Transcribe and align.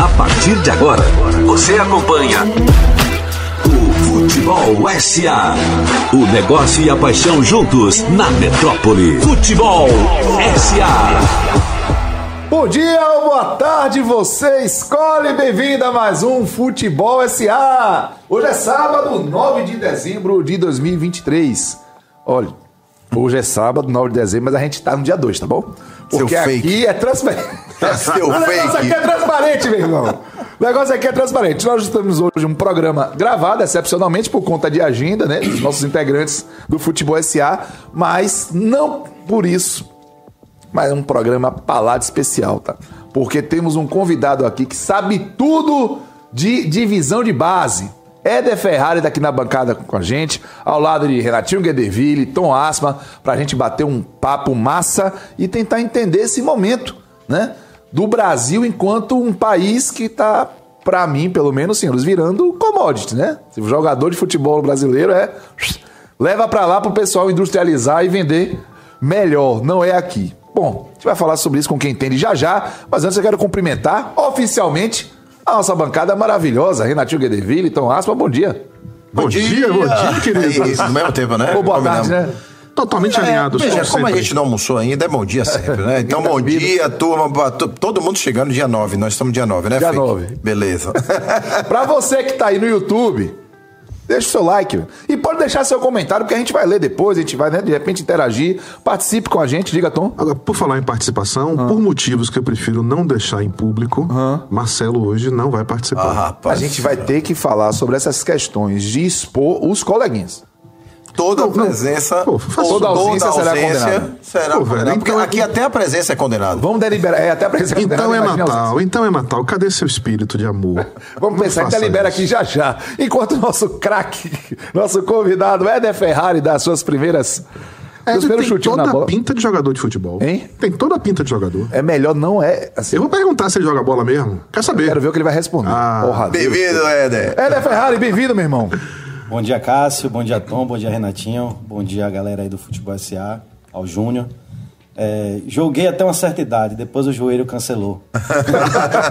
A 0.00 0.08
partir 0.16 0.54
de 0.62 0.70
agora, 0.70 1.02
você 1.44 1.74
acompanha 1.74 2.44
o 3.66 3.92
Futebol 4.04 4.88
SA. 5.00 5.54
O 6.12 6.24
negócio 6.32 6.84
e 6.84 6.88
a 6.88 6.94
paixão 6.94 7.42
juntos 7.42 8.00
na 8.10 8.30
metrópole. 8.30 9.20
Futebol 9.22 9.88
SA. 10.56 11.20
Bom 12.48 12.68
dia 12.68 13.00
ou 13.16 13.24
boa 13.30 13.56
tarde, 13.56 14.00
você 14.02 14.58
escolhe. 14.64 15.32
Bem-vindo 15.32 15.84
a 15.84 15.90
mais 15.90 16.22
um 16.22 16.46
Futebol 16.46 17.28
SA. 17.28 18.12
Hoje 18.28 18.46
é 18.46 18.52
sábado, 18.52 19.18
9 19.18 19.64
de 19.64 19.76
dezembro 19.78 20.44
de 20.44 20.56
2023. 20.56 21.76
Olha, 22.24 22.50
hoje 23.16 23.38
é 23.38 23.42
sábado, 23.42 23.88
9 23.88 24.10
de 24.10 24.20
dezembro, 24.20 24.44
mas 24.44 24.54
a 24.54 24.62
gente 24.62 24.80
tá 24.80 24.96
no 24.96 25.02
dia 25.02 25.16
2, 25.16 25.40
tá 25.40 25.46
bom? 25.48 25.74
Seu 26.08 26.20
Porque 26.20 26.36
fake. 26.36 26.58
aqui 26.58 26.86
é 26.86 26.94
transparente. 27.80 28.26
Seu 28.26 28.28
o 28.28 28.38
negócio 28.38 28.78
aqui 28.78 28.92
é 28.92 29.00
transparente, 29.00 29.70
meu 29.70 29.80
irmão. 29.80 30.18
O 30.60 30.64
negócio 30.64 30.94
aqui 30.94 31.08
é 31.08 31.12
transparente. 31.12 31.66
Nós 31.66 31.82
estamos 31.82 32.20
hoje 32.20 32.46
um 32.46 32.54
programa 32.54 33.12
gravado, 33.16 33.62
excepcionalmente 33.62 34.28
por 34.30 34.42
conta 34.42 34.70
de 34.70 34.80
agenda, 34.80 35.26
né? 35.26 35.40
Dos 35.40 35.60
nossos 35.60 35.82
integrantes 35.82 36.46
do 36.68 36.78
Futebol 36.78 37.20
SA, 37.22 37.66
mas 37.92 38.50
não 38.52 39.04
por 39.26 39.46
isso 39.46 39.98
mas 40.72 40.90
é 40.90 40.94
um 40.94 41.02
programa 41.02 41.50
palado 41.50 42.02
especial, 42.02 42.60
tá? 42.60 42.76
Porque 43.12 43.42
temos 43.42 43.76
um 43.76 43.86
convidado 43.86 44.46
aqui 44.46 44.64
que 44.64 44.76
sabe 44.76 45.18
tudo 45.36 45.98
de 46.32 46.66
divisão 46.66 47.24
de 47.24 47.32
base. 47.32 47.90
Éder 48.22 48.56
Ferrari 48.56 49.00
daqui 49.00 49.18
na 49.18 49.32
bancada 49.32 49.74
com 49.74 49.96
a 49.96 50.02
gente, 50.02 50.42
ao 50.64 50.78
lado 50.78 51.08
de 51.08 51.20
Renatinho 51.20 51.60
Guedeville, 51.60 52.26
Tom 52.26 52.54
Asma, 52.54 52.98
pra 53.22 53.36
gente 53.36 53.56
bater 53.56 53.84
um 53.84 54.02
papo 54.02 54.54
massa 54.54 55.12
e 55.38 55.48
tentar 55.48 55.80
entender 55.80 56.20
esse 56.20 56.42
momento, 56.42 56.96
né? 57.26 57.54
Do 57.92 58.06
Brasil 58.06 58.64
enquanto 58.64 59.16
um 59.16 59.32
país 59.32 59.90
que 59.90 60.08
tá, 60.08 60.48
pra 60.84 61.06
mim, 61.06 61.28
pelo 61.28 61.52
menos, 61.52 61.78
senhores, 61.78 62.04
virando 62.04 62.52
commodity, 62.54 63.14
né? 63.14 63.38
O 63.56 63.68
jogador 63.68 64.10
de 64.10 64.16
futebol 64.16 64.62
brasileiro 64.62 65.12
é. 65.12 65.32
Leva 66.18 66.46
pra 66.46 66.66
lá 66.66 66.80
pro 66.80 66.92
pessoal 66.92 67.30
industrializar 67.30 68.04
e 68.04 68.08
vender 68.08 68.58
melhor, 69.00 69.62
não 69.62 69.82
é 69.82 69.92
aqui. 69.96 70.34
Bom, 70.54 70.88
a 70.90 70.94
gente 70.94 71.04
vai 71.04 71.14
falar 71.14 71.36
sobre 71.36 71.58
isso 71.58 71.68
com 71.68 71.78
quem 71.78 71.92
entende 71.92 72.18
já 72.18 72.34
já, 72.34 72.70
mas 72.90 73.04
antes 73.04 73.16
eu 73.16 73.22
quero 73.22 73.38
cumprimentar 73.38 74.12
oficialmente 74.16 75.12
a 75.46 75.52
nossa 75.52 75.74
bancada 75.74 76.14
maravilhosa, 76.14 76.84
Renatinho 76.84 77.20
Guedeville, 77.20 77.70
Tom 77.70 77.90
Aspa, 77.90 78.14
bom 78.14 78.28
dia. 78.28 78.66
Bom 79.12 79.28
dia, 79.28 79.66
bom 79.72 79.80
dia, 79.80 80.20
querido. 80.22 80.68
Isso, 80.68 80.82
no 80.84 80.90
mesmo 80.90 81.12
tempo, 81.12 81.36
né? 81.36 81.54
Ou 81.56 81.62
boa 81.62 81.82
tarde, 81.82 82.10
né? 82.10 82.28
Totalmente 82.74 83.18
É, 83.18 83.22
alinhados. 83.22 83.60
veja, 83.62 83.76
como 83.80 83.90
como 83.90 84.06
a 84.06 84.08
sempre. 84.08 84.22
gente 84.22 84.34
não 84.34 84.42
almoçou 84.42 84.78
ainda, 84.78 85.04
é 85.04 85.08
bom 85.08 85.24
dia 85.24 85.44
sempre, 85.44 85.76
né? 85.82 86.00
Então, 86.00 86.22
bom 86.22 86.40
dia, 86.42 86.88
turma. 86.88 87.30
Todo 87.50 88.00
mundo 88.00 88.18
chegando 88.18 88.52
dia 88.52 88.66
9. 88.68 88.96
Nós 88.96 89.12
estamos 89.14 89.32
dia 89.32 89.44
9, 89.46 89.68
né, 89.68 89.78
Dia 89.78 89.88
Fake? 89.88 89.98
9. 90.00 90.26
Beleza. 90.42 90.92
Pra 91.68 91.84
você 91.84 92.22
que 92.22 92.32
tá 92.34 92.46
aí 92.46 92.58
no 92.58 92.66
YouTube, 92.66 93.34
deixa 94.08 94.28
o 94.28 94.30
seu 94.30 94.42
like 94.42 94.82
e 95.08 95.16
pode 95.16 95.38
deixar 95.38 95.62
seu 95.64 95.78
comentário, 95.78 96.24
porque 96.24 96.34
a 96.34 96.38
gente 96.38 96.52
vai 96.52 96.64
ler 96.66 96.78
depois, 96.78 97.18
a 97.18 97.20
gente 97.20 97.36
vai, 97.36 97.50
né, 97.50 97.60
de 97.62 97.70
repente, 97.70 98.02
interagir. 98.02 98.60
Participe 98.82 99.28
com 99.28 99.38
a 99.40 99.46
gente, 99.46 99.70
diga, 99.72 99.90
Tom. 99.90 100.14
Agora, 100.16 100.34
por 100.36 100.56
falar 100.56 100.78
em 100.78 100.82
participação, 100.82 101.54
Ah. 101.58 101.66
por 101.66 101.78
motivos 101.80 102.30
que 102.30 102.38
eu 102.38 102.42
prefiro 102.42 102.82
não 102.82 103.06
deixar 103.06 103.42
em 103.42 103.50
público, 103.50 104.08
Marcelo 104.50 105.04
hoje 105.06 105.30
não 105.30 105.50
vai 105.50 105.64
participar. 105.64 106.02
Ah, 106.02 106.10
A 106.10 106.26
rapaz. 106.26 106.58
gente 106.60 106.80
vai 106.80 106.96
ter 106.96 107.20
que 107.20 107.34
falar 107.34 107.72
sobre 107.72 107.96
essas 107.96 108.24
questões 108.24 108.82
de 108.82 109.04
expor 109.04 109.64
os 109.64 109.82
coleguinhas. 109.82 110.44
Toda 111.20 111.42
Não, 111.42 111.48
não. 111.50 111.64
presença. 111.66 112.16
Pô, 112.24 112.38
faz- 112.38 112.66
Toda 112.66 112.86
ausência 112.88 113.30
será 113.32 113.50
condenada. 113.54 114.10
será 114.22 114.54
Pô, 114.56 114.64
condenada, 114.64 114.90
porque 114.96 115.10
então- 115.10 115.18
aqui 115.22 115.40
até 115.42 115.62
a 115.62 115.68
presença 115.68 116.12
é 116.14 116.16
condenada. 116.16 116.56
Vamos 116.56 116.80
deliberar. 116.80 117.20
É, 117.20 117.30
até 117.30 117.44
a 117.44 117.50
presença 117.50 117.78
Então 117.80 118.14
é 118.14 118.16
imagina 118.18 118.42
a 118.42 118.46
Natal, 118.46 118.58
ausência. 118.68 118.84
então 118.84 119.04
é 119.04 119.10
Natal. 119.10 119.44
Cadê 119.44 119.70
seu 119.70 119.86
espírito 119.86 120.38
de 120.38 120.46
amor? 120.46 120.86
Vamos 121.20 121.36
Não 121.38 121.44
pensar, 121.44 121.64
faça 121.64 121.76
então 121.76 121.86
libera 121.86 122.08
isso. 122.08 122.18
aqui 122.18 122.26
já 122.26 122.42
já. 122.42 122.78
Enquanto 122.98 123.32
o 123.32 123.36
nosso 123.36 123.68
craque, 123.68 124.30
nosso 124.72 125.02
convidado 125.02 125.68
Éder 125.68 125.92
Ferrari 125.92 126.40
dá 126.40 126.58
suas 126.58 126.82
primeiras. 126.82 127.44
É, 128.06 128.16
primeiros 128.16 128.48
tem 128.48 128.58
toda 128.58 128.82
a 128.90 129.04
pinta 129.04 129.34
de 129.34 129.42
jogador 129.42 129.74
de 129.74 129.80
futebol. 129.80 130.18
Hein? 130.22 130.48
Tem 130.58 130.72
toda 130.72 130.94
a 130.94 130.98
pinta 130.98 131.22
de 131.22 131.28
jogador. 131.28 131.68
É 131.70 131.82
melhor 131.82 132.14
não 132.14 132.42
é. 132.42 132.70
Assim, 132.74 132.96
Eu 132.96 133.02
vou 133.02 133.10
perguntar 133.10 133.50
se 133.50 133.58
ele 133.58 133.66
joga 133.66 133.82
bola 133.82 134.02
mesmo. 134.06 134.40
Quer 134.50 134.64
saber? 134.64 134.86
quero 134.88 135.02
ver 135.02 135.08
o 135.08 135.12
que 135.12 135.18
ele 135.18 135.24
vai 135.24 135.34
responder. 135.34 135.68
Ah. 135.70 136.28
Bem-vindo, 136.32 136.80
Éder. 136.86 137.34
Éder 137.38 137.62
Ferrari, 137.62 137.98
bem-vindo, 137.98 138.34
meu 138.34 138.42
irmão. 138.44 138.70
Bom 139.30 139.40
dia, 139.40 139.60
Cássio. 139.60 140.10
Bom 140.10 140.24
dia, 140.24 140.40
Tom. 140.40 140.66
Bom 140.66 140.76
dia, 140.76 140.90
Renatinho. 140.90 141.56
Bom 141.68 141.84
dia, 141.84 142.10
galera 142.10 142.42
aí 142.42 142.48
do 142.48 142.58
Futebol 142.58 142.98
SA, 142.98 143.40
ao 143.72 143.86
Júnior. 143.86 144.26
É, 145.02 145.38
joguei 145.48 145.88
até 145.88 146.04
uma 146.04 146.12
certa 146.12 146.42
idade, 146.42 146.74
depois 146.74 147.06
o 147.06 147.12
joelho 147.12 147.46
cancelou. 147.46 148.02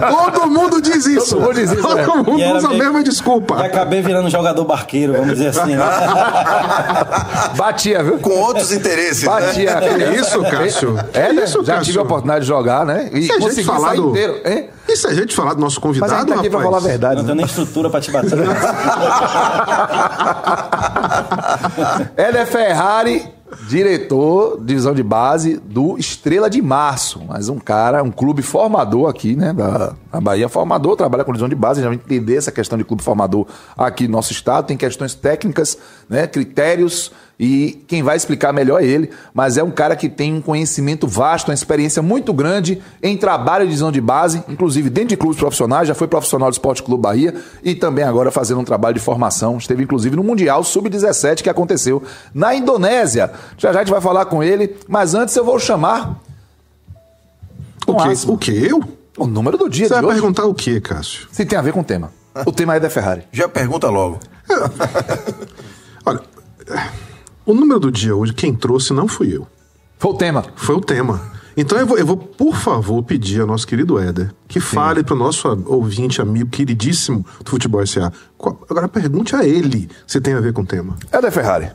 Todo 0.08 0.46
mundo 0.48 0.80
diz 0.80 1.04
isso. 1.04 1.30
Todo 1.34 1.40
mundo 1.46 1.54
diz 1.54 1.72
isso, 1.72 1.82
Todo 1.82 1.98
é. 1.98 2.06
mundo 2.06 2.38
E 2.38 2.52
usa 2.52 2.68
a 2.68 2.70
meio- 2.70 2.84
mesma 2.84 3.02
desculpa. 3.02 3.56
E 3.60 3.66
acabei 3.66 4.00
virando 4.00 4.30
jogador 4.30 4.64
barqueiro, 4.64 5.14
vamos 5.14 5.30
dizer 5.32 5.48
assim. 5.48 5.74
Né? 5.74 5.82
Batia, 7.56 8.04
viu? 8.04 8.18
Com 8.20 8.30
outros 8.30 8.70
interesses, 8.70 9.24
né? 9.24 9.30
Batia. 9.30 9.76
Que 9.80 10.16
isso, 10.20 10.40
Cássio? 10.42 10.96
É, 11.12 11.26
Que 11.26 11.32
né? 11.32 11.42
isso, 11.44 11.64
já 11.64 11.72
Cássio? 11.74 11.84
tive 11.86 11.98
a 11.98 12.02
oportunidade 12.02 12.42
de 12.42 12.46
jogar, 12.48 12.86
né? 12.86 13.10
E 13.12 13.22
Se 13.24 13.32
a 13.32 13.40
gente 13.40 13.64
falar 13.64 13.96
do- 13.96 14.10
inteiro, 14.10 14.40
hein? 14.44 14.70
E 14.88 14.96
se 14.96 15.06
a 15.08 15.12
gente 15.14 15.34
falar 15.34 15.54
do 15.54 15.60
nosso 15.60 15.80
Mas 15.82 15.84
a 15.84 15.88
convidado, 15.88 16.20
gente 16.20 16.28
tá 16.28 16.34
aqui 16.40 16.50
pra 16.50 16.58
rapaz? 16.60 16.74
falar 16.74 16.86
a 16.86 16.88
verdade. 16.88 17.14
Não 17.16 17.22
né? 17.22 17.26
tenho 17.26 17.36
nem 17.36 17.46
estrutura 17.46 17.90
pra 17.90 18.00
te 18.00 18.12
bater. 18.12 18.30
Éder 22.16 22.46
Ferrari, 22.46 23.28
diretor, 23.68 24.60
divisão 24.62 24.94
de 24.94 25.02
base 25.02 25.56
do 25.56 25.98
Estrela 25.98 26.48
de 26.48 26.60
Março. 26.62 27.20
Mas 27.26 27.48
um 27.48 27.58
cara, 27.58 28.02
um 28.02 28.10
clube 28.10 28.42
formador 28.42 29.08
aqui, 29.08 29.36
né? 29.36 29.52
Da, 29.52 29.94
Bahia, 30.20 30.48
formador, 30.48 30.96
trabalha 30.96 31.24
com 31.24 31.32
divisão 31.32 31.48
de 31.48 31.54
base. 31.54 31.80
Gente 31.80 31.88
vai 31.88 31.96
entender 31.96 32.36
essa 32.36 32.52
questão 32.52 32.76
de 32.76 32.84
clube 32.84 33.02
formador 33.02 33.46
aqui 33.76 34.06
no 34.06 34.12
nosso 34.12 34.32
estado. 34.32 34.66
Tem 34.66 34.76
questões 34.76 35.14
técnicas, 35.14 35.78
né? 36.08 36.26
Critérios. 36.26 37.12
E 37.42 37.82
quem 37.88 38.02
vai 38.02 38.18
explicar 38.18 38.52
melhor 38.52 38.82
é 38.82 38.84
ele. 38.86 39.08
Mas 39.32 39.56
é 39.56 39.62
um 39.62 39.70
cara 39.70 39.96
que 39.96 40.10
tem 40.10 40.34
um 40.34 40.42
conhecimento 40.42 41.08
vasto, 41.08 41.48
uma 41.48 41.54
experiência 41.54 42.02
muito 42.02 42.34
grande 42.34 42.82
em 43.02 43.16
trabalho 43.16 43.64
de 43.64 43.70
divisão 43.70 43.90
de 43.90 43.98
base, 43.98 44.44
inclusive 44.46 44.90
dentro 44.90 45.08
de 45.08 45.16
clubes 45.16 45.38
profissionais. 45.38 45.88
Já 45.88 45.94
foi 45.94 46.06
profissional 46.06 46.50
do 46.50 46.52
Esporte 46.52 46.82
Clube 46.82 47.02
Bahia 47.02 47.34
e 47.64 47.74
também 47.74 48.04
agora 48.04 48.30
fazendo 48.30 48.60
um 48.60 48.64
trabalho 48.64 48.94
de 48.94 49.00
formação. 49.00 49.56
Esteve 49.56 49.82
inclusive 49.84 50.14
no 50.14 50.22
Mundial 50.22 50.62
Sub-17 50.62 51.42
que 51.42 51.48
aconteceu 51.48 52.02
na 52.34 52.54
Indonésia. 52.54 53.30
Já 53.56 53.72
já 53.72 53.78
a 53.78 53.82
gente 53.84 53.90
vai 53.92 54.00
falar 54.00 54.26
com 54.26 54.42
ele, 54.42 54.76
mas 54.86 55.14
antes 55.14 55.34
eu 55.34 55.44
vou 55.44 55.58
chamar 55.58 56.20
O 57.86 57.98
asma. 57.98 58.34
O 58.34 58.36
quê? 58.36 58.66
Eu? 58.68 58.82
o 59.16 59.26
número 59.26 59.56
do 59.56 59.68
dia 59.68 59.86
Você 59.86 59.94
vai 59.94 60.04
hoje. 60.04 60.14
perguntar 60.14 60.44
o 60.44 60.54
quê, 60.54 60.80
Cássio? 60.80 61.28
Se 61.30 61.44
tem 61.44 61.58
a 61.58 61.62
ver 61.62 61.72
com 61.72 61.80
o 61.80 61.84
tema. 61.84 62.12
O 62.46 62.52
tema 62.52 62.74
é 62.74 62.80
da 62.80 62.90
Ferrari. 62.90 63.22
Já 63.32 63.48
pergunta 63.48 63.88
logo. 63.88 64.18
O 67.50 67.54
número 67.54 67.80
do 67.80 67.90
dia 67.90 68.14
hoje, 68.14 68.32
quem 68.32 68.54
trouxe 68.54 68.92
não 68.92 69.08
fui 69.08 69.34
eu. 69.36 69.44
Foi 69.98 70.12
o 70.12 70.14
tema. 70.14 70.44
Foi 70.54 70.74
o 70.76 70.80
tema. 70.80 71.20
Então 71.56 71.76
eu 71.76 71.84
vou, 71.86 71.98
eu 71.98 72.06
vou, 72.06 72.16
por 72.16 72.54
favor, 72.54 73.02
pedir 73.02 73.40
ao 73.40 73.46
nosso 73.46 73.66
querido 73.66 73.98
Éder 73.98 74.32
que 74.46 74.60
fale 74.60 75.02
para 75.02 75.14
o 75.14 75.18
nosso 75.18 75.48
ouvinte, 75.66 76.20
amigo, 76.22 76.48
queridíssimo 76.48 77.26
do 77.44 77.50
Futebol 77.50 77.84
SA. 77.84 78.12
Qual- 78.38 78.60
agora 78.70 78.86
pergunte 78.88 79.34
a 79.34 79.44
ele 79.44 79.88
se 80.06 80.20
tem 80.20 80.34
a 80.34 80.40
ver 80.40 80.52
com 80.52 80.62
o 80.62 80.66
tema. 80.66 80.96
É 81.10 81.20
da 81.20 81.28
Ferrari. 81.30 81.72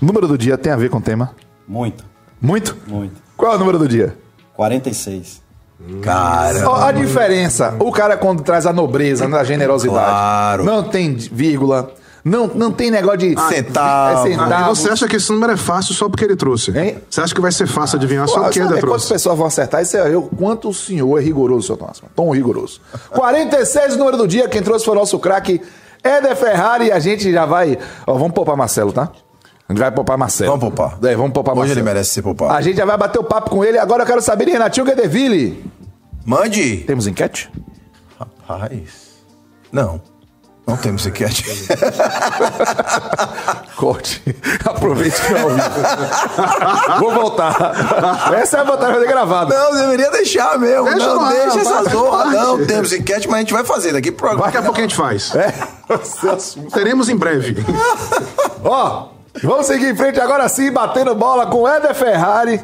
O 0.00 0.04
número 0.04 0.28
do 0.28 0.36
dia 0.36 0.58
tem 0.58 0.70
a 0.70 0.76
ver 0.76 0.90
com 0.90 0.98
o 0.98 1.02
tema? 1.02 1.30
Muito, 1.66 2.04
Muito? 2.40 2.76
muito. 2.86 3.14
Qual 3.38 3.52
é 3.52 3.56
o 3.56 3.58
número 3.58 3.78
do 3.78 3.88
dia? 3.88 4.14
46. 4.54 5.40
Cara. 6.02 6.68
Ó, 6.68 6.74
a 6.76 6.92
diferença, 6.92 7.74
o 7.80 7.90
cara 7.90 8.16
quando 8.18 8.42
traz 8.42 8.66
a 8.66 8.72
nobreza, 8.72 9.24
a 9.26 9.44
generosidade, 9.44 9.98
Claro. 10.10 10.64
não 10.64 10.82
tem 10.84 11.14
vírgula, 11.14 11.90
não, 12.28 12.46
não 12.48 12.70
tem 12.72 12.90
negócio 12.90 13.18
de 13.18 13.30
Centavo. 13.48 14.18
é 14.18 14.22
Ah, 14.22 14.28
e 14.28 14.32
centavo. 14.32 14.74
você 14.74 14.90
acha 14.90 15.08
que 15.08 15.16
esse 15.16 15.32
número 15.32 15.52
é 15.52 15.56
fácil 15.56 15.94
só 15.94 16.08
porque 16.08 16.24
ele 16.24 16.36
trouxe? 16.36 16.70
Hein? 16.78 16.98
Você 17.08 17.20
acha 17.20 17.34
que 17.34 17.40
vai 17.40 17.50
ser 17.52 17.66
fácil 17.66 17.96
adivinhar 17.96 18.26
só 18.28 18.34
Pô, 18.36 18.40
porque 18.42 18.58
sabe 18.58 18.72
Éder 18.72 18.80
quantas 18.84 19.02
trouxe? 19.02 19.12
pessoas 19.14 19.38
vão 19.38 19.46
acertar? 19.46 19.82
Isso 19.82 19.96
é 19.96 20.14
eu. 20.14 20.22
Quanto 20.36 20.68
o 20.68 20.74
senhor 20.74 21.18
é 21.18 21.22
rigoroso, 21.22 21.66
seu 21.66 21.76
Thomas? 21.76 22.00
Tom 22.14 22.30
rigoroso. 22.32 22.80
46, 23.10 23.94
o 23.94 23.98
número 23.98 24.16
do 24.16 24.28
dia. 24.28 24.48
Quem 24.48 24.62
trouxe 24.62 24.84
foi 24.84 24.94
o 24.94 24.98
nosso 24.98 25.18
craque 25.18 25.60
Éder 26.02 26.36
Ferrari. 26.36 26.86
E 26.86 26.92
a 26.92 26.98
gente 26.98 27.30
já 27.32 27.44
vai. 27.46 27.78
Ó, 28.06 28.14
vamos 28.14 28.32
poupar 28.32 28.56
Marcelo, 28.56 28.92
tá? 28.92 29.10
A 29.68 29.72
gente 29.72 29.80
vai 29.80 29.90
poupar 29.92 30.16
Marcelo. 30.16 30.50
Vamos 30.58 30.74
poupar. 30.74 30.98
É, 31.04 31.14
vamos 31.14 31.32
poupar 31.32 31.52
Hoje 31.54 31.58
Marcelo. 31.60 31.78
ele 31.80 31.84
merece 31.84 32.10
ser 32.10 32.22
poupado. 32.22 32.52
A 32.54 32.60
gente 32.62 32.76
já 32.76 32.84
vai 32.86 32.96
bater 32.96 33.18
o 33.18 33.24
papo 33.24 33.50
com 33.50 33.64
ele. 33.64 33.78
Agora 33.78 34.02
eu 34.02 34.06
quero 34.06 34.22
saber 34.22 34.46
de 34.46 34.52
Renatinho 34.52 34.86
Guedeville. 34.86 35.62
Mande. 36.24 36.78
Temos 36.86 37.06
enquete? 37.06 37.50
Rapaz. 38.18 39.08
Não. 39.70 40.00
Não 40.68 40.76
temos 40.76 41.06
enquete. 41.06 41.44
Corte. 43.74 44.22
Aproveite 44.66 45.18
que 45.18 45.32
não 45.32 45.44
ouviu. 45.44 45.64
Vou 46.98 47.10
voltar. 47.10 48.34
Essa 48.34 48.58
é 48.58 48.60
a 48.60 48.64
vantagem 48.64 49.00
de 49.00 49.06
gravado. 49.06 49.48
Não, 49.48 49.72
deveria 49.72 50.10
deixar 50.10 50.58
mesmo. 50.58 50.84
Deixa 50.84 51.06
não, 51.06 51.22
ar, 51.22 51.32
deixa 51.32 51.60
essa 51.60 51.84
zorra. 51.84 52.26
Não, 52.26 52.66
temos 52.66 52.92
enquete, 52.92 53.26
mas 53.28 53.36
a 53.36 53.40
gente 53.40 53.54
vai 53.54 53.64
fazer 53.64 53.94
daqui 53.94 54.12
pro 54.12 54.28
programa. 54.28 54.44
Daqui 54.44 54.58
a 54.58 54.62
pouco 54.62 54.78
a 54.78 54.82
gente 54.82 54.94
faz. 54.94 55.34
É. 55.34 55.54
Teremos 56.74 57.08
em 57.08 57.16
breve. 57.16 57.64
Ó, 58.62 59.08
vamos 59.42 59.64
seguir 59.64 59.88
em 59.88 59.96
frente 59.96 60.20
agora 60.20 60.46
sim, 60.50 60.70
batendo 60.70 61.14
bola 61.14 61.46
com 61.46 61.66
Éder 61.66 61.94
Ferrari, 61.94 62.60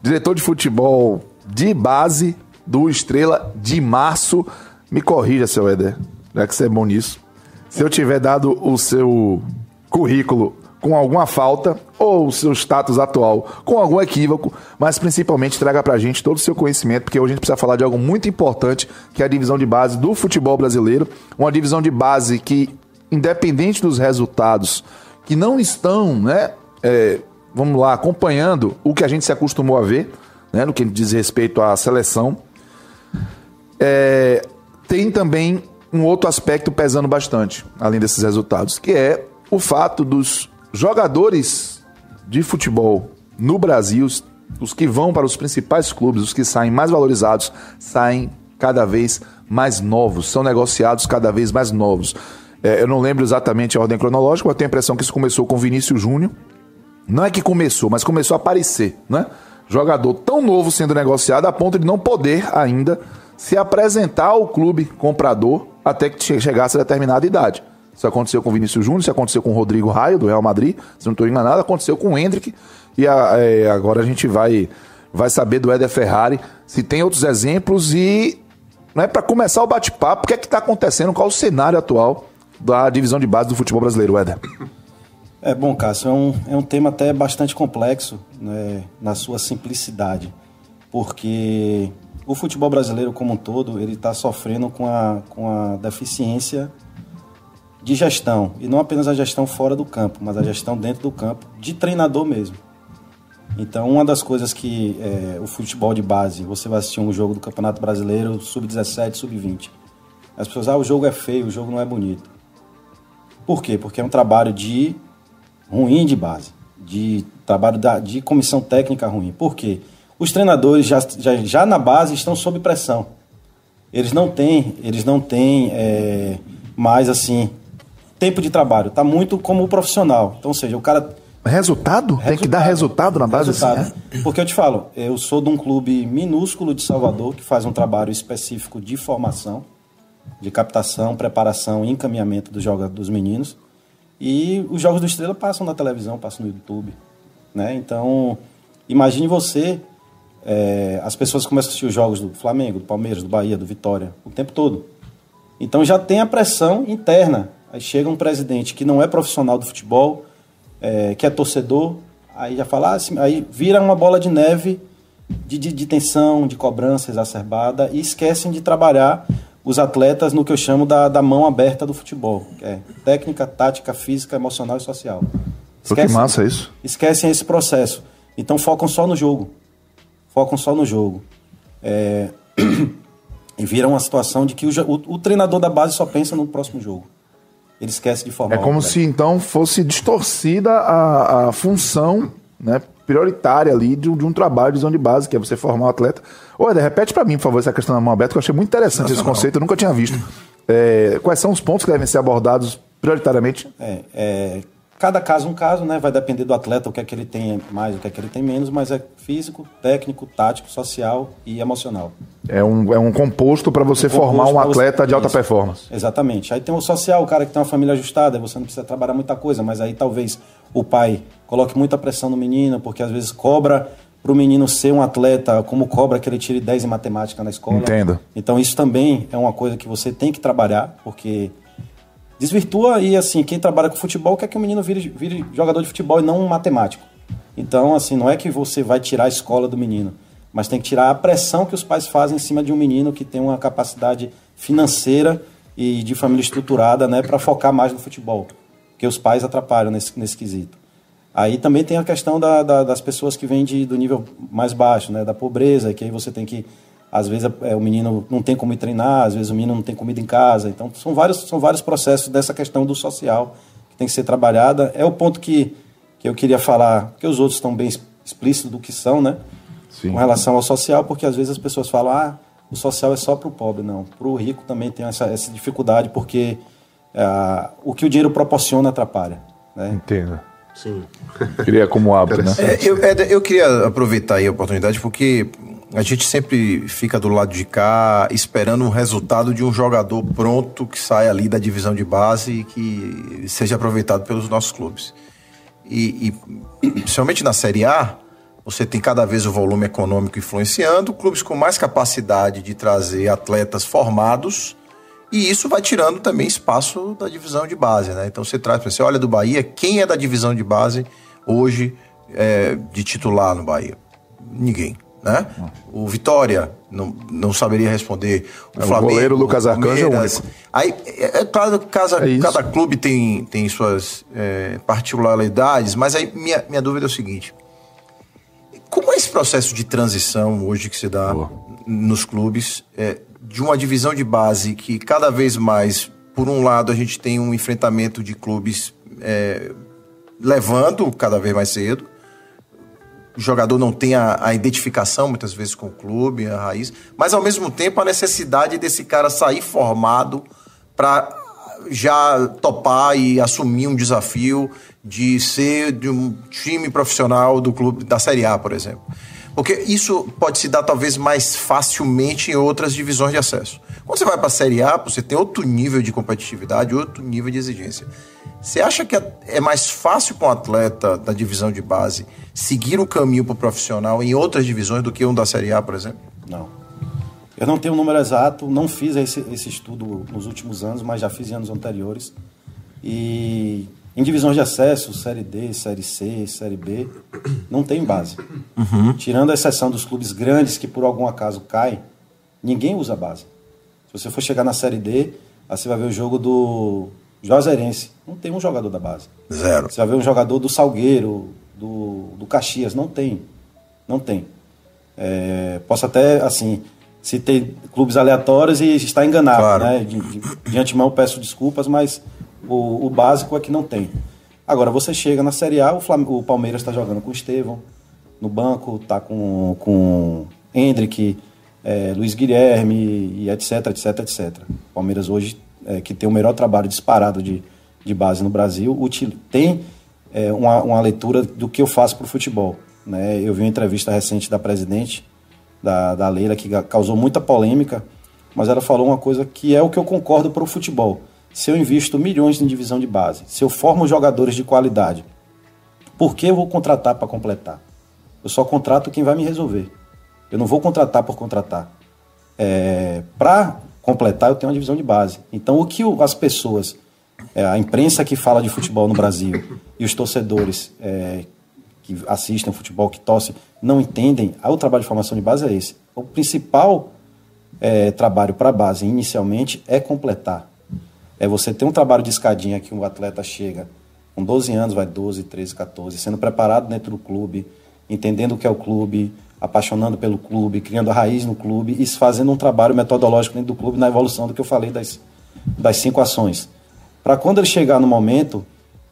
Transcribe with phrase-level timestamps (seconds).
[0.00, 4.46] diretor de futebol de base do Estrela de março.
[4.88, 5.96] Me corrija, seu Éder,
[6.32, 7.20] já que você é bom nisso.
[7.72, 9.42] Se eu tiver dado o seu
[9.88, 15.82] currículo com alguma falta ou o seu status atual com algum equívoco, mas principalmente traga
[15.82, 18.28] pra gente todo o seu conhecimento, porque hoje a gente precisa falar de algo muito
[18.28, 21.08] importante, que é a divisão de base do futebol brasileiro,
[21.38, 22.68] uma divisão de base que,
[23.10, 24.84] independente dos resultados,
[25.24, 26.50] que não estão, né,
[26.82, 27.20] é,
[27.54, 30.12] vamos lá, acompanhando o que a gente se acostumou a ver,
[30.52, 32.36] né, no que diz respeito à seleção,
[33.80, 34.42] é,
[34.86, 40.50] tem também um outro aspecto pesando bastante, além desses resultados, que é o fato dos
[40.72, 41.84] jogadores
[42.26, 44.06] de futebol no Brasil,
[44.60, 49.20] os que vão para os principais clubes, os que saem mais valorizados, saem cada vez
[49.48, 52.14] mais novos, são negociados cada vez mais novos.
[52.62, 55.44] É, eu não lembro exatamente a ordem cronológica, mas tenho a impressão que isso começou
[55.44, 56.30] com Vinícius Júnior.
[57.06, 59.26] Não é que começou, mas começou a aparecer, né?
[59.68, 63.00] Jogador tão novo sendo negociado a ponto de não poder ainda
[63.42, 67.60] se apresentar ao clube comprador até que chegasse a determinada idade.
[67.92, 70.78] Isso aconteceu com o Vinícius Júnior, isso aconteceu com o Rodrigo Raio, do Real Madrid,
[70.96, 72.54] se não estou enganado, aconteceu com o Hendrick.
[72.96, 74.68] E a, é, agora a gente vai,
[75.12, 78.40] vai saber do Éder Ferrari se tem outros exemplos e
[78.94, 82.26] né, para começar o bate-papo, o que é que está acontecendo, qual o cenário atual
[82.60, 84.38] da divisão de base do futebol brasileiro, Éder?
[85.42, 90.32] É bom, Cássio, é um, é um tema até bastante complexo né, na sua simplicidade,
[90.92, 91.90] porque
[92.32, 96.72] o futebol brasileiro como um todo ele está sofrendo com a, com a deficiência
[97.82, 101.10] de gestão, e não apenas a gestão fora do campo, mas a gestão dentro do
[101.10, 102.56] campo, de treinador mesmo.
[103.58, 107.34] Então, uma das coisas que é, o futebol de base, você vai assistir um jogo
[107.34, 109.68] do Campeonato Brasileiro, sub-17, sub-20.
[110.34, 112.30] As pessoas, ah, o jogo é feio, o jogo não é bonito.
[113.44, 113.76] Por quê?
[113.76, 114.96] Porque é um trabalho de
[115.70, 119.32] ruim de base, de trabalho da, de comissão técnica ruim.
[119.32, 119.82] Por quê?
[120.22, 123.06] Os treinadores já, já, já na base estão sob pressão.
[123.92, 126.38] Eles não têm, eles não têm é,
[126.76, 127.50] mais assim
[128.20, 128.86] tempo de trabalho.
[128.86, 130.36] Está muito como o profissional.
[130.38, 131.16] Então, ou seja, o cara.
[131.44, 132.20] Resultado?
[132.24, 133.80] Tem que dar resultado na base resultado.
[133.80, 133.92] assim?
[134.12, 134.22] É?
[134.22, 137.72] Porque eu te falo, eu sou de um clube minúsculo de Salvador que faz um
[137.72, 139.64] trabalho específico de formação,
[140.40, 143.56] de captação, preparação e encaminhamento dos, jogos, dos meninos.
[144.20, 146.94] E os jogos do Estrela passam na televisão, passam no YouTube.
[147.52, 147.74] Né?
[147.74, 148.38] Então,
[148.88, 149.80] imagine você,
[150.44, 153.66] é, as pessoas começam a assistir os jogos do Flamengo, do Palmeiras, do Bahia, do
[153.66, 154.86] Vitória, o tempo todo.
[155.60, 159.64] Então já tem a pressão interna Aí chega um presidente que não é profissional do
[159.64, 160.26] futebol,
[160.78, 161.96] é, que é torcedor,
[162.36, 164.78] aí já fala, ah, aí vira uma bola de neve
[165.46, 169.26] de, de, de, tensão, de cobrança exacerbada e esquecem de trabalhar
[169.64, 173.46] os atletas no que eu chamo da, da mão aberta do futebol, que é técnica,
[173.46, 175.22] tática, física, emocional e social.
[175.82, 176.70] Esquecem, que massa isso.
[176.84, 178.04] Esquecem esse processo.
[178.36, 179.48] Então focam só no jogo.
[180.34, 181.22] Focam só no jogo.
[181.82, 182.30] É...
[183.58, 186.46] e vira uma situação de que o, o, o treinador da base só pensa no
[186.46, 187.06] próximo jogo
[187.82, 188.54] ele esquece de formar.
[188.54, 194.32] É como se então fosse distorcida a, a função né, prioritária ali de, de, um
[194.32, 196.22] trabalho de zona de base, que é você formar o um atleta.
[196.56, 198.68] Olha, repete para mim, por favor, essa questão da mão aberta, que eu achei muito
[198.68, 200.16] interessante não, esse não, conceito, eu nunca tinha visto.
[200.68, 203.68] É, quais são os pontos que devem ser abordados prioritariamente?
[203.80, 204.60] É, é,
[205.02, 205.98] cada caso um caso, né?
[205.98, 208.20] Vai depender do atleta, o que é que ele tem mais, o que é que
[208.20, 212.12] ele tem menos, mas é físico, técnico, tático, social e emocional.
[212.48, 215.36] É um, é um composto para você um formar um atleta de alta isso.
[215.36, 215.92] performance.
[215.92, 216.54] Exatamente.
[216.54, 219.12] Aí tem o social, o cara que tem uma família ajustada, você não precisa trabalhar
[219.12, 220.38] muita coisa, mas aí talvez
[220.72, 223.90] o pai coloque muita pressão no menino, porque às vezes cobra
[224.22, 227.50] para o menino ser um atleta, como cobra que ele tire 10 em matemática na
[227.50, 227.78] escola.
[227.78, 228.20] Entendo.
[228.36, 231.50] Então isso também é uma coisa que você tem que trabalhar, porque
[232.42, 235.86] desvirtua e assim, quem trabalha com futebol quer que o menino vire, vire jogador de
[235.86, 237.04] futebol e não um matemático.
[237.56, 240.12] Então, assim, não é que você vai tirar a escola do menino,
[240.52, 243.12] mas tem que tirar a pressão que os pais fazem em cima de um menino
[243.12, 245.40] que tem uma capacidade financeira
[245.76, 248.48] e de família estruturada, né, para focar mais no futebol,
[248.98, 250.76] que os pais atrapalham nesse, nesse quesito.
[251.32, 254.72] Aí também tem a questão da, da, das pessoas que vêm de, do nível mais
[254.72, 256.66] baixo, né, da pobreza, que aí você tem que
[257.12, 259.82] às vezes é, o menino não tem como ir treinar, às vezes o menino não
[259.82, 260.70] tem comida em casa.
[260.70, 263.54] Então, são vários, são vários processos dessa questão do social
[263.90, 264.90] que tem que ser trabalhada.
[264.94, 265.76] É o ponto que,
[266.18, 267.90] que eu queria falar, que os outros estão bem
[268.24, 269.36] explícitos do que são, né?
[269.90, 270.12] Sim.
[270.12, 272.38] Com relação ao social, porque às vezes as pessoas falam, ah,
[272.70, 273.82] o social é só para o pobre.
[273.82, 276.56] Não, para o rico também tem essa, essa dificuldade, porque
[277.14, 279.38] ah, o que o dinheiro proporciona atrapalha.
[279.76, 279.90] Né?
[279.94, 280.40] Entendo.
[280.74, 281.02] Sim.
[281.62, 282.54] Queria como hábito, né?
[282.58, 285.50] É, eu, eu queria aproveitar a oportunidade, porque
[285.94, 290.86] a gente sempre fica do lado de cá esperando um resultado de um jogador pronto
[290.86, 295.12] que saia ali da divisão de base e que seja aproveitado pelos nossos clubes.
[295.84, 296.32] E,
[296.82, 298.16] e principalmente na Série A,
[298.64, 303.84] você tem cada vez o volume econômico influenciando, clubes com mais capacidade de trazer atletas
[303.84, 304.76] formados,
[305.30, 308.26] e isso vai tirando também espaço da divisão de base, né?
[308.26, 311.06] Então você traz, você olha do Bahia, quem é da divisão de base
[311.46, 311.96] hoje
[312.34, 313.96] é, de titular no Bahia?
[314.50, 314.96] Ninguém.
[315.22, 315.46] Né?
[315.92, 318.50] O Vitória não, não saberia responder.
[318.76, 320.42] O, é, Flamengo, o goleiro Lucas Arcanjo é o único.
[320.72, 326.16] Aí, é, é claro que cada, é cada clube tem, tem suas é, particularidades, mas
[326.16, 327.54] aí minha, minha dúvida é o seguinte:
[328.90, 331.50] como é esse processo de transição hoje que se dá Boa.
[331.86, 336.90] nos clubes, é, de uma divisão de base que cada vez mais, por um lado,
[336.90, 339.72] a gente tem um enfrentamento de clubes é,
[340.40, 342.06] levando cada vez mais cedo,
[343.36, 347.32] o jogador não tem a, a, identificação muitas vezes com o clube, a raiz, mas
[347.32, 350.44] ao mesmo tempo a necessidade desse cara sair formado
[350.96, 351.28] para
[351.90, 354.70] já topar e assumir um desafio
[355.04, 359.02] de ser de um time profissional do clube da Série A, por exemplo.
[359.54, 363.80] Porque isso pode se dar talvez mais facilmente em outras divisões de acesso.
[364.06, 367.50] Quando você vai para a Série A, você tem outro nível de competitividade, outro nível
[367.50, 368.06] de exigência.
[368.60, 373.06] Você acha que é mais fácil para um atleta da divisão de base seguir o
[373.06, 376.20] caminho para o profissional em outras divisões do que um da Série A, por exemplo?
[376.48, 376.68] Não.
[377.56, 381.02] Eu não tenho o um número exato, não fiz esse, esse estudo nos últimos anos,
[381.02, 382.32] mas já fiz em anos anteriores.
[383.04, 387.08] E em divisões de acesso, Série D, Série C, Série B,
[387.70, 388.36] não tem base.
[388.76, 389.14] Uhum.
[389.14, 392.00] Tirando a exceção dos clubes grandes que por algum acaso caem,
[392.62, 393.44] ninguém usa base.
[394.08, 395.32] Se você for chegar na Série D,
[395.68, 397.08] aí você vai ver o jogo do
[397.42, 399.28] Juazeirense, não tem um jogador da base.
[399.52, 399.90] Zero.
[399.90, 403.42] Você vai ver um jogador do Salgueiro, do, do Caxias, não tem.
[404.06, 404.44] Não tem.
[405.16, 406.82] É, posso até, assim,
[407.22, 409.84] se tem clubes aleatórios e está enganado, claro.
[409.84, 409.98] né?
[410.00, 412.20] De, de, de, antemão peço desculpas, mas
[412.66, 414.10] o, o, básico é que não tem.
[414.66, 417.80] Agora, você chega na Série A, o, Flam o Palmeiras está jogando com o Estevão,
[418.40, 421.36] no banco, está com, com Hendrick,
[421.84, 424.58] é, Luiz Guilherme, e etc, etc, etc.
[424.68, 427.62] O Palmeiras hoje é, que tem o melhor trabalho disparado de,
[428.04, 428.96] de base no Brasil,
[429.50, 429.80] tem
[430.32, 432.76] é, uma, uma leitura do que eu faço para o futebol.
[433.06, 433.40] Né?
[433.40, 435.24] Eu vi uma entrevista recente da presidente,
[435.82, 438.04] da, da Leila, que causou muita polêmica,
[438.54, 441.22] mas ela falou uma coisa que é o que eu concordo para o futebol.
[441.52, 445.24] Se eu invisto milhões em divisão de base, se eu formo jogadores de qualidade,
[446.16, 447.80] por que eu vou contratar para completar?
[448.42, 449.90] Eu só contrato quem vai me resolver.
[450.50, 451.90] Eu não vou contratar por contratar.
[452.58, 455.38] É, para completar, eu tenho uma divisão de base.
[455.52, 456.96] Então, o que as pessoas,
[457.54, 461.44] é, a imprensa que fala de futebol no Brasil e os torcedores é,
[462.02, 465.96] que assistem futebol, que torcem, não entendem, o trabalho de formação de base é esse.
[466.14, 467.12] O principal
[467.80, 470.71] é, trabalho para a base, inicialmente, é completar.
[471.42, 473.88] É você ter um trabalho de escadinha que um atleta chega
[474.32, 477.66] com 12 anos, vai 12, 13, 14, sendo preparado dentro do clube,
[478.08, 482.06] entendendo o que é o clube, apaixonando pelo clube, criando a raiz no clube e
[482.06, 485.18] fazendo um trabalho metodológico dentro do clube na evolução do que eu falei das,
[485.66, 486.68] das cinco ações.
[487.24, 488.64] Para quando ele chegar no momento,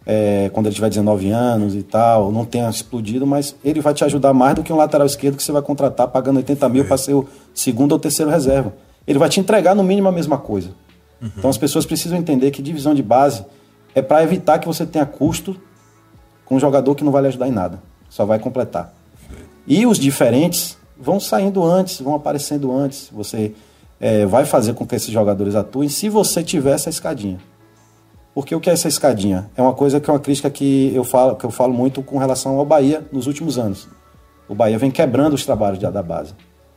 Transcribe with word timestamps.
é, 0.07 0.53
quando 0.53 0.67
ele 0.67 0.75
tiver 0.77 0.89
19 0.89 1.33
anos 1.33 1.75
e 1.75 1.83
tal, 1.83 2.31
não 2.31 2.45
tenha 2.45 2.71
explodido, 2.71 3.27
mas 3.27 3.57
ele 3.65 3.81
vai 3.81 3.93
te 3.93 4.05
ajudar 4.05 4.33
mais 4.33 4.55
do 4.55 4.63
que 4.63 4.73
um 4.73 4.77
lateral 4.77 5.05
esquerdo 5.05 5.37
que 5.37 5.43
você 5.43 5.51
vai 5.51 5.63
contratar 5.63 6.07
pagando 6.07 6.37
80 6.37 6.69
mil 6.69 6.85
para 6.85 6.97
ser 6.97 7.13
o 7.13 7.27
segundo 7.53 7.91
ou 7.91 7.99
terceiro 7.99 8.31
reserva. 8.31 8.73
Ele 9.05 9.19
vai 9.19 9.29
te 9.29 9.41
entregar 9.41 9.75
no 9.75 9.83
mínimo 9.83 10.07
a 10.07 10.13
mesma 10.13 10.39
coisa. 10.39 10.71
Uhum. 11.21 11.31
Então 11.37 11.51
as 11.51 11.59
pessoas 11.59 11.85
precisam 11.85 12.19
entender 12.19 12.51
que 12.51 12.63
divisão 12.63 12.95
de 12.95 13.03
base 13.03 13.45
é 13.95 14.03
para 14.03 14.23
evitar 14.23 14.59
que 14.59 14.67
você 14.67 14.87
tenha 14.87 15.05
custo 15.05 15.57
com 16.45 16.57
um 16.57 16.61
jogador 16.61 16.95
que 16.95 17.05
não 17.05 17.13
vai 17.13 17.23
lhe 17.23 17.29
ajudar 17.29 17.49
em 17.49 17.53
nada, 17.53 17.81
só 18.09 18.25
vai 18.25 18.39
completar. 18.39 18.93
E 19.67 19.87
os 19.87 19.99
diferentes 19.99 20.77
vão 20.99 21.21
saindo 21.21 21.65
antes, 21.65 22.01
vão 22.01 22.15
aparecendo 22.15 22.73
antes. 22.73 23.09
Você 23.13 23.55
é, 24.01 24.27
vai 24.27 24.45
fazer 24.45 24.75
com 24.75 24.87
que 24.87 24.95
esses 24.95 25.11
jogadores 25.11 25.55
atuem 25.55 25.89
se 25.89 26.09
você 26.09 26.43
tiver 26.43 26.73
essa 26.73 26.91
escadinha. 26.91 27.39
Porque 28.35 28.55
o 28.55 28.61
que 28.61 28.71
é 28.71 28.73
essa 28.73 28.89
escadinha? 28.89 29.51
É 29.57 29.63
uma 29.63 29.75
coisa 29.75 30.01
que 30.01 30.09
é 30.09 30.13
uma 30.13 30.21
crítica 30.21 30.49
que 30.51 30.95
eu 30.95 31.05
falo, 31.05 31.37
que 31.37 31.45
eu 31.45 31.51
falo 31.51 31.73
muito 31.73 32.03
com 32.03 32.19
relação 32.19 32.59
ao 32.59 32.65
Bahia 32.65 33.05
nos 33.13 33.27
últimos 33.27 33.59
anos. 33.59 33.89
O 34.49 34.55
Bahia 34.55 34.79
vem 34.79 34.91
quebrando 34.91 35.35
os 35.35 35.45
trabalhos 35.45 35.79
da 35.79 36.03
base. 36.03 36.35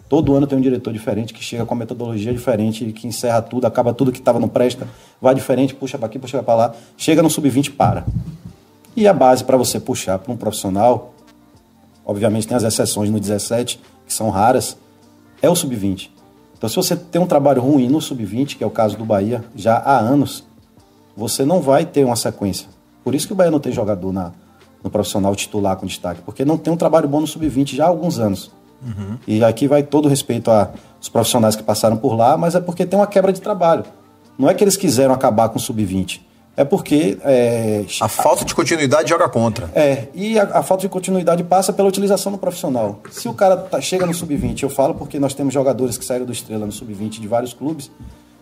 Todo 0.10 0.36
ano 0.36 0.46
tem 0.46 0.58
um 0.58 0.62
diretor 0.62 0.94
diferente 0.94 1.34
que 1.34 1.44
chega 1.44 1.66
com 1.66 1.74
metodologia 1.74 2.32
diferente, 2.32 2.92
que 2.92 3.08
encerra 3.08 3.42
tudo, 3.42 3.66
acaba 3.66 3.94
tudo 3.94 4.12
que 4.12 4.20
estava 4.20 4.40
no 4.40 4.48
presta, 4.48 4.88
vai 5.22 5.34
diferente, 5.34 5.74
puxa 5.74 5.98
para 5.98 6.08
aqui, 6.08 6.20
puxa 6.20 6.44
para 6.44 6.56
lá, 6.56 6.76
chega 6.98 7.24
no 7.24 7.30
sub-20 7.30 7.76
para. 7.76 8.06
E 8.96 9.08
a 9.08 9.14
base 9.14 9.44
para 9.44 9.58
você 9.58 9.80
puxar 9.80 10.20
para 10.20 10.32
um 10.32 10.38
profissional 10.38 11.14
obviamente 12.06 12.48
tem 12.48 12.56
as 12.56 12.64
exceções 12.64 13.10
no 13.10 13.20
17, 13.20 13.80
que 14.06 14.14
são 14.14 14.30
raras, 14.30 14.78
é 15.42 15.50
o 15.50 15.56
sub-20. 15.56 16.10
Então, 16.58 16.70
se 16.70 16.76
você 16.76 16.96
tem 16.96 17.22
um 17.22 17.28
trabalho 17.28 17.62
ruim 17.62 17.90
no 17.90 18.00
sub-20, 18.02 18.58
que 18.58 18.64
é 18.64 18.68
o 18.68 18.72
caso 18.72 18.98
do 18.98 19.06
Bahia, 19.06 19.44
já 19.56 19.76
há 19.78 19.98
anos, 19.98 20.44
você 21.16 21.44
não 21.46 21.62
vai 21.62 21.86
ter 21.86 22.06
uma 22.06 22.16
sequência. 22.16 22.68
Por 23.04 23.14
isso 23.14 23.28
que 23.28 23.34
o 23.34 23.36
Bahia 23.36 23.52
não 23.52 23.60
tem 23.60 23.72
jogador 23.72 24.14
na, 24.14 24.32
no 24.84 24.90
profissional 24.90 25.36
titular 25.36 25.76
com 25.76 25.86
destaque, 25.86 26.22
porque 26.22 26.46
não 26.46 26.58
tem 26.58 26.72
um 26.74 26.78
trabalho 26.78 27.08
bom 27.08 27.22
no 27.22 27.28
sub-20 27.28 27.76
já 27.76 27.86
há 27.86 27.88
alguns 27.88 28.20
anos. 28.20 28.52
Uhum. 28.86 29.18
E 29.28 29.44
aqui 29.44 29.68
vai 29.68 29.84
todo 29.84 30.08
respeito 30.08 30.52
aos 30.52 31.10
profissionais 31.10 31.56
que 31.56 31.63
passaram 31.63 31.98
por 31.98 32.16
lá, 32.16 32.38
mas 32.38 32.56
é 32.56 32.60
porque 32.60 32.86
tem 32.86 33.00
uma 33.00 33.08
quebra 33.08 33.32
de 33.32 33.42
trabalho. 33.42 33.86
Não 34.38 34.50
é 34.50 34.54
que 34.54 34.63
eles 34.63 34.75
quiseram 34.75 35.13
acabar 35.13 35.50
com 35.50 35.58
o 35.58 35.62
sub-20 35.62 36.22
é 36.56 36.63
porque. 36.63 37.18
É, 37.24 37.84
a 38.00 38.08
falta 38.08 38.46
de 38.46 38.54
continuidade 38.54 39.10
joga 39.10 39.28
contra. 39.28 39.70
É, 39.74 40.08
e 40.13 40.38
a, 40.40 40.44
a, 40.60 40.63
falta 40.63 40.82
de 40.82 40.90
continuidade 40.90 41.44
passa 41.44 41.74
pela 41.74 41.88
utilização 41.88 42.32
do 42.32 42.38
profissional. 42.38 43.00
Se 43.12 43.28
o 43.28 43.34
cara 43.34 43.58
tá, 43.58 43.82
chega 43.82 44.06
no 44.06 44.13
sub-20, 44.13 44.63
eu 44.63 44.70
falo 44.70 44.94
porque 44.94 45.20
nós 45.20 45.34
temos 45.34 45.54
jogadores 45.54 45.98
que 45.98 46.06
saíram 46.06 46.25
do 46.25 46.32
Estrela 46.32 46.66
no 46.66 46.72
sub-20 46.72 47.20
de 47.20 47.28
vários 47.28 47.54
clubes. 47.54 47.90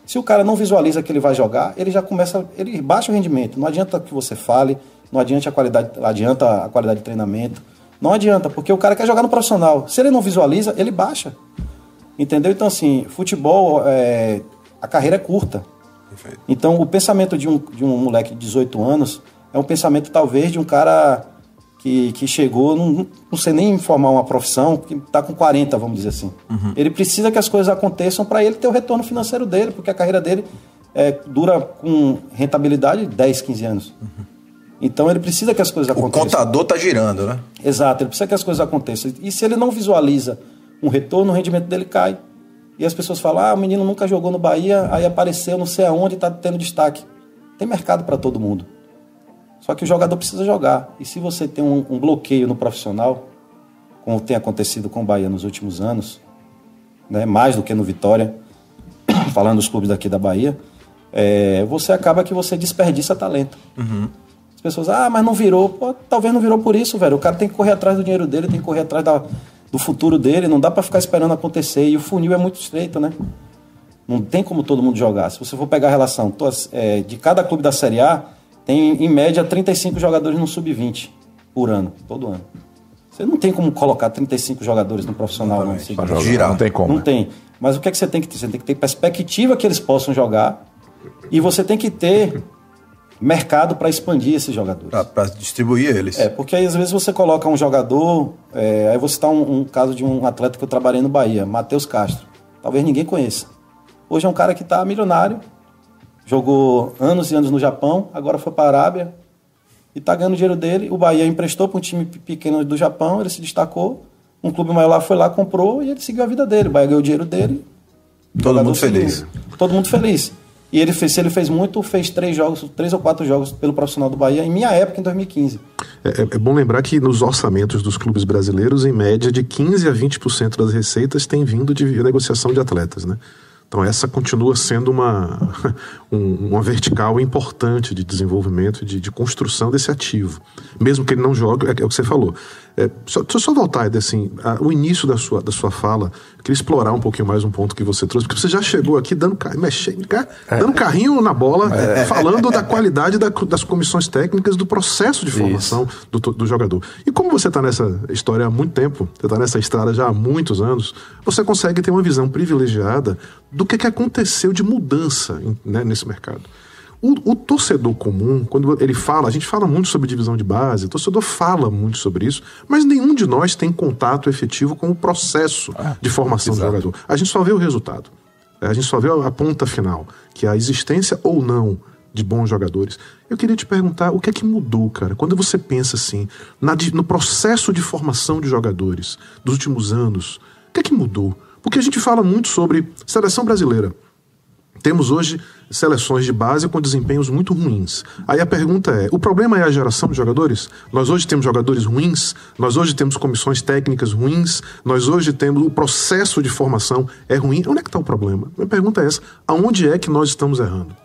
Se 0.06 0.20
o 0.20 0.24
cara 0.24 0.44
não 0.44 0.56
visualiza 0.56 1.02
que 1.02 1.12
ele 1.12 1.22
vai 1.22 1.34
jogar, 1.34 1.74
ele 1.78 1.90
já 1.90 2.02
começa. 2.02 2.46
Ele 2.58 2.82
baixa 2.82 3.12
o 3.12 3.16
rendimento. 3.16 3.58
Não 3.58 3.68
adianta 3.68 3.98
que 4.00 4.14
você 4.14 4.36
fale, 4.36 4.78
não 5.10 5.22
adianta 5.22 5.48
a 5.48 5.52
qualidade, 5.52 5.92
adianta 6.04 6.66
a 6.66 6.70
qualidade 6.70 7.00
de 7.00 7.06
treinamento. 7.06 7.62
Não 8.02 8.12
adianta, 8.12 8.50
porque 8.50 8.74
o 8.74 8.78
cara 8.78 8.96
quer 8.96 9.06
jogar 9.06 9.22
no 9.22 9.30
profissional. 9.30 9.88
Se 9.88 10.02
ele 10.02 10.10
não 10.10 10.22
visualiza, 10.22 10.74
ele 10.76 10.90
baixa. 10.90 11.36
Entendeu? 12.18 12.52
Então, 12.52 12.68
assim, 12.68 13.06
futebol, 13.08 13.84
é, 13.86 14.42
a 14.82 14.88
carreira 14.88 15.18
é 15.18 15.20
curta. 15.20 15.64
Perfeito. 16.10 16.40
Então, 16.48 16.76
o 16.82 16.86
pensamento 16.86 17.38
de 17.38 17.48
um, 17.48 17.58
de 17.58 17.86
um 17.86 17.96
moleque 17.98 18.32
de 18.32 18.40
18 18.40 18.84
anos 18.84 19.22
é 19.54 19.60
um 19.60 19.64
pensamento, 19.64 20.12
talvez, 20.12 20.52
de 20.52 20.60
um 20.60 20.64
cara 20.64 21.26
que, 21.80 22.12
que 22.12 22.28
chegou, 22.28 22.76
não, 22.76 23.08
não 23.32 23.38
sei 23.38 23.54
nem 23.54 23.78
formar 23.78 24.10
uma 24.10 24.24
profissão, 24.24 24.78
que 24.78 24.96
está 24.96 25.22
com 25.22 25.34
40, 25.34 25.78
vamos 25.78 25.98
dizer 25.98 26.10
assim. 26.10 26.32
Uhum. 26.50 26.74
Ele 26.76 26.90
precisa 26.90 27.32
que 27.32 27.40
as 27.40 27.50
coisas 27.50 27.70
aconteçam 27.70 28.26
para 28.26 28.44
ele 28.44 28.56
ter 28.56 28.68
o 28.68 28.72
retorno 28.72 29.04
financeiro 29.04 29.46
dele, 29.46 29.72
porque 29.72 29.90
a 29.90 29.94
carreira 29.94 30.22
dele 30.22 30.44
é, 30.94 31.12
dura 31.26 31.60
com 31.62 32.20
rentabilidade 32.34 33.06
10, 33.06 33.42
15 33.42 33.66
anos. 33.66 33.94
Uhum. 34.02 34.26
Então 34.82 35.10
ele 35.10 35.20
precisa 35.20 35.54
que 35.54 35.62
as 35.62 35.70
coisas 35.70 35.92
aconteçam. 35.92 36.22
O 36.22 36.24
contador 36.26 36.62
está 36.64 36.76
girando, 36.76 37.28
né? 37.28 37.40
Exato, 37.64 38.04
ele 38.04 38.08
precisa 38.10 38.28
que 38.28 38.34
as 38.34 38.44
coisas 38.44 38.60
aconteçam. 38.60 39.14
E 39.22 39.32
se 39.32 39.46
ele 39.46 39.56
não 39.56 39.70
visualiza 39.70 40.40
um 40.82 40.90
retorno, 40.90 41.32
o 41.32 41.36
rendimento 41.36 41.66
dele 41.66 41.86
cai. 41.86 42.18
E 42.80 42.86
as 42.86 42.94
pessoas 42.94 43.20
falam: 43.20 43.44
ah, 43.44 43.54
o 43.54 43.58
menino 43.58 43.84
nunca 43.86 44.08
jogou 44.08 44.32
no 44.32 44.40
Bahia, 44.40 44.90
aí 44.92 45.06
apareceu 45.06 45.58
não 45.58 45.68
sei 45.68 45.86
aonde, 45.86 46.16
está 46.16 46.32
tendo 46.32 46.58
destaque. 46.58 47.04
Tem 47.60 47.68
mercado 47.68 48.04
para 48.04 48.18
todo 48.18 48.40
mundo. 48.40 48.66
Só 49.60 49.76
que 49.76 49.84
o 49.84 49.88
jogador 49.88 50.18
precisa 50.18 50.44
jogar. 50.44 50.96
E 51.00 51.06
se 51.06 51.20
você 51.20 51.48
tem 51.48 51.64
um, 51.64 51.86
um, 51.88 52.00
bloqueio 52.00 52.48
no 52.48 52.56
profissional, 52.56 53.30
como 54.04 54.20
tem 54.20 54.36
acontecido 54.36 54.90
com 54.90 55.02
o 55.02 55.06
Bahia 55.06 55.30
nos 55.30 55.44
últimos 55.44 55.80
anos, 55.80 56.20
né, 57.08 57.28
mais 57.28 57.56
do 57.56 57.62
que 57.62 57.72
no 57.76 57.84
Vitória, 57.84 58.34
falando 59.32 59.58
dos 59.58 59.68
clubes 59.68 59.90
daqui 59.90 60.10
da 60.10 60.18
Bahia, 60.18 60.58
é, 61.14 61.64
você 61.66 61.92
acaba 61.92 62.24
que 62.24 62.34
você 62.34 62.58
desperdiça 62.58 63.16
talento. 63.16 63.56
Uhum. 63.78 64.10
As 64.62 64.76
pessoas, 64.76 64.90
ah, 64.90 65.10
mas 65.10 65.26
não 65.26 65.34
virou. 65.34 65.70
Pô, 65.70 65.92
talvez 66.08 66.32
não 66.32 66.40
virou 66.40 66.60
por 66.60 66.76
isso, 66.76 66.96
velho. 66.96 67.16
O 67.16 67.20
cara 67.20 67.36
tem 67.36 67.50
que 67.50 67.56
correr 67.56 67.72
atrás 67.72 67.98
do 67.98 68.04
dinheiro 68.04 68.28
dele, 68.28 68.48
tem 68.48 68.60
que 68.60 68.64
correr 68.64 68.82
atrás 68.82 69.04
da, 69.04 69.24
do 69.72 69.80
futuro 69.80 70.20
dele. 70.20 70.48
Não 70.48 70.60
dá 70.60 70.70
para 70.70 70.84
ficar 70.84 71.00
esperando 71.00 71.34
acontecer. 71.34 71.90
E 71.90 71.98
o 71.98 72.00
funil 72.00 72.32
é 72.32 72.38
muito 72.38 72.60
estreito, 72.60 73.00
né? 73.00 73.12
Não 74.08 74.22
tem 74.22 74.44
como 74.44 74.62
todo 74.62 74.84
mundo 74.84 74.96
jogar. 74.98 75.32
Se 75.32 75.40
você 75.40 75.58
for 75.58 75.66
pegar 75.66 75.88
a 75.88 75.92
relação 75.92 76.32
é, 76.72 77.02
de 77.02 77.18
cada 77.18 77.44
clube 77.44 77.64
da 77.64 77.72
Série 77.72 78.00
A, 78.00 78.24
tem 78.64 79.04
em 79.04 79.10
média 79.10 79.44
35 79.44 80.00
jogadores 80.00 80.38
no 80.38 80.46
sub-20 80.46 81.10
por 81.56 81.72
ano, 81.72 81.92
todo 82.08 82.28
ano. 82.28 82.42
Você 83.10 83.26
não 83.26 83.38
tem 83.38 83.52
como 83.52 83.72
colocar 83.72 84.12
35 84.12 84.64
jogadores 84.64 85.08
no 85.08 85.14
profissional, 85.14 85.66
não. 85.66 85.72
Assim, 85.72 85.96
girar, 86.22 86.50
não 86.50 86.56
tem 86.56 86.72
como. 86.72 86.88
Não 86.88 86.98
né? 86.98 87.02
tem. 87.02 87.30
Mas 87.60 87.78
o 87.78 87.80
que 87.80 87.90
é 87.90 87.92
que 87.92 87.98
você 87.98 88.06
tem 88.06 88.22
que 88.22 88.28
ter? 88.28 88.38
Você 88.38 88.48
tem 88.48 88.60
que 88.60 88.66
ter 88.66 88.76
perspectiva 88.76 89.58
que 89.58 89.66
eles 89.66 89.80
possam 89.80 90.14
jogar 90.14 90.68
e 91.32 91.40
você 91.40 91.64
tem 91.64 91.78
que 91.78 91.90
ter 91.90 92.44
mercado 93.22 93.76
para 93.76 93.88
expandir 93.88 94.34
esses 94.34 94.54
jogadores. 94.54 95.08
Para 95.10 95.26
distribuir 95.30 95.96
eles. 95.96 96.18
É, 96.18 96.28
porque 96.28 96.56
aí 96.56 96.66
às 96.66 96.76
vezes 96.76 96.92
você 96.92 97.14
coloca 97.14 97.48
um 97.48 97.56
jogador, 97.56 98.34
é, 98.54 98.90
aí 98.90 98.98
você 98.98 99.14
está 99.14 99.30
um, 99.30 99.60
um, 99.60 99.64
caso 99.64 99.94
de 99.94 100.04
um 100.04 100.26
atleta 100.26 100.58
que 100.58 100.64
eu 100.64 100.68
trabalhei 100.68 101.02
no 101.02 101.10
Bahia, 101.10 101.46
Matheus 101.46 101.86
Castro. 101.86 102.26
Talvez 102.64 102.84
ninguém 102.84 103.06
conheça. 103.06 103.46
Hoje 104.10 104.26
é 104.26 104.30
um 104.30 104.34
cara 104.34 104.56
que 104.56 104.64
está 104.64 104.84
milionário, 104.84 105.40
jogou 106.26 106.96
anos 107.00 107.32
e 107.32 107.36
anos 107.36 107.52
no 107.52 107.60
Japão, 107.60 108.10
agora 108.14 108.40
foi 108.40 108.52
para 108.52 108.64
a 108.64 108.68
Arábia 108.80 109.14
e 109.94 110.00
está 110.00 110.16
ganhando 110.16 110.36
dinheiro 110.36 110.56
dele. 110.56 110.90
O 110.90 110.98
Bahia 110.98 111.26
emprestou 111.26 111.68
para 111.68 111.78
um 111.78 111.82
time 111.82 112.06
pequeno 112.06 112.66
do 112.66 112.76
Japão, 112.76 113.22
ele 113.22 113.30
se 113.30 113.40
destacou. 113.40 114.04
Um 114.44 114.52
clube 114.52 114.74
maior 114.74 114.88
lá 114.88 115.00
foi 115.00 115.16
lá, 115.16 115.30
comprou 115.30 115.84
e 115.84 115.92
ele 115.92 116.02
seguiu 116.02 116.24
a 116.24 116.28
vida 116.28 116.48
dele. 116.48 116.70
O 116.70 116.72
Bahia 116.72 116.88
ganhou 116.88 117.00
o 117.00 117.04
dinheiro 117.04 117.26
dele. 117.26 117.64
Todo 118.42 118.64
mundo 118.64 118.76
feliz. 118.76 119.26
Todo 119.58 119.74
mundo 119.74 119.88
feliz. 119.88 120.34
E 120.72 120.80
ele 120.80 120.94
fez, 120.94 121.14
se 121.14 121.20
ele 121.20 121.30
fez 121.30 121.50
muito, 121.50 121.84
fez 121.84 122.10
três 122.10 122.36
jogos, 122.36 122.66
três 122.76 122.94
ou 122.94 123.00
quatro 123.00 123.26
jogos 123.26 123.52
pelo 123.52 123.74
profissional 123.74 124.10
do 124.10 124.16
Bahia 124.16 124.44
em 124.44 124.50
minha 124.50 124.70
época, 124.70 125.02
em 125.02 125.04
2015. 125.04 125.60
É, 126.04 126.10
é, 126.10 126.22
é 126.22 126.38
bom 126.38 126.54
lembrar 126.54 126.82
que 126.82 127.00
nos 127.00 127.22
orçamentos 127.22 127.84
dos 127.84 127.98
clubes 127.98 128.24
brasileiros, 128.24 128.86
em 128.86 128.92
média, 128.92 129.32
de 129.32 129.44
15 129.44 129.88
a 129.88 129.92
20% 129.92 130.58
das 130.58 130.74
receitas 130.74 131.26
tem 131.26 131.44
vindo 131.44 131.74
de 131.74 132.02
negociação 132.02 132.54
de 132.54 132.60
atletas, 132.60 133.04
né? 133.04 133.18
Então 133.72 133.82
essa 133.86 134.06
continua 134.06 134.54
sendo 134.54 134.92
uma, 134.92 135.74
um, 136.12 136.48
uma 136.50 136.62
vertical 136.62 137.22
importante 137.22 137.96
de 137.96 138.04
desenvolvimento, 138.04 138.84
de, 138.84 139.00
de 139.00 139.10
construção 139.10 139.72
desse 139.72 139.90
ativo. 139.90 140.42
Mesmo 140.78 141.06
que 141.06 141.14
ele 141.14 141.22
não 141.22 141.34
jogue, 141.34 141.68
é, 141.68 141.70
é 141.70 141.86
o 141.86 141.88
que 141.88 141.96
você 141.96 142.04
falou. 142.04 142.36
É, 142.82 142.90
só, 143.06 143.22
deixa 143.22 143.38
eu 143.38 143.40
só 143.40 143.54
voltar, 143.54 143.86
Ed, 143.86 143.98
assim, 143.98 144.32
a, 144.44 144.58
o 144.60 144.72
início 144.72 145.08
da 145.08 145.16
sua, 145.16 145.42
da 145.42 145.52
sua 145.52 145.70
fala, 145.70 146.12
eu 146.38 146.44
queria 146.44 146.54
explorar 146.54 146.92
um 146.92 147.00
pouquinho 147.00 147.28
mais 147.28 147.44
um 147.44 147.52
ponto 147.52 147.76
que 147.76 147.84
você 147.84 148.08
trouxe, 148.08 148.28
porque 148.28 148.42
você 148.42 148.48
já 148.48 148.62
chegou 148.62 148.98
aqui 148.98 149.14
dando, 149.14 149.38
mexendo, 149.58 150.08
é. 150.48 150.58
dando 150.58 150.74
carrinho 150.74 151.22
na 151.22 151.34
bola, 151.34 151.76
é. 151.76 152.06
falando 152.06 152.50
da 152.50 152.64
qualidade 152.64 153.20
da, 153.20 153.30
das 153.30 153.64
comissões 153.64 154.08
técnicas, 154.08 154.56
do 154.56 154.66
processo 154.66 155.24
de 155.24 155.32
formação 155.32 155.88
do, 156.12 156.20
do, 156.20 156.48
jogador. 156.48 156.82
E 157.06 157.12
como 157.12 157.30
você 157.30 157.50
está 157.50 157.62
nessa 157.62 158.00
história 158.10 158.48
há 158.48 158.50
muito 158.50 158.74
tempo, 158.74 159.08
você 159.20 159.28
está 159.28 159.38
nessa 159.38 159.60
estrada 159.60 159.94
já 159.94 160.08
há 160.08 160.14
muitos 160.14 160.60
anos, 160.60 160.96
você 161.24 161.44
consegue 161.44 161.82
ter 161.82 161.92
uma 161.92 162.02
visão 162.02 162.28
privilegiada 162.28 163.18
do 163.52 163.64
que, 163.64 163.78
que 163.78 163.86
aconteceu 163.86 164.52
de 164.52 164.64
mudança 164.64 165.40
né, 165.64 165.84
nesse 165.84 166.08
mercado. 166.08 166.42
O, 167.02 167.32
o, 167.32 167.36
torcedor 167.36 167.96
comum, 167.96 168.46
quando 168.46 168.78
ele 168.80 168.94
fala, 168.94 169.28
a 169.28 169.32
gente 169.32 169.46
fala 169.46 169.66
muito 169.66 169.88
sobre 169.88 170.08
divisão 170.08 170.38
de 170.38 170.44
base, 170.44 170.86
o 170.86 170.90
torcedor 170.90 171.22
fala 171.24 171.72
muito 171.72 171.98
sobre 171.98 172.28
isso, 172.28 172.44
mas 172.68 172.86
nenhum 172.86 173.16
de 173.16 173.26
nós 173.26 173.56
tem 173.56 173.72
contato 173.72 174.30
efetivo 174.30 174.76
com 174.76 174.92
o 174.92 174.96
processo 174.96 175.74
ah, 175.76 175.98
de 176.00 176.10
formação 176.12 176.54
exato. 176.54 176.70
do 176.70 176.78
jogador. 176.78 177.00
A 177.08 177.18
gente 177.18 177.30
só 177.30 177.42
vê 177.42 177.52
o 177.52 177.58
resultado. 177.58 178.12
É, 178.62 178.68
a 178.68 178.74
gente 178.74 178.86
só 178.86 179.00
vê 179.00 179.10
a 179.10 179.32
ponta 179.32 179.66
final, 179.66 180.08
que 180.34 180.46
é 180.46 180.50
a 180.50 180.56
existência 180.56 181.20
ou 181.24 181.44
não 181.44 181.80
de 182.14 182.24
bons 182.24 182.50
jogadores. 182.50 183.00
Eu 183.30 183.38
queria 183.38 183.56
te 183.56 183.66
perguntar 183.66 184.12
o 184.12 184.20
que 184.20 184.30
é 184.30 184.34
que 184.34 184.46
mudou, 184.46 184.90
cara, 184.90 185.16
quando 185.16 185.36
você 185.36 185.58
pensa 185.58 185.96
assim, 185.96 186.28
na, 186.60 186.76
no 186.94 187.04
processo 187.04 187.74
de 187.74 187.82
formação 187.82 188.40
de 188.40 188.48
jogadores 188.48 189.18
dos 189.44 189.56
últimos 189.56 189.92
anos, 189.92 190.40
o 190.70 190.74
que 190.74 190.82
é 190.82 190.84
que 190.84 190.94
mudou? 190.94 191.36
Porque 191.62 191.80
a 191.80 191.82
gente 191.82 192.00
fala 192.00 192.22
muito 192.22 192.48
sobre 192.48 192.88
seleção 193.06 193.44
brasileira. 193.44 193.94
Temos 194.82 195.12
hoje 195.12 195.40
seleções 195.70 196.26
de 196.26 196.34
base 196.34 196.68
com 196.68 196.82
desempenhos 196.82 197.30
muito 197.30 197.54
ruins. 197.54 198.04
Aí 198.28 198.40
a 198.40 198.46
pergunta 198.46 198.92
é: 198.92 199.10
o 199.12 199.20
problema 199.20 199.60
é 199.60 199.64
a 199.64 199.72
geração 199.72 200.10
de 200.10 200.16
jogadores? 200.16 200.70
Nós 200.92 201.10
hoje 201.10 201.28
temos 201.28 201.46
jogadores 201.46 201.86
ruins, 201.86 202.34
nós 202.58 202.78
hoje 202.78 202.96
temos 202.96 203.16
comissões 203.16 203.62
técnicas 203.62 204.12
ruins, 204.12 204.62
nós 204.84 205.08
hoje 205.08 205.34
temos 205.34 205.66
o 205.66 205.70
processo 205.70 206.42
de 206.42 206.50
formação 206.50 207.08
é 207.30 207.36
ruim. 207.36 207.64
Onde 207.68 207.80
é 207.80 207.84
que 207.84 207.90
está 207.90 208.00
o 208.00 208.04
problema? 208.04 208.52
Minha 208.58 208.68
pergunta 208.68 209.02
é 209.02 209.06
essa: 209.06 209.22
aonde 209.48 209.88
é 209.88 210.00
que 210.00 210.10
nós 210.10 210.30
estamos 210.30 210.60
errando? 210.60 210.96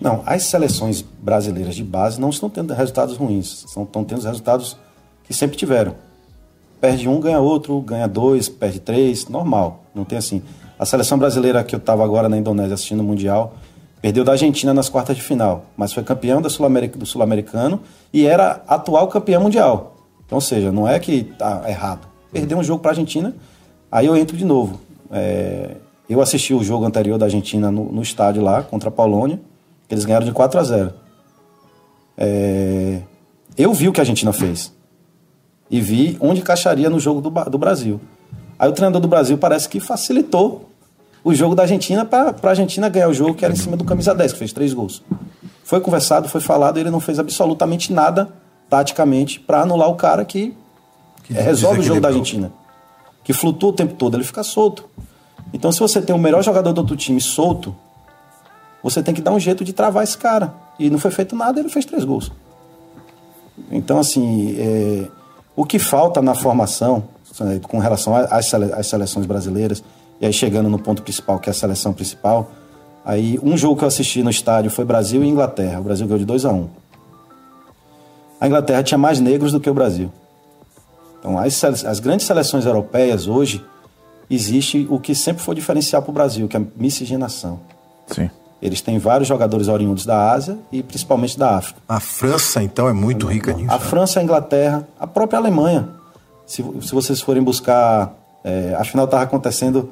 Não, 0.00 0.20
as 0.26 0.44
seleções 0.44 1.00
brasileiras 1.00 1.76
de 1.76 1.84
base 1.84 2.20
não 2.20 2.30
estão 2.30 2.50
tendo 2.50 2.74
resultados 2.74 3.16
ruins, 3.16 3.64
estão, 3.68 3.86
tendo 4.04 4.20
resultados 4.20 4.76
que 5.22 5.32
sempre 5.32 5.56
tiveram. 5.56 5.94
Perde 6.80 7.08
um, 7.08 7.20
ganha 7.20 7.38
outro, 7.38 7.80
ganha 7.80 8.08
dois, 8.08 8.48
perde 8.48 8.80
três, 8.80 9.28
normal, 9.28 9.84
não 9.94 10.04
tem 10.04 10.18
assim. 10.18 10.42
A 10.82 10.84
seleção 10.84 11.16
brasileira 11.16 11.62
que 11.62 11.76
eu 11.76 11.78
estava 11.78 12.02
agora 12.02 12.28
na 12.28 12.36
Indonésia 12.36 12.74
assistindo 12.74 12.98
o 12.98 13.04
Mundial, 13.04 13.54
perdeu 14.00 14.24
da 14.24 14.32
Argentina 14.32 14.74
nas 14.74 14.88
quartas 14.88 15.14
de 15.14 15.22
final, 15.22 15.66
mas 15.76 15.92
foi 15.92 16.02
campeão 16.02 16.42
do 16.42 16.50
Sul-Americano 16.50 17.80
e 18.12 18.26
era 18.26 18.64
atual 18.66 19.06
campeão 19.06 19.42
mundial. 19.42 19.94
Então, 20.26 20.38
ou 20.38 20.40
seja, 20.40 20.72
não 20.72 20.88
é 20.88 20.98
que 20.98 21.22
tá 21.38 21.62
errado. 21.68 22.08
Perdeu 22.32 22.58
um 22.58 22.64
jogo 22.64 22.82
para 22.82 22.90
a 22.90 22.94
Argentina, 22.94 23.32
aí 23.92 24.06
eu 24.06 24.16
entro 24.16 24.36
de 24.36 24.44
novo. 24.44 24.80
É, 25.12 25.76
eu 26.10 26.20
assisti 26.20 26.52
o 26.52 26.64
jogo 26.64 26.84
anterior 26.84 27.16
da 27.16 27.26
Argentina 27.26 27.70
no, 27.70 27.84
no, 27.92 28.02
estádio 28.02 28.42
lá, 28.42 28.64
contra 28.64 28.88
a 28.88 28.92
Polônia, 28.92 29.38
que 29.86 29.94
eles 29.94 30.04
ganharam 30.04 30.26
de 30.26 30.32
4 30.32 30.58
a 30.58 30.64
0. 30.64 30.92
É, 32.18 32.98
eu 33.56 33.72
vi 33.72 33.88
o 33.88 33.92
que 33.92 34.00
a 34.00 34.02
Argentina 34.02 34.32
fez. 34.32 34.72
E 35.70 35.80
vi 35.80 36.16
onde 36.20 36.40
encaixaria 36.40 36.90
no 36.90 36.98
jogo 36.98 37.20
do, 37.20 37.30
do 37.30 37.56
Brasil. 37.56 38.00
Aí 38.58 38.68
o 38.68 38.72
treinador 38.72 39.00
do 39.00 39.06
Brasil 39.06 39.38
parece 39.38 39.68
que 39.68 39.78
facilitou 39.78 40.71
o 41.24 41.34
jogo 41.34 41.54
da 41.54 41.62
Argentina 41.62 42.04
para 42.04 42.34
a 42.42 42.48
Argentina 42.48 42.88
ganhar 42.88 43.08
o 43.08 43.14
jogo 43.14 43.34
que 43.34 43.44
era 43.44 43.54
em 43.54 43.56
cima 43.56 43.76
do 43.76 43.84
camisa 43.84 44.14
10, 44.14 44.32
que 44.32 44.38
fez 44.38 44.52
três 44.52 44.74
gols. 44.74 45.02
Foi 45.64 45.80
conversado, 45.80 46.28
foi 46.28 46.40
falado, 46.40 46.78
ele 46.78 46.90
não 46.90 47.00
fez 47.00 47.18
absolutamente 47.18 47.92
nada 47.92 48.28
taticamente 48.68 49.38
para 49.38 49.62
anular 49.62 49.88
o 49.88 49.94
cara 49.94 50.24
que, 50.24 50.56
que 51.24 51.32
resolve 51.32 51.80
o 51.80 51.82
jogo 51.82 52.00
da 52.00 52.08
Argentina. 52.08 52.52
Que 53.22 53.32
flutua 53.32 53.70
o 53.70 53.72
tempo 53.72 53.94
todo, 53.94 54.16
ele 54.16 54.24
fica 54.24 54.42
solto. 54.42 54.88
Então, 55.52 55.70
se 55.70 55.78
você 55.78 56.00
tem 56.00 56.14
o 56.14 56.18
melhor 56.18 56.42
jogador 56.42 56.72
do 56.72 56.78
outro 56.78 56.96
time 56.96 57.20
solto, 57.20 57.74
você 58.82 59.02
tem 59.02 59.14
que 59.14 59.20
dar 59.20 59.32
um 59.32 59.38
jeito 59.38 59.64
de 59.64 59.72
travar 59.72 60.02
esse 60.02 60.18
cara. 60.18 60.52
E 60.78 60.90
não 60.90 60.98
foi 60.98 61.10
feito 61.10 61.36
nada, 61.36 61.60
ele 61.60 61.68
fez 61.68 61.84
três 61.84 62.04
gols. 62.04 62.32
Então, 63.70 63.98
assim, 63.98 64.56
é, 64.58 65.08
o 65.54 65.64
que 65.64 65.78
falta 65.78 66.20
na 66.20 66.34
formação, 66.34 67.04
com 67.62 67.78
relação 67.78 68.14
às 68.16 68.46
seleções 68.86 69.26
brasileiras, 69.26 69.82
e 70.22 70.26
aí 70.26 70.32
chegando 70.32 70.68
no 70.68 70.78
ponto 70.78 71.02
principal, 71.02 71.40
que 71.40 71.50
é 71.50 71.52
a 71.52 71.54
seleção 71.54 71.92
principal, 71.92 72.52
aí 73.04 73.40
um 73.42 73.56
jogo 73.56 73.76
que 73.76 73.82
eu 73.82 73.88
assisti 73.88 74.22
no 74.22 74.30
estádio 74.30 74.70
foi 74.70 74.84
Brasil 74.84 75.24
e 75.24 75.28
Inglaterra. 75.28 75.80
O 75.80 75.82
Brasil 75.82 76.06
ganhou 76.06 76.20
de 76.20 76.24
2 76.24 76.44
a 76.44 76.50
1 76.50 76.54
um. 76.54 76.68
A 78.40 78.46
Inglaterra 78.46 78.84
tinha 78.84 78.98
mais 78.98 79.18
negros 79.18 79.50
do 79.50 79.58
que 79.58 79.68
o 79.68 79.74
Brasil. 79.74 80.12
Então, 81.18 81.36
as, 81.36 81.62
as 81.84 81.98
grandes 81.98 82.24
seleções 82.24 82.64
europeias 82.64 83.26
hoje, 83.26 83.64
existe 84.30 84.86
o 84.88 85.00
que 85.00 85.12
sempre 85.12 85.42
foi 85.42 85.56
diferencial 85.56 86.02
para 86.02 86.10
o 86.10 86.14
Brasil, 86.14 86.46
que 86.46 86.56
é 86.56 86.60
a 86.60 86.64
miscigenação. 86.76 87.58
Sim. 88.06 88.30
Eles 88.60 88.80
têm 88.80 89.00
vários 89.00 89.26
jogadores 89.26 89.66
oriundos 89.66 90.06
da 90.06 90.30
Ásia 90.30 90.56
e 90.70 90.84
principalmente 90.84 91.36
da 91.36 91.56
África. 91.56 91.80
A 91.88 91.98
França, 91.98 92.62
então, 92.62 92.88
é 92.88 92.92
muito 92.92 93.26
rica 93.26 93.52
nisso. 93.52 93.72
A 93.72 93.78
né? 93.78 93.80
França, 93.80 94.20
a 94.20 94.22
Inglaterra, 94.22 94.86
a 95.00 95.06
própria 95.06 95.40
Alemanha. 95.40 95.88
Se, 96.46 96.64
se 96.80 96.92
vocês 96.92 97.20
forem 97.20 97.42
buscar. 97.42 98.14
É, 98.44 98.74
a 98.76 98.82
final 98.82 99.04
estava 99.04 99.22
acontecendo 99.22 99.88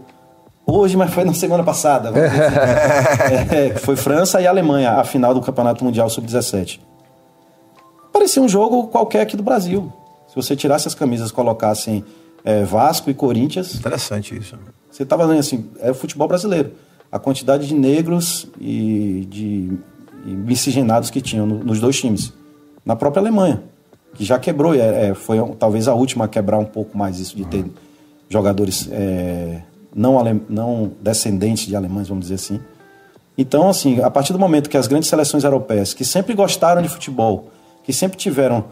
hoje, 0.72 0.96
mas 0.96 1.12
foi 1.12 1.24
na 1.24 1.34
semana 1.34 1.62
passada. 1.62 2.10
Assim. 2.10 2.18
é, 3.54 3.74
foi 3.76 3.96
França 3.96 4.40
e 4.40 4.46
Alemanha, 4.46 4.92
a 4.92 5.04
final 5.04 5.34
do 5.34 5.40
Campeonato 5.40 5.84
Mundial 5.84 6.08
Sub-17. 6.08 6.80
Parecia 8.12 8.42
um 8.42 8.48
jogo 8.48 8.88
qualquer 8.88 9.22
aqui 9.22 9.36
do 9.36 9.42
Brasil. 9.42 9.92
Se 10.28 10.36
você 10.36 10.54
tirasse 10.54 10.86
as 10.86 10.94
camisas 10.94 11.30
e 11.30 11.32
colocassem 11.32 12.04
é, 12.44 12.64
Vasco 12.64 13.10
e 13.10 13.14
Corinthians. 13.14 13.74
Interessante 13.74 14.36
isso. 14.36 14.58
Você 14.90 15.02
estava 15.02 15.26
vendo 15.26 15.40
assim, 15.40 15.70
é 15.80 15.90
o 15.90 15.94
futebol 15.94 16.28
brasileiro. 16.28 16.72
A 17.10 17.18
quantidade 17.18 17.66
de 17.66 17.74
negros 17.74 18.46
e 18.60 19.26
de 19.28 19.78
e 20.24 20.30
miscigenados 20.30 21.10
que 21.10 21.20
tinham 21.20 21.46
no, 21.46 21.64
nos 21.64 21.80
dois 21.80 21.98
times. 21.98 22.32
Na 22.84 22.94
própria 22.96 23.20
Alemanha, 23.20 23.62
que 24.14 24.24
já 24.24 24.38
quebrou, 24.38 24.74
é, 24.74 25.08
é, 25.08 25.14
foi 25.14 25.38
talvez 25.58 25.88
a 25.88 25.94
última 25.94 26.26
a 26.26 26.28
quebrar 26.28 26.58
um 26.58 26.64
pouco 26.64 26.96
mais 26.96 27.18
isso 27.18 27.36
de 27.36 27.44
ter 27.44 27.64
jogadores 28.28 28.88
é, 28.90 29.62
não, 29.94 30.18
ale, 30.18 30.40
não 30.48 30.92
descendentes 31.00 31.66
de 31.66 31.76
alemães, 31.76 32.08
vamos 32.08 32.24
dizer 32.24 32.34
assim. 32.34 32.60
Então, 33.36 33.68
assim, 33.68 34.00
a 34.00 34.10
partir 34.10 34.32
do 34.32 34.38
momento 34.38 34.68
que 34.68 34.76
as 34.76 34.86
grandes 34.86 35.08
seleções 35.08 35.44
europeias, 35.44 35.94
que 35.94 36.04
sempre 36.04 36.34
gostaram 36.34 36.82
de 36.82 36.88
futebol, 36.88 37.48
que 37.82 37.92
sempre 37.92 38.18
tiveram 38.18 38.64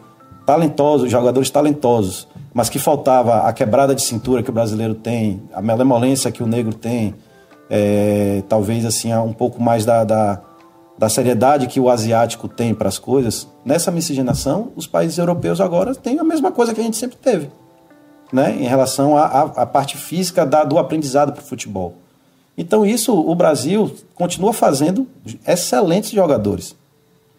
talentosos, 0.44 1.11
jogadores 1.11 1.50
talentosos, 1.50 2.28
mas 2.54 2.68
que 2.68 2.78
faltava 2.78 3.40
a 3.40 3.52
quebrada 3.52 3.94
de 3.94 4.02
cintura 4.02 4.42
que 4.42 4.50
o 4.50 4.52
brasileiro 4.52 4.94
tem, 4.94 5.42
a 5.52 5.61
malemolência 5.61 6.31
que 6.31 6.42
o 6.42 6.46
negro 6.46 6.74
tem, 6.74 7.14
é, 7.70 8.42
talvez 8.48 8.85
assim 8.85 9.12
um 9.14 9.33
pouco 9.33 9.62
mais 9.62 9.85
da, 9.85 10.04
da, 10.04 10.40
da 10.96 11.09
seriedade 11.09 11.66
que 11.66 11.78
o 11.78 11.90
asiático 11.90 12.48
tem 12.48 12.74
para 12.74 12.88
as 12.88 12.98
coisas. 12.98 13.46
Nessa 13.64 13.90
miscigenação, 13.90 14.72
os 14.74 14.87
países 14.87 15.18
europeus 15.18 15.61
agora 15.61 15.94
têm 15.94 16.18
a 16.18 16.24
mesma 16.24 16.50
coisa 16.50 16.74
que 16.74 16.81
a 16.81 16.85
gente 16.85 16.96
sempre 16.96 17.16
teve, 17.16 17.50
né, 18.32 18.56
em 18.58 18.66
relação 18.66 19.16
à 19.16 19.64
parte 19.66 19.96
física 19.96 20.44
da, 20.44 20.64
do 20.64 20.78
aprendizado 20.78 21.32
para 21.32 21.42
o 21.42 21.44
futebol. 21.44 21.96
Então 22.56 22.84
isso 22.84 23.14
o 23.14 23.34
Brasil 23.36 23.94
continua 24.16 24.52
fazendo 24.52 25.06
excelentes 25.46 26.10
jogadores, 26.10 26.74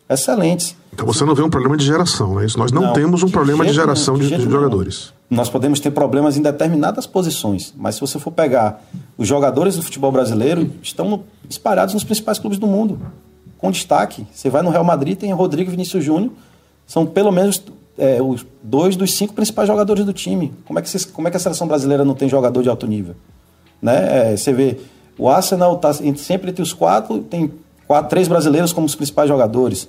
excelentes. 0.10 0.78
Então 0.94 1.06
você 1.06 1.26
não 1.26 1.36
vê 1.36 1.42
um 1.42 1.50
problema 1.50 1.76
de 1.76 1.86
geração, 1.86 2.36
né? 2.36 2.46
Isso 2.46 2.58
nós 2.58 2.72
não, 2.72 2.84
não 2.84 2.94
temos 2.94 3.22
um 3.22 3.30
problema 3.30 3.66
de 3.66 3.74
geração 3.74 4.18
de, 4.18 4.28
de, 4.30 4.42
jogadores. 4.42 5.14
Nós 5.30 5.50
podemos 5.50 5.80
ter 5.82 5.92
problemas 5.92 6.38
em 6.38 6.42
determinadas 6.42 7.06
posições, 7.06 7.74
mas 7.78 7.96
se 7.96 8.02
você 8.02 8.18
for 8.18 8.32
pegar 8.32 8.82
os 9.18 9.28
jogadores 9.28 9.76
do 9.76 9.84
futebol 9.84 10.12
brasileiro, 10.12 10.72
estão 10.82 11.24
espalhados 11.50 11.94
nos 11.94 12.04
principais 12.04 12.40
clubes 12.40 12.58
do 12.58 12.66
mundo, 12.66 13.00
com 13.58 13.70
destaque. 13.70 14.26
Você 14.34 14.50
vai 14.50 14.62
no 14.62 14.70
Real 14.70 14.84
Madrid, 14.86 15.18
tem 15.18 15.32
Rodrigo 15.34 15.70
Vinícius 15.70 16.04
Júnior, 16.04 16.32
são 16.88 17.06
pelo 17.06 17.32
menos 17.32 17.62
é, 18.00 18.22
os 18.22 18.46
dois 18.64 18.96
dos 18.96 19.14
cinco 19.14 19.34
principais 19.34 19.68
jogadores 19.68 20.06
do 20.06 20.14
time. 20.14 20.54
Como 20.66 20.80
é 20.80 20.82
que, 20.82 21.08
como 21.08 21.28
é 21.28 21.32
que 21.32 21.38
a 21.38 21.40
seleção 21.40 21.68
brasileira 21.68 22.06
não 22.06 22.16
tem 22.16 22.30
jogador 22.30 22.64
de 22.64 22.70
alto 22.70 22.88
nível? 22.88 23.16
Né? 23.82 24.32
É, 24.32 24.38
você 24.38 24.54
vê, 24.54 24.78
o 25.18 25.30
Arsenal 25.30 25.76
está 25.76 25.94
sempre 25.94 26.50
entre 26.50 26.62
os 26.62 26.74
quatro, 26.74 27.20
tem 27.20 27.52
quatro, 27.86 28.10
três 28.10 28.28
brasileiros 28.28 28.72
como 28.72 28.88
os 28.88 28.96
principais 28.96 29.28
jogadores. 29.28 29.88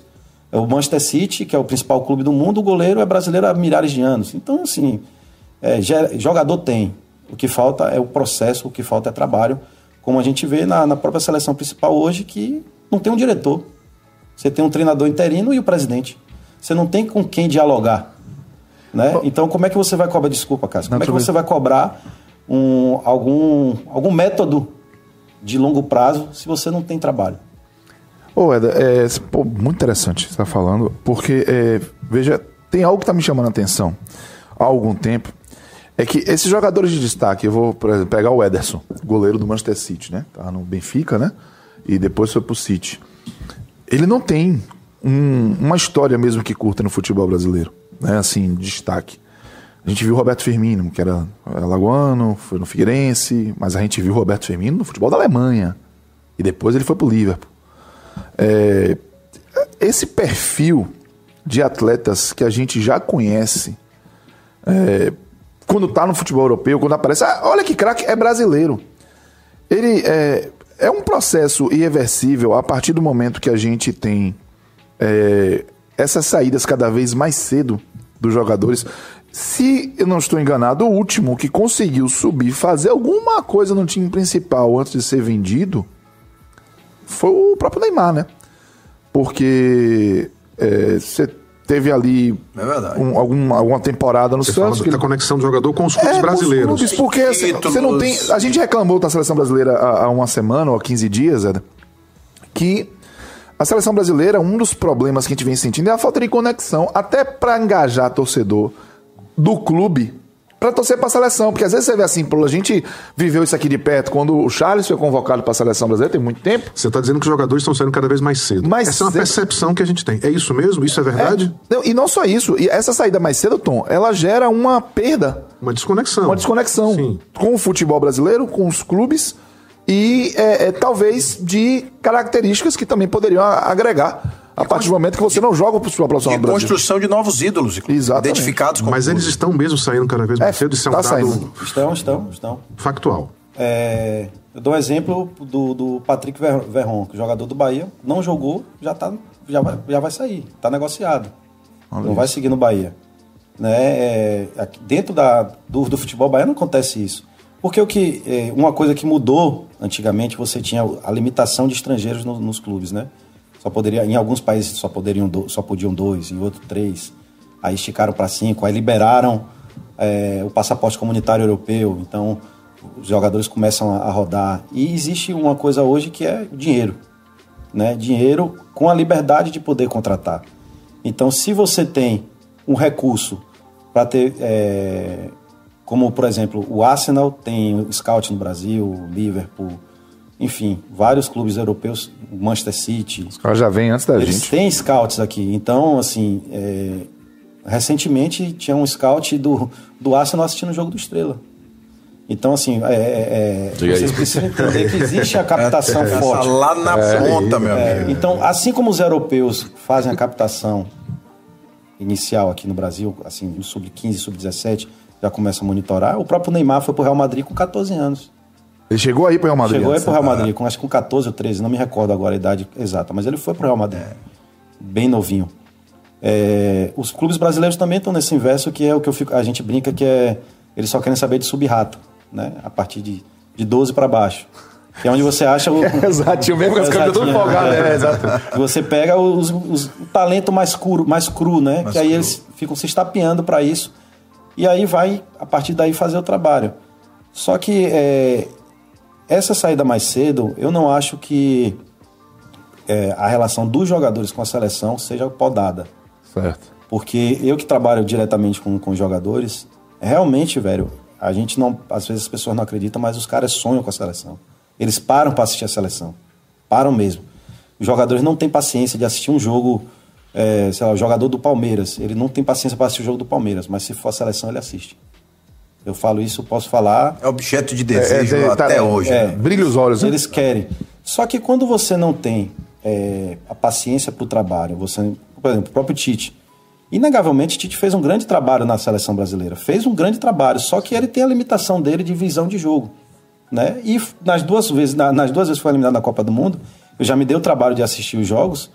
É 0.51 0.57
o 0.57 0.67
Manchester 0.67 0.99
City, 0.99 1.45
que 1.45 1.55
é 1.55 1.59
o 1.59 1.63
principal 1.63 2.01
clube 2.01 2.23
do 2.23 2.33
mundo, 2.33 2.59
o 2.59 2.63
goleiro 2.63 2.99
é 2.99 3.05
brasileiro 3.05 3.47
há 3.47 3.53
milhares 3.53 3.91
de 3.91 4.01
anos. 4.01 4.35
Então, 4.35 4.63
assim, 4.63 4.99
é, 5.61 5.81
jogador 6.19 6.57
tem. 6.57 6.93
O 7.31 7.35
que 7.37 7.47
falta 7.47 7.85
é 7.85 7.99
o 7.99 8.05
processo, 8.05 8.67
o 8.67 8.71
que 8.71 8.83
falta 8.83 9.09
é 9.09 9.11
trabalho. 9.11 9.57
Como 10.01 10.19
a 10.19 10.23
gente 10.23 10.45
vê 10.45 10.65
na, 10.65 10.85
na 10.85 10.97
própria 10.97 11.21
seleção 11.21 11.55
principal 11.55 11.95
hoje, 11.95 12.25
que 12.25 12.61
não 12.91 12.99
tem 12.99 13.13
um 13.13 13.15
diretor. 13.15 13.63
Você 14.35 14.51
tem 14.51 14.65
um 14.65 14.69
treinador 14.69 15.07
interino 15.07 15.53
e 15.53 15.59
o 15.59 15.63
presidente. 15.63 16.17
Você 16.61 16.75
não 16.75 16.85
tem 16.85 17.07
com 17.07 17.23
quem 17.23 17.49
dialogar. 17.49 18.13
Né? 18.93 19.19
Então, 19.23 19.47
como 19.47 19.65
é 19.65 19.69
que 19.69 19.77
você 19.77 19.95
vai 19.95 20.07
cobrar? 20.07 20.29
Desculpa, 20.29 20.67
Cássio. 20.67 20.91
Como 20.91 21.01
é 21.01 21.05
que 21.05 21.11
você 21.11 21.31
vai 21.31 21.43
cobrar 21.43 22.01
um, 22.47 23.01
algum, 23.03 23.75
algum 23.87 24.11
método 24.11 24.67
de 25.41 25.57
longo 25.57 25.81
prazo 25.83 26.29
se 26.33 26.47
você 26.47 26.69
não 26.69 26.83
tem 26.83 26.99
trabalho? 26.99 27.39
Ô, 28.35 28.53
Eda, 28.53 28.69
é, 28.69 29.07
pô, 29.31 29.43
muito 29.43 29.75
interessante 29.75 30.25
você 30.25 30.31
está 30.31 30.45
falando, 30.45 30.93
porque, 31.03 31.43
é, 31.47 31.81
veja, 32.03 32.39
tem 32.69 32.83
algo 32.83 32.99
que 32.99 33.03
está 33.03 33.13
me 33.13 33.21
chamando 33.21 33.47
a 33.47 33.49
atenção 33.49 33.97
há 34.57 34.63
algum 34.63 34.93
tempo, 34.93 35.33
é 35.97 36.05
que 36.05 36.19
esses 36.19 36.49
jogadores 36.49 36.91
de 36.91 36.99
destaque, 36.99 37.47
eu 37.47 37.51
vou 37.51 37.77
exemplo, 37.85 38.05
pegar 38.07 38.31
o 38.31 38.43
Ederson, 38.43 38.81
goleiro 39.03 39.37
do 39.37 39.45
Manchester 39.45 39.75
City, 39.75 40.11
né? 40.11 40.25
Tá 40.31 40.51
no 40.51 40.59
Benfica, 40.59 41.17
né? 41.17 41.31
E 41.85 41.97
depois 41.97 42.31
foi 42.31 42.41
pro 42.41 42.55
City. 42.55 42.99
Ele 43.87 44.05
não 44.05 44.21
tem 44.21 44.63
um, 45.03 45.55
uma 45.59 45.75
história 45.75 46.17
mesmo 46.17 46.43
que 46.43 46.53
curta 46.53 46.83
no 46.83 46.89
futebol 46.89 47.27
brasileiro, 47.27 47.73
né? 47.99 48.17
Assim, 48.17 48.53
destaque. 48.53 49.19
A 49.83 49.89
gente 49.89 50.03
viu 50.03 50.15
Roberto 50.15 50.43
Firmino, 50.43 50.91
que 50.91 51.01
era 51.01 51.25
lagoano, 51.45 52.35
foi 52.35 52.59
no 52.59 52.65
Figueirense, 52.67 53.53
mas 53.57 53.75
a 53.75 53.81
gente 53.81 53.99
viu 53.99 54.13
Roberto 54.13 54.45
Firmino 54.45 54.77
no 54.77 54.83
futebol 54.83 55.09
da 55.09 55.17
Alemanha. 55.17 55.75
E 56.37 56.43
depois 56.43 56.75
ele 56.75 56.83
foi 56.83 56.95
pro 56.95 57.09
Liverpool. 57.09 57.49
É, 58.37 58.95
esse 59.79 60.05
perfil 60.05 60.87
de 61.43 61.63
atletas 61.63 62.31
que 62.31 62.43
a 62.43 62.49
gente 62.49 62.79
já 62.79 62.99
conhece, 62.99 63.75
é, 64.65 65.11
quando 65.65 65.87
está 65.87 66.05
no 66.05 66.13
futebol 66.13 66.43
europeu, 66.43 66.79
quando 66.79 66.93
aparece, 66.93 67.23
ah, 67.23 67.41
olha 67.45 67.63
que 67.63 67.73
craque, 67.73 68.05
é 68.05 68.15
brasileiro. 68.15 68.79
Ele 69.67 70.01
é, 70.05 70.49
é 70.77 70.91
um 70.91 71.01
processo 71.01 71.73
irreversível 71.73 72.53
a 72.53 72.61
partir 72.61 72.93
do 72.93 73.01
momento 73.01 73.41
que 73.41 73.49
a 73.49 73.57
gente 73.57 73.91
tem 73.91 74.35
é, 75.01 75.65
essas 75.97 76.27
saídas 76.27 76.65
cada 76.65 76.89
vez 76.89 77.13
mais 77.13 77.35
cedo 77.35 77.81
dos 78.19 78.31
jogadores. 78.33 78.85
Se 79.31 79.93
eu 79.97 80.05
não 80.05 80.19
estou 80.19 80.39
enganado, 80.39 80.85
o 80.85 80.91
último 80.91 81.35
que 81.35 81.49
conseguiu 81.49 82.07
subir, 82.07 82.51
fazer 82.51 82.89
alguma 82.89 83.41
coisa 83.41 83.73
no 83.73 83.85
time 83.85 84.09
principal 84.09 84.79
antes 84.79 84.91
de 84.91 85.01
ser 85.01 85.21
vendido, 85.21 85.85
foi 87.05 87.29
o 87.29 87.57
próprio 87.57 87.81
Neymar, 87.81 88.13
né? 88.13 88.25
Porque 89.11 90.29
é, 90.57 90.99
você 90.99 91.27
teve 91.65 91.91
ali 91.91 92.37
é 92.57 92.99
um, 92.99 93.17
alguma, 93.17 93.57
alguma 93.57 93.79
temporada 93.79 94.35
no 94.35 94.43
você 94.43 94.51
Santos. 94.51 94.79
Fala 94.79 94.83
que 94.83 94.89
da 94.89 94.97
ele... 94.97 95.01
conexão 95.01 95.37
do 95.37 95.43
jogador 95.43 95.73
com 95.73 95.85
os 95.85 95.95
clubes 95.95 96.17
é, 96.17 96.21
brasileiros. 96.21 96.81
Os 96.81 96.91
clubes, 96.91 96.97
porque 96.97 97.21
assim, 97.21 97.53
você 97.53 97.81
não 97.81 97.97
tem. 97.97 98.17
A 98.31 98.39
gente 98.39 98.59
reclamou 98.59 98.99
da 98.99 99.09
seleção 99.09 99.35
brasileira 99.35 99.73
há, 99.73 100.05
há 100.05 100.09
uma 100.09 100.27
semana 100.27 100.71
ou 100.71 100.77
há 100.77 100.81
15 100.81 101.07
dias, 101.09 101.45
Eda, 101.45 101.63
que 102.53 102.89
a 103.61 103.65
seleção 103.65 103.93
brasileira, 103.93 104.39
um 104.39 104.57
dos 104.57 104.73
problemas 104.73 105.27
que 105.27 105.33
a 105.33 105.35
gente 105.35 105.45
vem 105.45 105.55
sentindo 105.55 105.89
é 105.89 105.93
a 105.93 105.97
falta 105.97 106.19
de 106.19 106.27
conexão, 106.27 106.89
até 106.95 107.23
para 107.23 107.59
engajar 107.59 108.09
torcedor 108.09 108.71
do 109.37 109.59
clube 109.59 110.19
para 110.59 110.71
torcer 110.71 110.95
para 110.95 111.07
a 111.07 111.09
seleção, 111.09 111.51
porque 111.51 111.63
às 111.63 111.71
vezes 111.71 111.87
você 111.87 111.95
vê 111.95 112.03
assim, 112.03 112.23
a 112.23 112.47
gente 112.47 112.83
viveu 113.17 113.43
isso 113.43 113.55
aqui 113.55 113.67
de 113.67 113.79
perto 113.79 114.11
quando 114.11 114.37
o 114.37 114.47
Charles 114.47 114.87
foi 114.87 114.95
convocado 114.95 115.41
para 115.41 115.49
a 115.49 115.53
seleção 115.55 115.87
brasileira, 115.87 116.11
tem 116.11 116.21
muito 116.21 116.39
tempo. 116.39 116.69
Você 116.75 116.87
está 116.87 117.01
dizendo 117.01 117.19
que 117.19 117.25
os 117.25 117.31
jogadores 117.31 117.63
estão 117.63 117.73
saindo 117.73 117.91
cada 117.91 118.07
vez 118.07 118.21
mais 118.21 118.39
cedo. 118.41 118.69
Mais 118.69 118.87
essa 118.87 118.97
cedo. 118.99 119.07
é 119.07 119.09
uma 119.09 119.13
percepção 119.13 119.73
que 119.73 119.81
a 119.81 119.85
gente 119.87 120.05
tem. 120.05 120.19
É 120.21 120.29
isso 120.29 120.53
mesmo? 120.53 120.85
Isso 120.85 120.99
é 120.99 121.03
verdade? 121.03 121.51
É, 121.67 121.73
não, 121.73 121.83
e 121.83 121.95
não 121.95 122.07
só 122.07 122.25
isso, 122.25 122.55
e 122.59 122.69
essa 122.69 122.93
saída 122.93 123.19
mais 123.19 123.37
cedo, 123.37 123.57
Tom, 123.57 123.83
ela 123.87 124.13
gera 124.13 124.49
uma 124.49 124.79
perda. 124.79 125.45
Uma 125.59 125.73
desconexão. 125.73 126.25
Uma 126.25 126.35
desconexão 126.35 126.93
Sim. 126.93 127.19
com 127.35 127.55
o 127.55 127.57
futebol 127.57 127.99
brasileiro, 127.99 128.45
com 128.45 128.67
os 128.67 128.83
clubes 128.83 129.35
e 129.87 130.33
é, 130.35 130.67
é, 130.67 130.71
talvez 130.71 131.37
de 131.41 131.85
características 132.01 132.75
que 132.75 132.85
também 132.85 133.07
poderiam 133.07 133.43
agregar 133.43 134.41
a 134.55 134.65
partir 134.65 134.87
do 134.87 134.93
momento 134.93 135.17
que 135.17 135.23
você 135.23 135.41
não 135.41 135.53
joga 135.53 135.79
para 135.79 135.89
o 135.89 136.07
profissional 136.07 136.39
de 136.39 136.47
construção 136.47 136.99
de 136.99 137.07
novos 137.07 137.41
ídolos, 137.41 137.81
Exatamente. 137.87 138.29
identificados 138.29 138.81
como 138.81 138.91
Mas 138.91 139.07
eles 139.07 139.23
estão 139.25 139.51
mesmo 139.51 139.77
saindo 139.77 140.05
cada 140.07 140.25
vez 140.25 140.39
mais 140.39 140.55
é, 140.55 140.59
cedo. 140.59 140.75
Isso 140.75 140.87
é 140.87 140.91
um 140.91 140.95
tá 140.95 141.01
dado 141.01 141.09
saindo. 141.09 141.53
Estão, 141.61 141.93
estão, 141.93 142.27
estão. 142.29 142.59
Factual. 142.75 143.31
É, 143.57 144.27
eu 144.53 144.61
dou 144.61 144.73
um 144.73 144.75
exemplo 144.75 145.31
do, 145.39 145.73
do 145.73 146.01
Patrick 146.05 146.39
Verron, 146.39 147.05
que 147.05 147.15
é 147.15 147.17
jogador 147.17 147.45
do 147.45 147.55
Bahia, 147.55 147.87
não 148.03 148.21
jogou, 148.21 148.63
já, 148.81 148.93
tá, 148.93 149.13
já, 149.47 149.61
vai, 149.61 149.77
já 149.87 149.99
vai 149.99 150.11
sair, 150.11 150.45
está 150.55 150.69
negociado. 150.69 151.31
Olha 151.89 152.01
não 152.01 152.11
isso. 152.11 152.15
vai 152.15 152.27
seguir 152.27 152.49
no 152.49 152.57
Bahia. 152.57 152.95
Né? 153.59 153.77
É, 153.77 154.47
dentro 154.81 155.13
da, 155.13 155.51
do, 155.67 155.83
do 155.89 155.97
futebol 155.97 156.29
baiano 156.29 156.51
não 156.51 156.57
acontece 156.57 157.03
isso. 157.03 157.27
Porque 157.61 157.79
o 157.79 157.85
que, 157.85 158.23
é, 158.25 158.51
uma 158.55 158.73
coisa 158.73 158.95
que 158.95 159.05
mudou 159.05 159.67
antigamente, 159.79 160.35
você 160.35 160.61
tinha 160.61 160.83
a 161.03 161.11
limitação 161.11 161.67
de 161.67 161.73
estrangeiros 161.73 162.25
no, 162.25 162.39
nos 162.39 162.59
clubes, 162.59 162.91
né? 162.91 163.07
Só 163.59 163.69
poderia, 163.69 164.03
em 164.05 164.15
alguns 164.15 164.39
países 164.39 164.77
só, 164.77 164.89
poderiam 164.89 165.29
do, 165.29 165.47
só 165.47 165.61
podiam 165.61 165.93
dois, 165.93 166.31
em 166.31 166.39
outros 166.39 166.65
três. 166.67 167.13
Aí 167.61 167.75
esticaram 167.75 168.11
para 168.11 168.27
cinco, 168.27 168.65
aí 168.65 168.73
liberaram 168.73 169.45
é, 169.97 170.41
o 170.43 170.49
passaporte 170.49 170.97
comunitário 170.97 171.43
europeu. 171.43 171.99
Então 172.01 172.39
os 172.97 173.07
jogadores 173.07 173.47
começam 173.47 173.93
a, 173.93 173.97
a 173.97 174.11
rodar. 174.11 174.63
E 174.71 174.91
existe 174.91 175.31
uma 175.31 175.55
coisa 175.55 175.83
hoje 175.83 176.09
que 176.09 176.25
é 176.25 176.47
dinheiro. 176.51 176.95
Né? 177.71 177.95
Dinheiro 177.95 178.57
com 178.73 178.89
a 178.89 178.93
liberdade 178.93 179.51
de 179.51 179.59
poder 179.59 179.87
contratar. 179.87 180.41
Então, 181.03 181.31
se 181.31 181.53
você 181.53 181.85
tem 181.85 182.25
um 182.67 182.73
recurso 182.73 183.41
para 183.93 184.05
ter, 184.05 184.35
é, 184.39 185.29
como 185.91 186.09
por 186.09 186.23
exemplo, 186.23 186.65
o 186.69 186.85
Arsenal 186.85 187.37
tem 187.43 187.77
o 187.77 187.91
scout 187.91 188.31
no 188.31 188.39
Brasil, 188.39 188.85
o 188.85 189.09
Liverpool, 189.13 189.77
enfim, 190.39 190.81
vários 190.89 191.27
clubes 191.27 191.57
europeus, 191.57 192.09
Manchester 192.31 192.73
City. 192.73 193.27
Os 193.27 193.37
caras 193.37 193.57
já 193.57 193.67
vêm 193.67 193.91
antes 193.91 194.05
da 194.05 194.15
eles 194.15 194.35
gente. 194.35 194.51
têm 194.51 194.71
scouts 194.71 195.19
aqui. 195.19 195.53
Então, 195.53 195.99
assim, 195.99 196.43
é, 196.49 196.99
recentemente 197.65 198.53
tinha 198.53 198.73
um 198.73 198.87
scout 198.87 199.37
do, 199.37 199.69
do 199.99 200.15
Arsenal 200.15 200.45
assistindo 200.45 200.69
o 200.69 200.73
jogo 200.73 200.91
do 200.91 200.95
Estrela. 200.95 201.41
Então, 202.29 202.53
assim, 202.53 202.81
é, 202.85 202.93
é, 202.93 203.73
é 203.73 203.73
vocês 203.75 204.13
precisam 204.13 204.47
entender 204.47 204.89
que 204.89 204.95
existe 204.95 205.37
a 205.37 205.43
captação 205.43 206.03
é, 206.07 206.21
forte. 206.21 206.47
lá 206.47 206.73
na 206.73 206.97
ponta, 206.97 207.59
meu 207.59 207.73
amigo. 207.73 208.11
Então, 208.11 208.41
assim 208.41 208.71
como 208.71 208.89
os 208.89 209.01
europeus 209.01 209.69
fazem 209.75 210.09
a 210.09 210.15
captação 210.15 210.87
inicial 211.99 212.49
aqui 212.49 212.65
no 212.65 212.73
Brasil, 212.73 213.13
assim, 213.25 213.45
no 213.45 213.61
sub-15, 213.61 214.13
sub-17, 214.13 214.87
já 215.21 215.29
começa 215.29 215.63
a 215.63 215.67
monitorar. 215.67 216.19
O 216.19 216.25
próprio 216.25 216.51
Neymar 216.51 216.81
foi 216.81 216.93
pro 216.93 217.03
Real 217.03 217.15
Madrid 217.15 217.45
com 217.45 217.53
14 217.53 217.93
anos. 217.93 218.31
Ele 218.89 218.99
chegou 218.99 219.25
aí 219.25 219.37
pro 219.37 219.47
Real 219.47 219.55
Madrid? 219.55 219.79
Chegou 219.79 219.93
aí 219.93 220.01
pro 220.01 220.11
Real 220.11 220.23
Madrid, 220.23 220.53
com, 220.53 220.65
acho 220.65 220.77
que 220.77 220.81
com 220.81 220.89
14 220.89 221.27
ou 221.27 221.33
13, 221.33 221.61
não 221.61 221.69
me 221.69 221.77
recordo 221.77 222.11
agora 222.11 222.33
a 222.33 222.35
idade 222.35 222.67
exata, 222.77 223.13
mas 223.13 223.25
ele 223.25 223.37
foi 223.37 223.53
pro 223.53 223.65
Real 223.65 223.77
Madrid. 223.77 224.03
Bem 224.79 225.07
novinho. 225.07 225.47
É, 226.21 226.91
os 226.97 227.11
clubes 227.11 227.37
brasileiros 227.37 227.77
também 227.77 227.97
estão 227.97 228.11
nesse 228.11 228.35
inverso, 228.35 228.71
que 228.71 228.85
é 228.85 228.93
o 228.93 228.99
que 228.99 229.11
fico, 229.11 229.33
a 229.33 229.41
gente 229.43 229.63
brinca 229.63 229.93
que 229.93 230.03
é. 230.03 230.37
Eles 230.75 230.89
só 230.89 230.99
querem 230.99 231.15
saber 231.15 231.39
de 231.39 231.45
sub-rato, 231.45 231.97
né? 232.31 232.53
A 232.63 232.69
partir 232.69 233.01
de, 233.01 233.23
de 233.55 233.65
12 233.65 233.93
para 233.93 234.07
baixo. 234.07 234.47
Que 235.01 235.07
é 235.07 235.11
onde 235.11 235.23
você 235.23 235.45
acha 235.45 235.71
o. 235.71 235.83
Exato, 236.05 236.53
o 236.53 236.57
mesmo 236.57 236.75
que 236.75 236.81
os 236.81 236.89
caras 236.89 237.15
estão 237.15 237.31
folgados, 237.31 237.71
né? 237.79 237.95
Exato. 237.95 238.57
Você 238.57 238.83
pega 238.83 239.17
os, 239.17 239.51
os, 239.51 239.85
o 239.85 240.05
talento 240.11 240.51
mais 240.51 240.75
cru, 240.75 241.07
mais 241.07 241.27
cru 241.27 241.61
né? 241.61 241.81
Mais 241.83 241.93
que 241.93 241.97
aí 241.97 242.07
cru. 242.07 242.15
eles 242.15 242.45
ficam 242.55 242.75
se 242.75 242.85
estapeando 242.85 243.41
para 243.41 243.61
isso. 243.61 243.93
E 244.55 244.67
aí 244.67 244.85
vai, 244.85 245.23
a 245.39 245.45
partir 245.45 245.73
daí, 245.73 245.93
fazer 245.93 246.17
o 246.17 246.23
trabalho. 246.23 246.73
Só 247.31 247.57
que 247.57 247.85
é, 247.85 248.47
essa 249.27 249.53
saída 249.53 249.83
mais 249.83 250.03
cedo, 250.03 250.53
eu 250.57 250.71
não 250.71 250.91
acho 250.91 251.17
que 251.17 251.75
é, 252.87 253.13
a 253.17 253.27
relação 253.27 253.67
dos 253.67 253.87
jogadores 253.87 254.31
com 254.31 254.41
a 254.41 254.45
seleção 254.45 254.97
seja 254.97 255.29
podada. 255.29 255.87
Certo. 256.33 256.71
Porque 256.89 257.39
eu 257.41 257.55
que 257.55 257.65
trabalho 257.65 258.03
diretamente 258.03 258.59
com, 258.59 258.77
com 258.77 258.93
jogadores, 258.93 259.65
realmente, 260.01 260.59
velho, 260.59 260.91
a 261.19 261.31
gente 261.31 261.59
não. 261.59 261.79
Às 261.89 262.07
vezes 262.07 262.23
as 262.23 262.27
pessoas 262.27 262.55
não 262.55 262.63
acreditam, 262.63 263.01
mas 263.01 263.15
os 263.15 263.25
caras 263.25 263.53
sonham 263.53 263.81
com 263.81 263.89
a 263.89 263.93
seleção. 263.93 264.37
Eles 264.79 264.99
param 264.99 265.31
para 265.31 265.43
assistir 265.43 265.63
a 265.63 265.67
seleção. 265.67 266.13
Param 266.67 266.91
mesmo. 266.91 267.23
Os 267.79 267.85
jogadores 267.85 268.23
não 268.23 268.35
têm 268.35 268.49
paciência 268.49 268.97
de 268.97 269.05
assistir 269.05 269.31
um 269.31 269.39
jogo. 269.39 269.83
É, 270.33 270.71
sei 270.71 270.87
lá, 270.87 270.93
o 270.93 270.97
jogador 270.97 271.27
do 271.27 271.37
Palmeiras. 271.37 271.99
Ele 271.99 272.15
não 272.15 272.27
tem 272.27 272.43
paciência 272.43 272.77
para 272.77 272.87
assistir 272.87 273.01
o 273.01 273.05
jogo 273.05 273.17
do 273.17 273.25
Palmeiras, 273.25 273.67
mas 273.67 273.83
se 273.83 273.93
for 273.93 274.09
a 274.09 274.11
seleção, 274.11 274.49
ele 274.49 274.59
assiste. 274.59 274.97
Eu 275.85 275.93
falo 275.93 276.21
isso, 276.21 276.43
posso 276.43 276.69
falar. 276.69 277.17
É 277.21 277.27
objeto 277.27 277.75
de 277.75 277.83
desejo 277.83 278.35
é, 278.35 278.41
é, 278.43 278.47
até 278.47 278.75
tá, 278.75 278.83
hoje. 278.83 279.11
É, 279.11 279.27
brilha 279.27 279.65
os 279.65 279.75
olhos. 279.75 280.03
Né? 280.03 280.09
Eles 280.09 280.25
querem. 280.25 280.67
Só 281.03 281.25
que 281.25 281.39
quando 281.39 281.65
você 281.65 281.97
não 281.97 282.13
tem 282.13 282.51
é, 282.83 283.37
a 283.49 283.55
paciência 283.55 284.11
para 284.11 284.23
o 284.23 284.27
trabalho. 284.27 284.75
Você, 284.77 285.13
por 285.41 285.51
exemplo, 285.51 285.69
o 285.69 285.73
próprio 285.73 285.95
Tite. 285.95 286.35
Inegavelmente, 286.91 287.57
Tite 287.57 287.77
fez 287.77 287.93
um 287.93 288.01
grande 288.01 288.25
trabalho 288.25 288.65
na 288.65 288.77
seleção 288.77 289.15
brasileira. 289.15 289.55
Fez 289.55 289.85
um 289.85 289.95
grande 289.95 290.19
trabalho, 290.19 290.59
só 290.59 290.81
que 290.81 290.93
ele 290.93 291.07
tem 291.07 291.23
a 291.23 291.27
limitação 291.27 291.81
dele 291.81 292.03
de 292.03 292.13
visão 292.13 292.47
de 292.47 292.57
jogo. 292.57 292.91
Né? 293.51 293.81
E 293.83 294.01
nas 294.23 294.43
duas 294.43 294.69
vezes, 294.69 294.95
nas 294.95 295.31
duas 295.31 295.47
vezes 295.47 295.59
que 295.59 295.63
foi 295.63 295.71
eliminado 295.71 295.93
na 295.93 296.01
Copa 296.01 296.23
do 296.23 296.31
Mundo, 296.31 296.59
eu 296.99 297.05
já 297.05 297.15
me 297.15 297.25
dei 297.25 297.35
o 297.35 297.39
trabalho 297.39 297.75
de 297.75 297.83
assistir 297.83 298.17
os 298.17 298.27
jogos. 298.27 298.69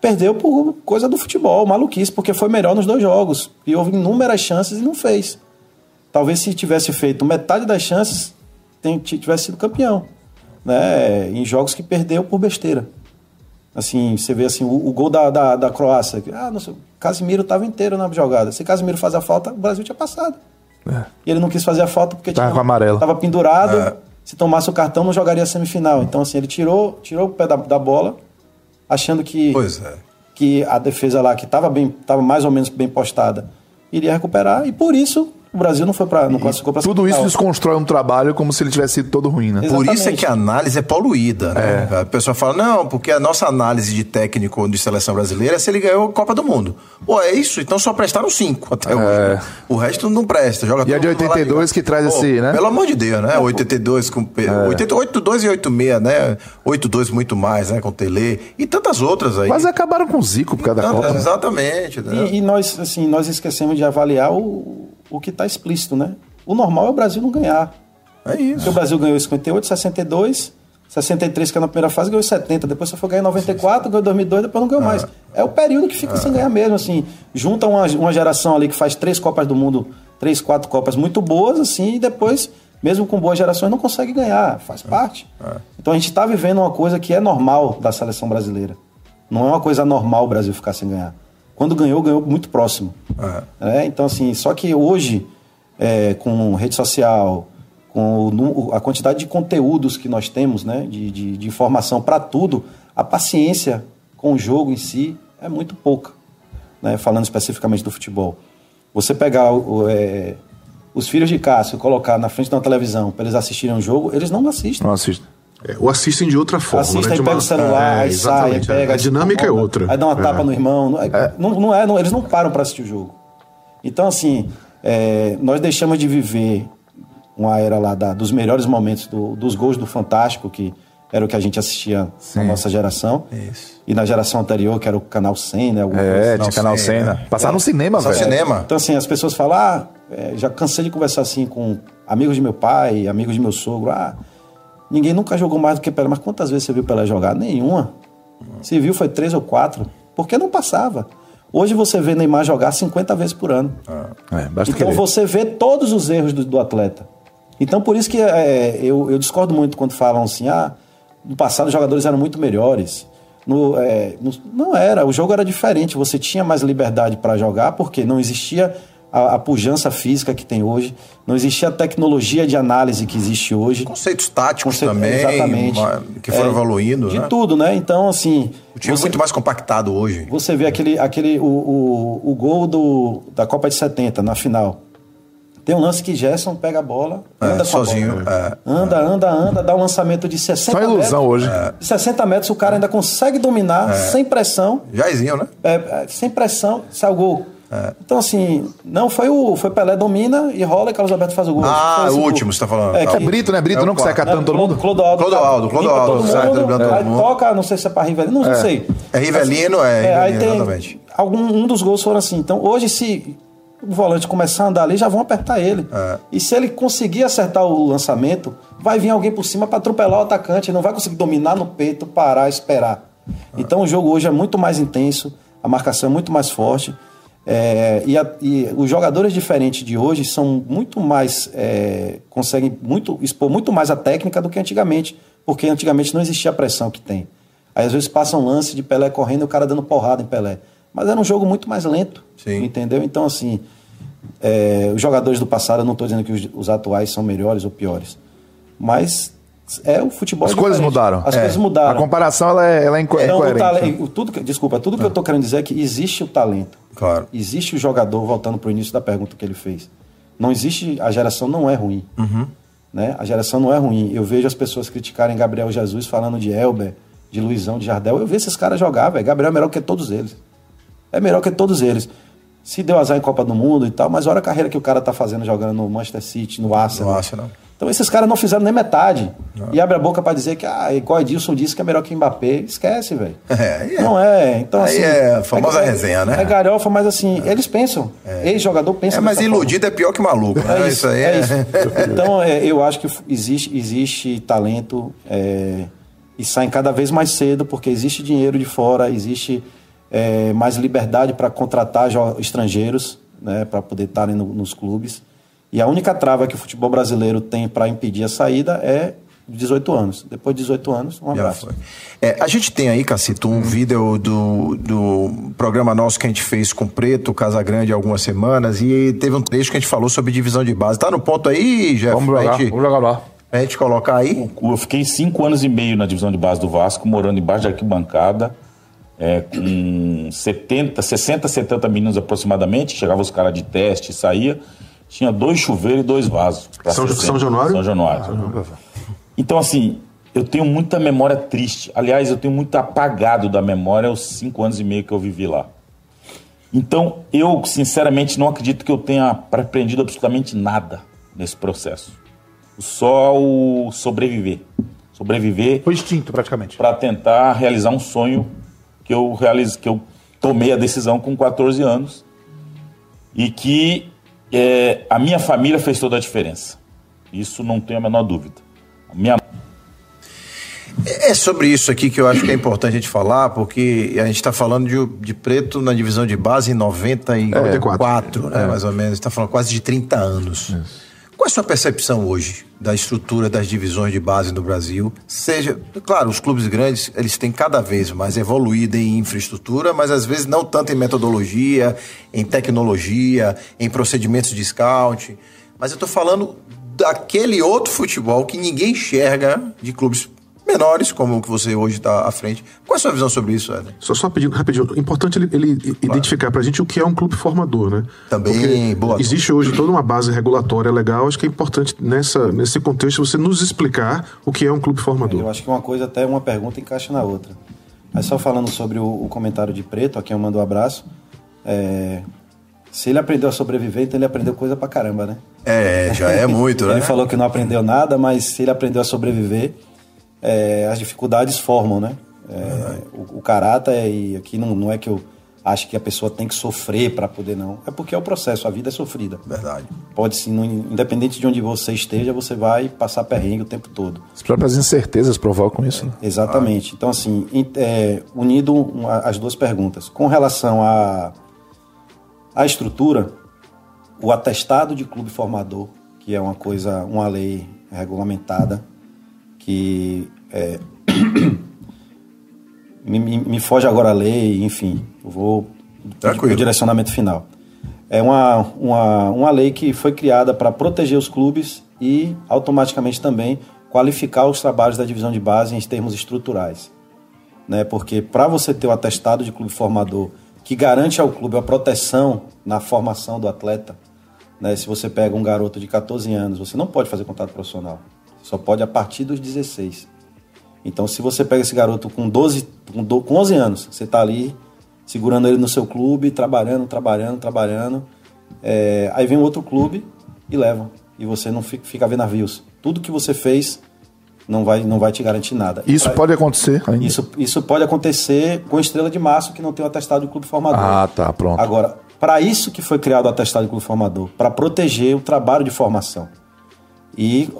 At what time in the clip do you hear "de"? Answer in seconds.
43.92-44.04, 44.68-44.78, 50.98-51.08, 52.86-52.94, 63.76-63.82, 99.18-99.26, 100.88-101.10, 101.10-101.36, 101.36-101.46, 111.28-111.38, 112.48-112.54, 116.28-116.38, 125.98-126.08, 140.84-140.90, 142.36-142.42, 143.34-143.40, 172.46-172.56, 177.08-177.18, 183.68-183.74, 190.28-190.38, 229.84-229.96, 238.74-238.82, 266.38-266.50, 267.30-267.40, 267.78-267.86, 298.58-298.66, 310.54-310.62, 320.64-320.74, 326.30-326.38, 327.62-327.68, 333.52-333.64, 374.88-375.06, 375.20-375.34, 376.26-376.36, 379.70-379.80, 384.12-384.20, 394.50-394.62, 399.80-399.94, 419.72-419.82, 441.38-441.46, 454.94-455.04, 475.30-475.38, 479.44-479.52, 485.78-485.86, 509.10-509.18, 510.24-510.32, 513.64-513.70, 515.64-515.70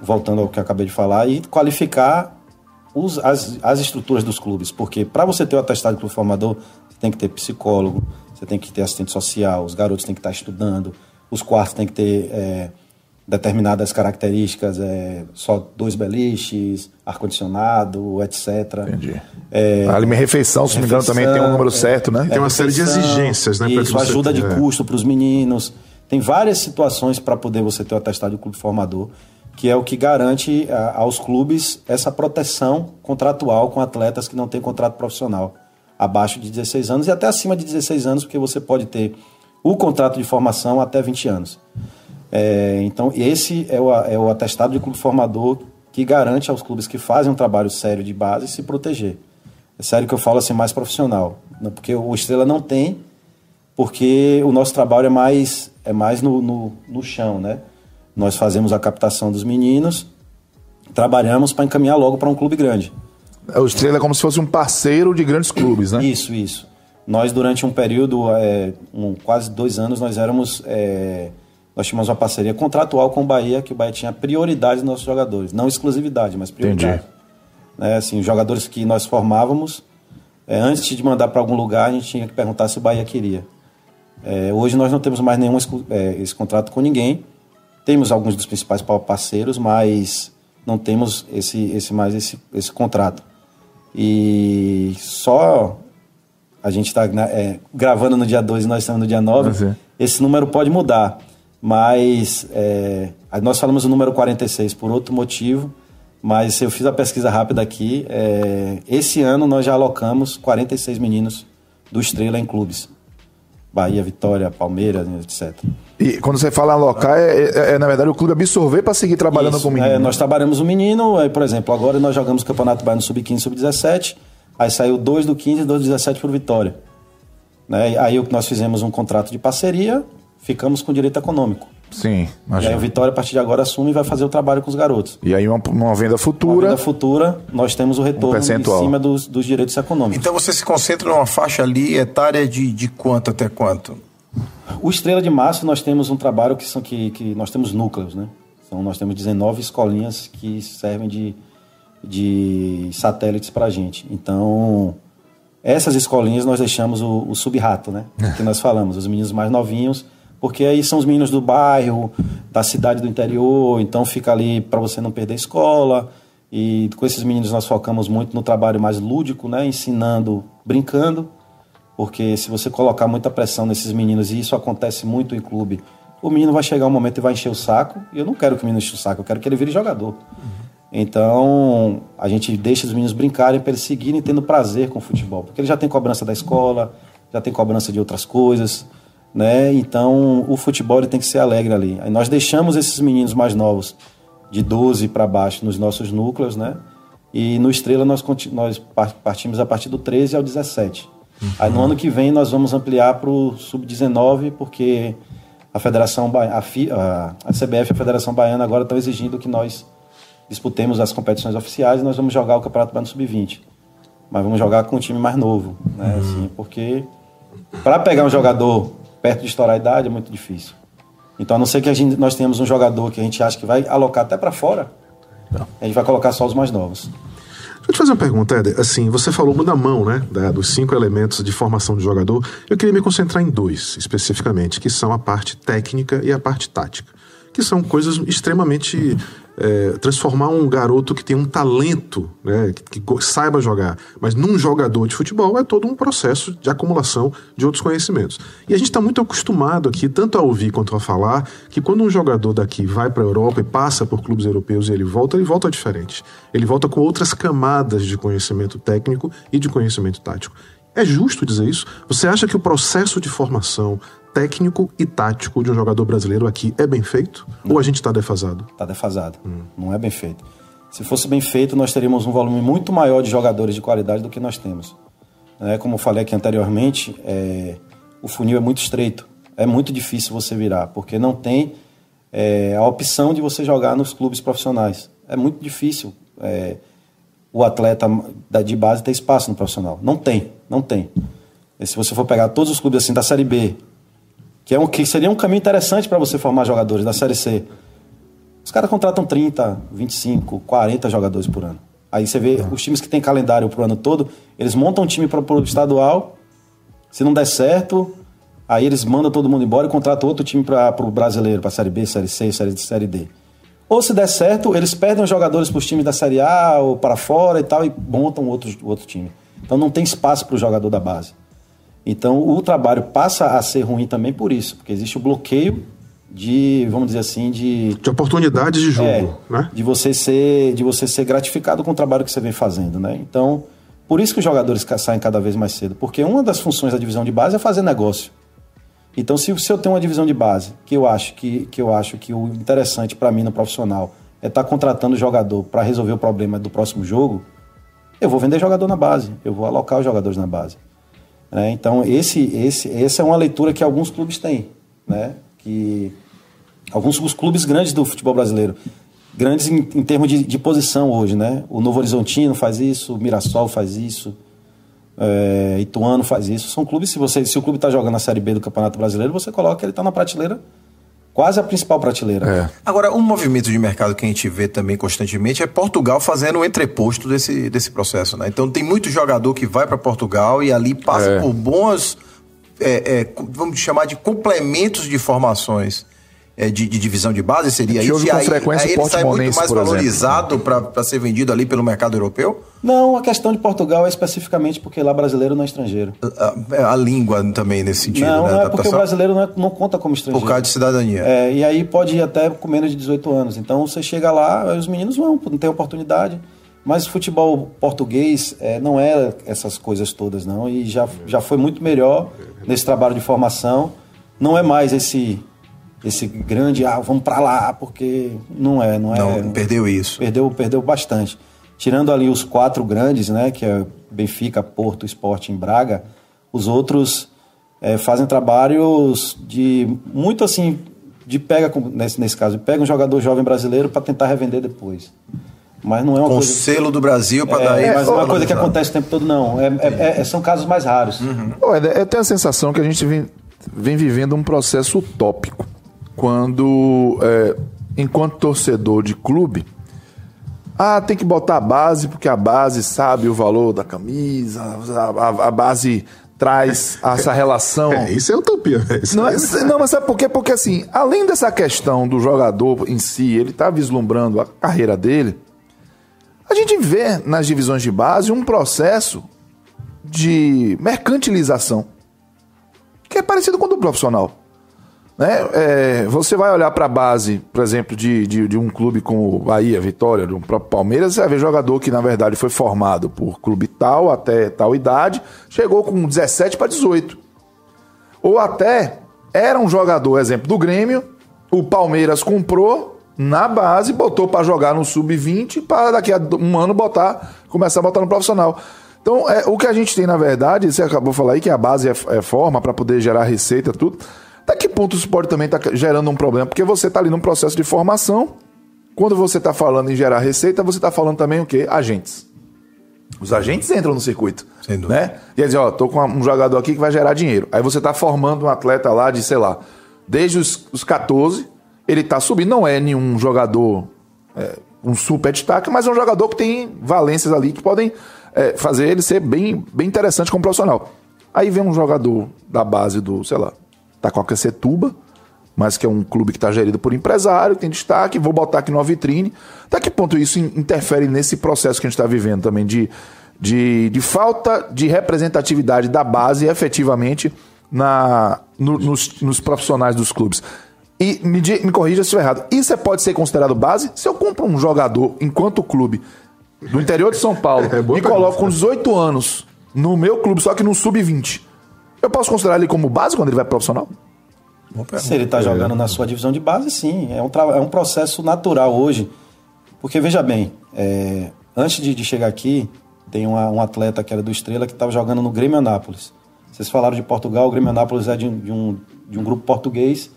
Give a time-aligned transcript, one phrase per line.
[0.00, 2.36] voltando ao que eu acabei de falar, e qualificar
[2.94, 4.70] os, as, as estruturas dos clubes.
[4.70, 6.56] Porque para você ter o atestado de clube formador,
[6.88, 8.02] você tem que ter psicólogo,
[8.34, 10.94] você tem que ter assistente social, os garotos têm que estar estudando,
[11.30, 12.30] os quartos têm que ter...
[12.32, 12.70] É,
[13.26, 18.48] determinadas características, é, só dois beliches, ar-condicionado, etc.
[18.88, 19.22] Entendi.
[19.50, 22.26] É, a minha refeição, se não me engano, também tem um número certo, né?
[22.28, 23.70] Tem uma série de exigências, né?
[23.70, 25.72] Isso, ajuda de custo para os meninos.
[26.12, 29.08] Tem várias situações para poder você ter o atestado de clube formador,
[29.56, 34.46] que é o que garante a, aos clubes essa proteção contratual com atletas que não
[34.46, 35.54] têm contrato profissional
[35.98, 39.14] abaixo de 16 anos e até acima de 16 anos, porque você pode ter
[39.64, 41.58] o contrato de formação até 20 anos.
[42.30, 45.60] É, então, esse é o, é o atestado de clube formador
[45.92, 49.16] que garante aos clubes que fazem um trabalho sério de base se proteger.
[49.78, 51.38] É sério que eu falo assim, mais profissional.
[51.58, 51.70] Né?
[51.74, 52.98] Porque o Estrela não tem,
[53.76, 57.58] porque o nosso trabalho é mais, é mais no, no, no chão, né?
[58.14, 60.06] Nós fazemos a captação dos meninos,
[60.94, 62.92] trabalhamos para encaminhar logo para um clube grande.
[63.56, 66.04] O Estrela é como se fosse um parceiro de grandes clubes, né?
[66.04, 66.68] Isso, isso.
[67.06, 71.30] Nós, durante um período, é, um, quase dois anos, nós éramos é,
[71.74, 75.04] nós tínhamos uma parceria contratual com o Bahia, que o Bahia tinha prioridade nos nossos
[75.04, 75.52] jogadores.
[75.52, 77.02] Não exclusividade, mas prioridade.
[77.02, 77.12] Entendi.
[77.80, 79.82] É, assim, os jogadores que nós formávamos,
[80.46, 83.04] é, antes de mandar para algum lugar, a gente tinha que perguntar se o Bahia
[83.04, 83.44] queria.
[84.24, 85.56] É, hoje nós não temos mais nenhum
[85.90, 87.24] é, esse contrato com ninguém.
[87.84, 90.30] Temos alguns dos principais parceiros, mas
[90.64, 93.22] não temos esse, esse mais esse, esse contrato.
[93.94, 95.78] E só
[96.62, 99.76] a gente está é, gravando no dia 2 e nós estamos no dia 9, é.
[99.98, 101.18] esse número pode mudar
[101.62, 103.10] mas é,
[103.40, 105.72] nós falamos o número 46 por outro motivo,
[106.20, 108.04] mas eu fiz a pesquisa rápida aqui.
[108.08, 111.46] É, esse ano nós já alocamos 46 meninos
[111.90, 112.88] do Estrela em clubes.
[113.72, 115.54] Bahia, Vitória, Palmeiras, etc.
[115.98, 119.16] E quando você fala alocar, é, é, é na verdade o clube absorver para seguir
[119.16, 119.94] trabalhando Isso, com o menino.
[119.94, 123.38] É, nós trabalhamos o menino, aí, por exemplo, agora nós jogamos o Campeonato Baiano Sub-15
[123.38, 124.16] Sub-17,
[124.58, 126.74] aí saiu dois do 15 e dois do 17 por Vitória.
[127.68, 127.96] Né?
[127.98, 130.04] Aí nós fizemos um contrato de parceria,
[130.38, 131.66] ficamos com direito econômico.
[131.92, 132.70] Sim, imagina.
[132.70, 134.70] E aí o Vitória, a partir de agora, assume e vai fazer o trabalho com
[134.70, 135.18] os garotos.
[135.22, 136.68] E aí uma, uma venda futura...
[136.68, 140.18] Uma venda futura, nós temos o retorno um em cima dos, dos direitos econômicos.
[140.18, 143.96] Então você se concentra numa faixa ali etária de, de quanto até quanto?
[144.80, 148.14] O Estrela de Março, nós temos um trabalho que são que, que nós temos núcleos,
[148.14, 148.26] né?
[148.66, 151.34] Então nós temos 19 escolinhas que servem de,
[152.02, 154.06] de satélites para a gente.
[154.10, 154.94] Então,
[155.62, 158.06] essas escolinhas nós deixamos o, o sub-rato, né?
[158.36, 160.06] que nós falamos, os meninos mais novinhos
[160.42, 162.10] porque aí são os meninos do bairro,
[162.50, 166.10] da cidade do interior, então fica ali para você não perder a escola.
[166.50, 171.28] E com esses meninos nós focamos muito no trabalho mais lúdico, né, ensinando, brincando,
[171.96, 175.78] porque se você colocar muita pressão nesses meninos, e isso acontece muito em clube,
[176.20, 178.56] o menino vai chegar um momento e vai encher o saco, e eu não quero
[178.56, 180.08] que o menino enche o saco, eu quero que ele vire jogador.
[180.08, 180.50] Uhum.
[180.92, 185.44] Então, a gente deixa os meninos brincarem para eles seguirem tendo prazer com o futebol,
[185.44, 186.96] porque ele já tem cobrança da escola,
[187.32, 188.84] já tem cobrança de outras coisas
[189.34, 189.72] né?
[189.72, 191.98] Então o futebol tem que ser alegre ali.
[192.00, 193.96] Aí nós deixamos esses meninos mais novos,
[194.50, 196.76] de 12 para baixo, nos nossos núcleos, né?
[197.32, 198.22] E no Estrela nós,
[198.52, 198.78] nós
[199.24, 201.08] partimos a partir do 13 ao 17.
[201.40, 201.48] Uhum.
[201.58, 205.14] Aí no ano que vem nós vamos ampliar para o Sub-19, porque
[205.72, 206.44] a Federação ba...
[206.44, 206.90] a, FI...
[206.90, 209.86] a CBF e a Federação Baiana agora estão exigindo que nós
[210.48, 213.60] disputemos as competições oficiais e nós vamos jogar o Campeonato Baiano Sub-20.
[214.30, 216.14] Mas vamos jogar com um time mais novo, né?
[216.14, 216.20] Uhum.
[216.20, 217.04] Assim, porque
[217.82, 218.92] para pegar um jogador
[219.22, 220.74] perto de estourar a idade é muito difícil.
[221.38, 223.56] Então, a não ser que a gente, nós tenhamos um jogador que a gente acha
[223.56, 224.90] que vai alocar até para fora,
[225.50, 225.66] não.
[225.80, 227.08] a gente vai colocar só os mais novos.
[227.82, 228.78] Deixa eu te fazer uma pergunta, Éder.
[228.78, 232.46] Assim, você falou na mão, né, dos cinco elementos de formação de jogador.
[232.70, 236.68] Eu queria me concentrar em dois, especificamente, que são a parte técnica e a parte
[236.68, 237.12] tática,
[237.52, 239.16] que são coisas extremamente
[239.56, 244.58] é, transformar um garoto que tem um talento, né, que, que, saiba jogar, mas num
[244.58, 248.38] jogador de futebol é todo um processo de acumulação de outros conhecimentos.
[248.68, 252.02] E a gente está muito acostumado aqui, tanto a ouvir quanto a falar, que quando
[252.02, 255.36] um jogador daqui vai para a Europa e passa por clubes europeus e ele volta,
[255.36, 256.24] ele volta diferente.
[256.52, 260.54] Ele volta com outras camadas de conhecimento técnico e de conhecimento tático.
[260.94, 261.86] É justo dizer isso?
[262.06, 263.98] Você acha que o processo de formação
[264.32, 267.46] técnico e tático de um jogador brasileiro aqui é bem feito?
[267.64, 267.74] Não.
[267.74, 268.66] Ou a gente está defasado?
[268.70, 269.38] Está defasado.
[269.44, 269.62] Hum.
[269.76, 270.44] Não é bem feito.
[270.90, 274.28] Se fosse bem feito, nós teríamos um volume muito maior de jogadores de qualidade do
[274.28, 274.94] que nós temos.
[275.60, 277.76] É, como eu falei aqui anteriormente, é,
[278.20, 279.26] o funil é muito estreito.
[279.56, 281.74] É muito difícil você virar, porque não tem
[282.32, 285.10] é, a opção de você jogar nos clubes profissionais.
[285.28, 286.12] É muito difícil.
[286.40, 286.76] é,
[287.52, 288.08] o atleta
[288.64, 290.00] de base ter espaço no profissional.
[290.02, 291.10] Não tem, não tem.
[291.78, 293.76] E se você for pegar todos os clubes assim da Série B,
[294.64, 297.64] que, é um, que seria um caminho interessante para você formar jogadores da Série C,
[298.64, 301.78] os caras contratam 30, 25, 40 jogadores por ano.
[302.10, 305.26] Aí você vê os times que têm calendário pro ano todo, eles montam um time
[305.26, 306.36] para o estadual,
[307.10, 308.14] se não der certo,
[308.68, 311.90] aí eles mandam todo mundo embora e contratam outro time para o brasileiro, para Série
[311.90, 313.28] B, Série C, Série, série D.
[313.88, 316.96] Ou se der certo, eles perdem os jogadores para os times da Série A ou
[316.96, 319.30] para fora e tal e montam outro, outro time.
[319.62, 321.34] Então não tem espaço para o jogador da base.
[322.04, 325.84] Então o trabalho passa a ser ruim também por isso, porque existe o bloqueio
[326.30, 329.70] de, vamos dizer assim, de de oportunidades de jogo, é, né?
[329.72, 333.18] De você ser, de você ser gratificado com o trabalho que você vem fazendo, né?
[333.20, 333.64] Então,
[334.08, 336.98] por isso que os jogadores saem cada vez mais cedo, porque uma das funções da
[336.98, 338.32] divisão de base é fazer negócio.
[339.16, 341.92] Então, se, se eu tenho uma divisão de base, que eu acho que, que, eu
[341.92, 346.12] acho que o interessante para mim no profissional é estar tá contratando jogador para resolver
[346.12, 347.42] o problema do próximo jogo,
[348.20, 350.78] eu vou vender jogador na base, eu vou alocar os jogadores na base.
[351.52, 351.70] Né?
[351.70, 354.68] Então, esse, esse, essa é uma leitura que alguns clubes têm,
[355.06, 355.34] né?
[355.58, 356.10] que
[356.90, 358.74] alguns clubes grandes do futebol brasileiro,
[359.34, 361.64] grandes em, em termos de, de posição hoje, né?
[361.68, 364.34] o Novo Horizontino faz isso, o Mirassol faz isso,
[365.18, 366.70] é, Ituano faz isso.
[366.70, 369.30] São clubes, se, você, se o clube está jogando na Série B do Campeonato Brasileiro,
[369.30, 370.58] você coloca ele está na prateleira,
[371.32, 372.48] quase a principal prateleira.
[372.48, 372.70] É.
[372.84, 376.64] Agora, um movimento de mercado que a gente vê também constantemente é Portugal fazendo o
[376.64, 378.36] entreposto desse, desse processo.
[378.36, 378.48] Né?
[378.48, 381.40] Então, tem muito jogador que vai para Portugal e ali passa é.
[381.40, 382.18] por bons,
[382.78, 386.04] é, é, vamos chamar de complementos de formações
[386.70, 388.24] de, de, divisão de base, seria isso?
[388.26, 392.16] E aí, frequência aí ele sai muito mais valorizado para ser vendido ali pelo mercado
[392.16, 392.62] europeu?
[392.82, 396.12] Não, a questão de Portugal é especificamente porque lá brasileiro não é estrangeiro.
[396.20, 398.52] A, a, a língua também nesse sentido, não, né?
[398.52, 400.40] Não, é porque o brasileiro não, é, não, conta como estrangeiro.
[400.40, 401.22] Por causa de cidadania.
[401.22, 403.56] É, e aí pode ir até com menos de 18 anos.
[403.56, 406.40] Então você chega lá, os meninos vão, não tem oportunidade.
[406.84, 410.68] Mas o futebol português é, não é essas coisas todas, não.
[410.68, 412.32] E já, já foi muito melhor
[412.66, 413.92] nesse trabalho de formação.
[414.40, 415.38] Não é mais esse
[416.04, 419.18] esse grande, ah, vamos para lá, porque não é, não é.
[419.18, 420.18] Não, perdeu isso.
[420.18, 421.38] Perdeu, perdeu bastante.
[421.78, 426.04] Tirando ali os quatro grandes, né, que é Benfica, Porto, Esporte em Braga,
[426.52, 427.28] os outros
[427.80, 430.78] é, fazem trabalhos de muito assim,
[431.24, 435.12] de pega, nesse, nesse caso, pega um jogador jovem brasileiro para tentar revender depois.
[435.84, 436.52] Mas não é uma Com coisa.
[436.52, 439.08] selo do Brasil para é, dar Mas não é uma coisa que acontece o tempo
[439.08, 439.60] todo, não.
[439.60, 441.20] É, é, é, são casos mais raros.
[441.20, 441.52] Uhum.
[441.96, 443.26] Eu tenho a sensação que a gente vem,
[443.72, 445.66] vem vivendo um processo utópico
[446.16, 447.56] quando, é,
[447.96, 449.66] enquanto torcedor de clube,
[450.78, 455.04] ah, tem que botar a base, porque a base sabe o valor da camisa, a,
[455.04, 456.04] a, a base
[456.38, 457.92] traz essa relação.
[457.92, 458.84] É, isso é utopia.
[459.02, 460.28] Isso não, é, não, mas sabe por quê?
[460.28, 465.38] Porque assim, além dessa questão do jogador em si, ele tá vislumbrando a carreira dele,
[466.50, 469.22] a gente vê nas divisões de base um processo
[470.04, 471.86] de mercantilização
[473.08, 474.41] que é parecido com o do profissional.
[475.22, 475.48] Né?
[475.52, 479.38] É, você vai olhar para a base, por exemplo, de, de, de, um clube como
[479.38, 483.40] Bahia, Vitória, do próprio Palmeiras, você vai ver jogador que, na verdade, foi formado por
[483.40, 487.16] clube tal até tal idade, chegou com 17 para 18.
[488.20, 488.98] Ou até
[489.32, 491.04] era um jogador, exemplo, do Grêmio,
[491.52, 496.74] o Palmeiras comprou na base, botou para jogar no sub-20, para daqui a um ano
[496.74, 498.58] botar, começar a botar no profissional.
[499.00, 501.50] Então, é, o que a gente tem, na verdade, você acabou de falar aí que
[501.50, 503.98] a base é, é forma para poder gerar receita, tudo.
[504.42, 506.46] Até que ponto isso pode também estar tá gerando um problema?
[506.46, 508.34] Porque você está ali num processo de formação.
[508.94, 511.66] Quando você está falando em gerar receita, você está falando também o quê?
[511.68, 512.26] Agentes.
[513.20, 514.46] Os agentes entram no circuito.
[514.62, 515.00] Sem dúvida.
[515.00, 515.20] Né?
[515.36, 517.48] E dizer, ó, tô com um jogador aqui que vai gerar dinheiro.
[517.52, 519.60] Aí você está formando um atleta lá de, sei lá,
[520.06, 521.46] desde os, os 14,
[521.86, 522.48] ele está subindo.
[522.48, 523.86] Não é nenhum jogador,
[524.36, 527.92] é, um super destaque, mas é um jogador que tem valências ali que podem
[528.34, 530.90] é, fazer ele ser bem, bem interessante como profissional.
[531.32, 533.52] Aí vem um jogador da base do, sei lá,
[534.02, 534.94] Taquaquecetuba,
[535.56, 538.72] mas que é um clube que está gerido por empresário, tem destaque, vou botar aqui
[538.72, 539.32] numa vitrine.
[539.66, 542.90] Até que ponto isso interfere nesse processo que a gente está vivendo também de,
[543.40, 547.32] de, de, falta de representatividade da base efetivamente
[547.70, 550.42] na, no, nos, nos, profissionais dos clubes?
[550.98, 552.44] E me, me corrija se estiver errado.
[552.50, 553.92] Isso pode ser considerado base?
[553.94, 556.00] Se eu compro um jogador enquanto clube
[556.60, 560.54] do interior de São Paulo é, e coloco com 18 anos no meu clube, só
[560.54, 561.51] que no sub-20
[562.02, 563.88] eu posso considerar ele como base quando ele vai profissional?
[564.98, 565.42] Se ele está é.
[565.42, 567.12] jogando na sua divisão de base, sim.
[567.12, 569.10] É um, é um processo natural hoje.
[569.80, 572.68] Porque, veja bem, é, antes de, de, chegar aqui,
[573.10, 576.12] tem uma, um atleta que era do Estrela que estava jogando no Grêmio Anápolis.
[576.50, 578.78] Vocês falaram de Portugal, o Grêmio Anápolis é de, de, um,
[579.08, 580.10] de um grupo português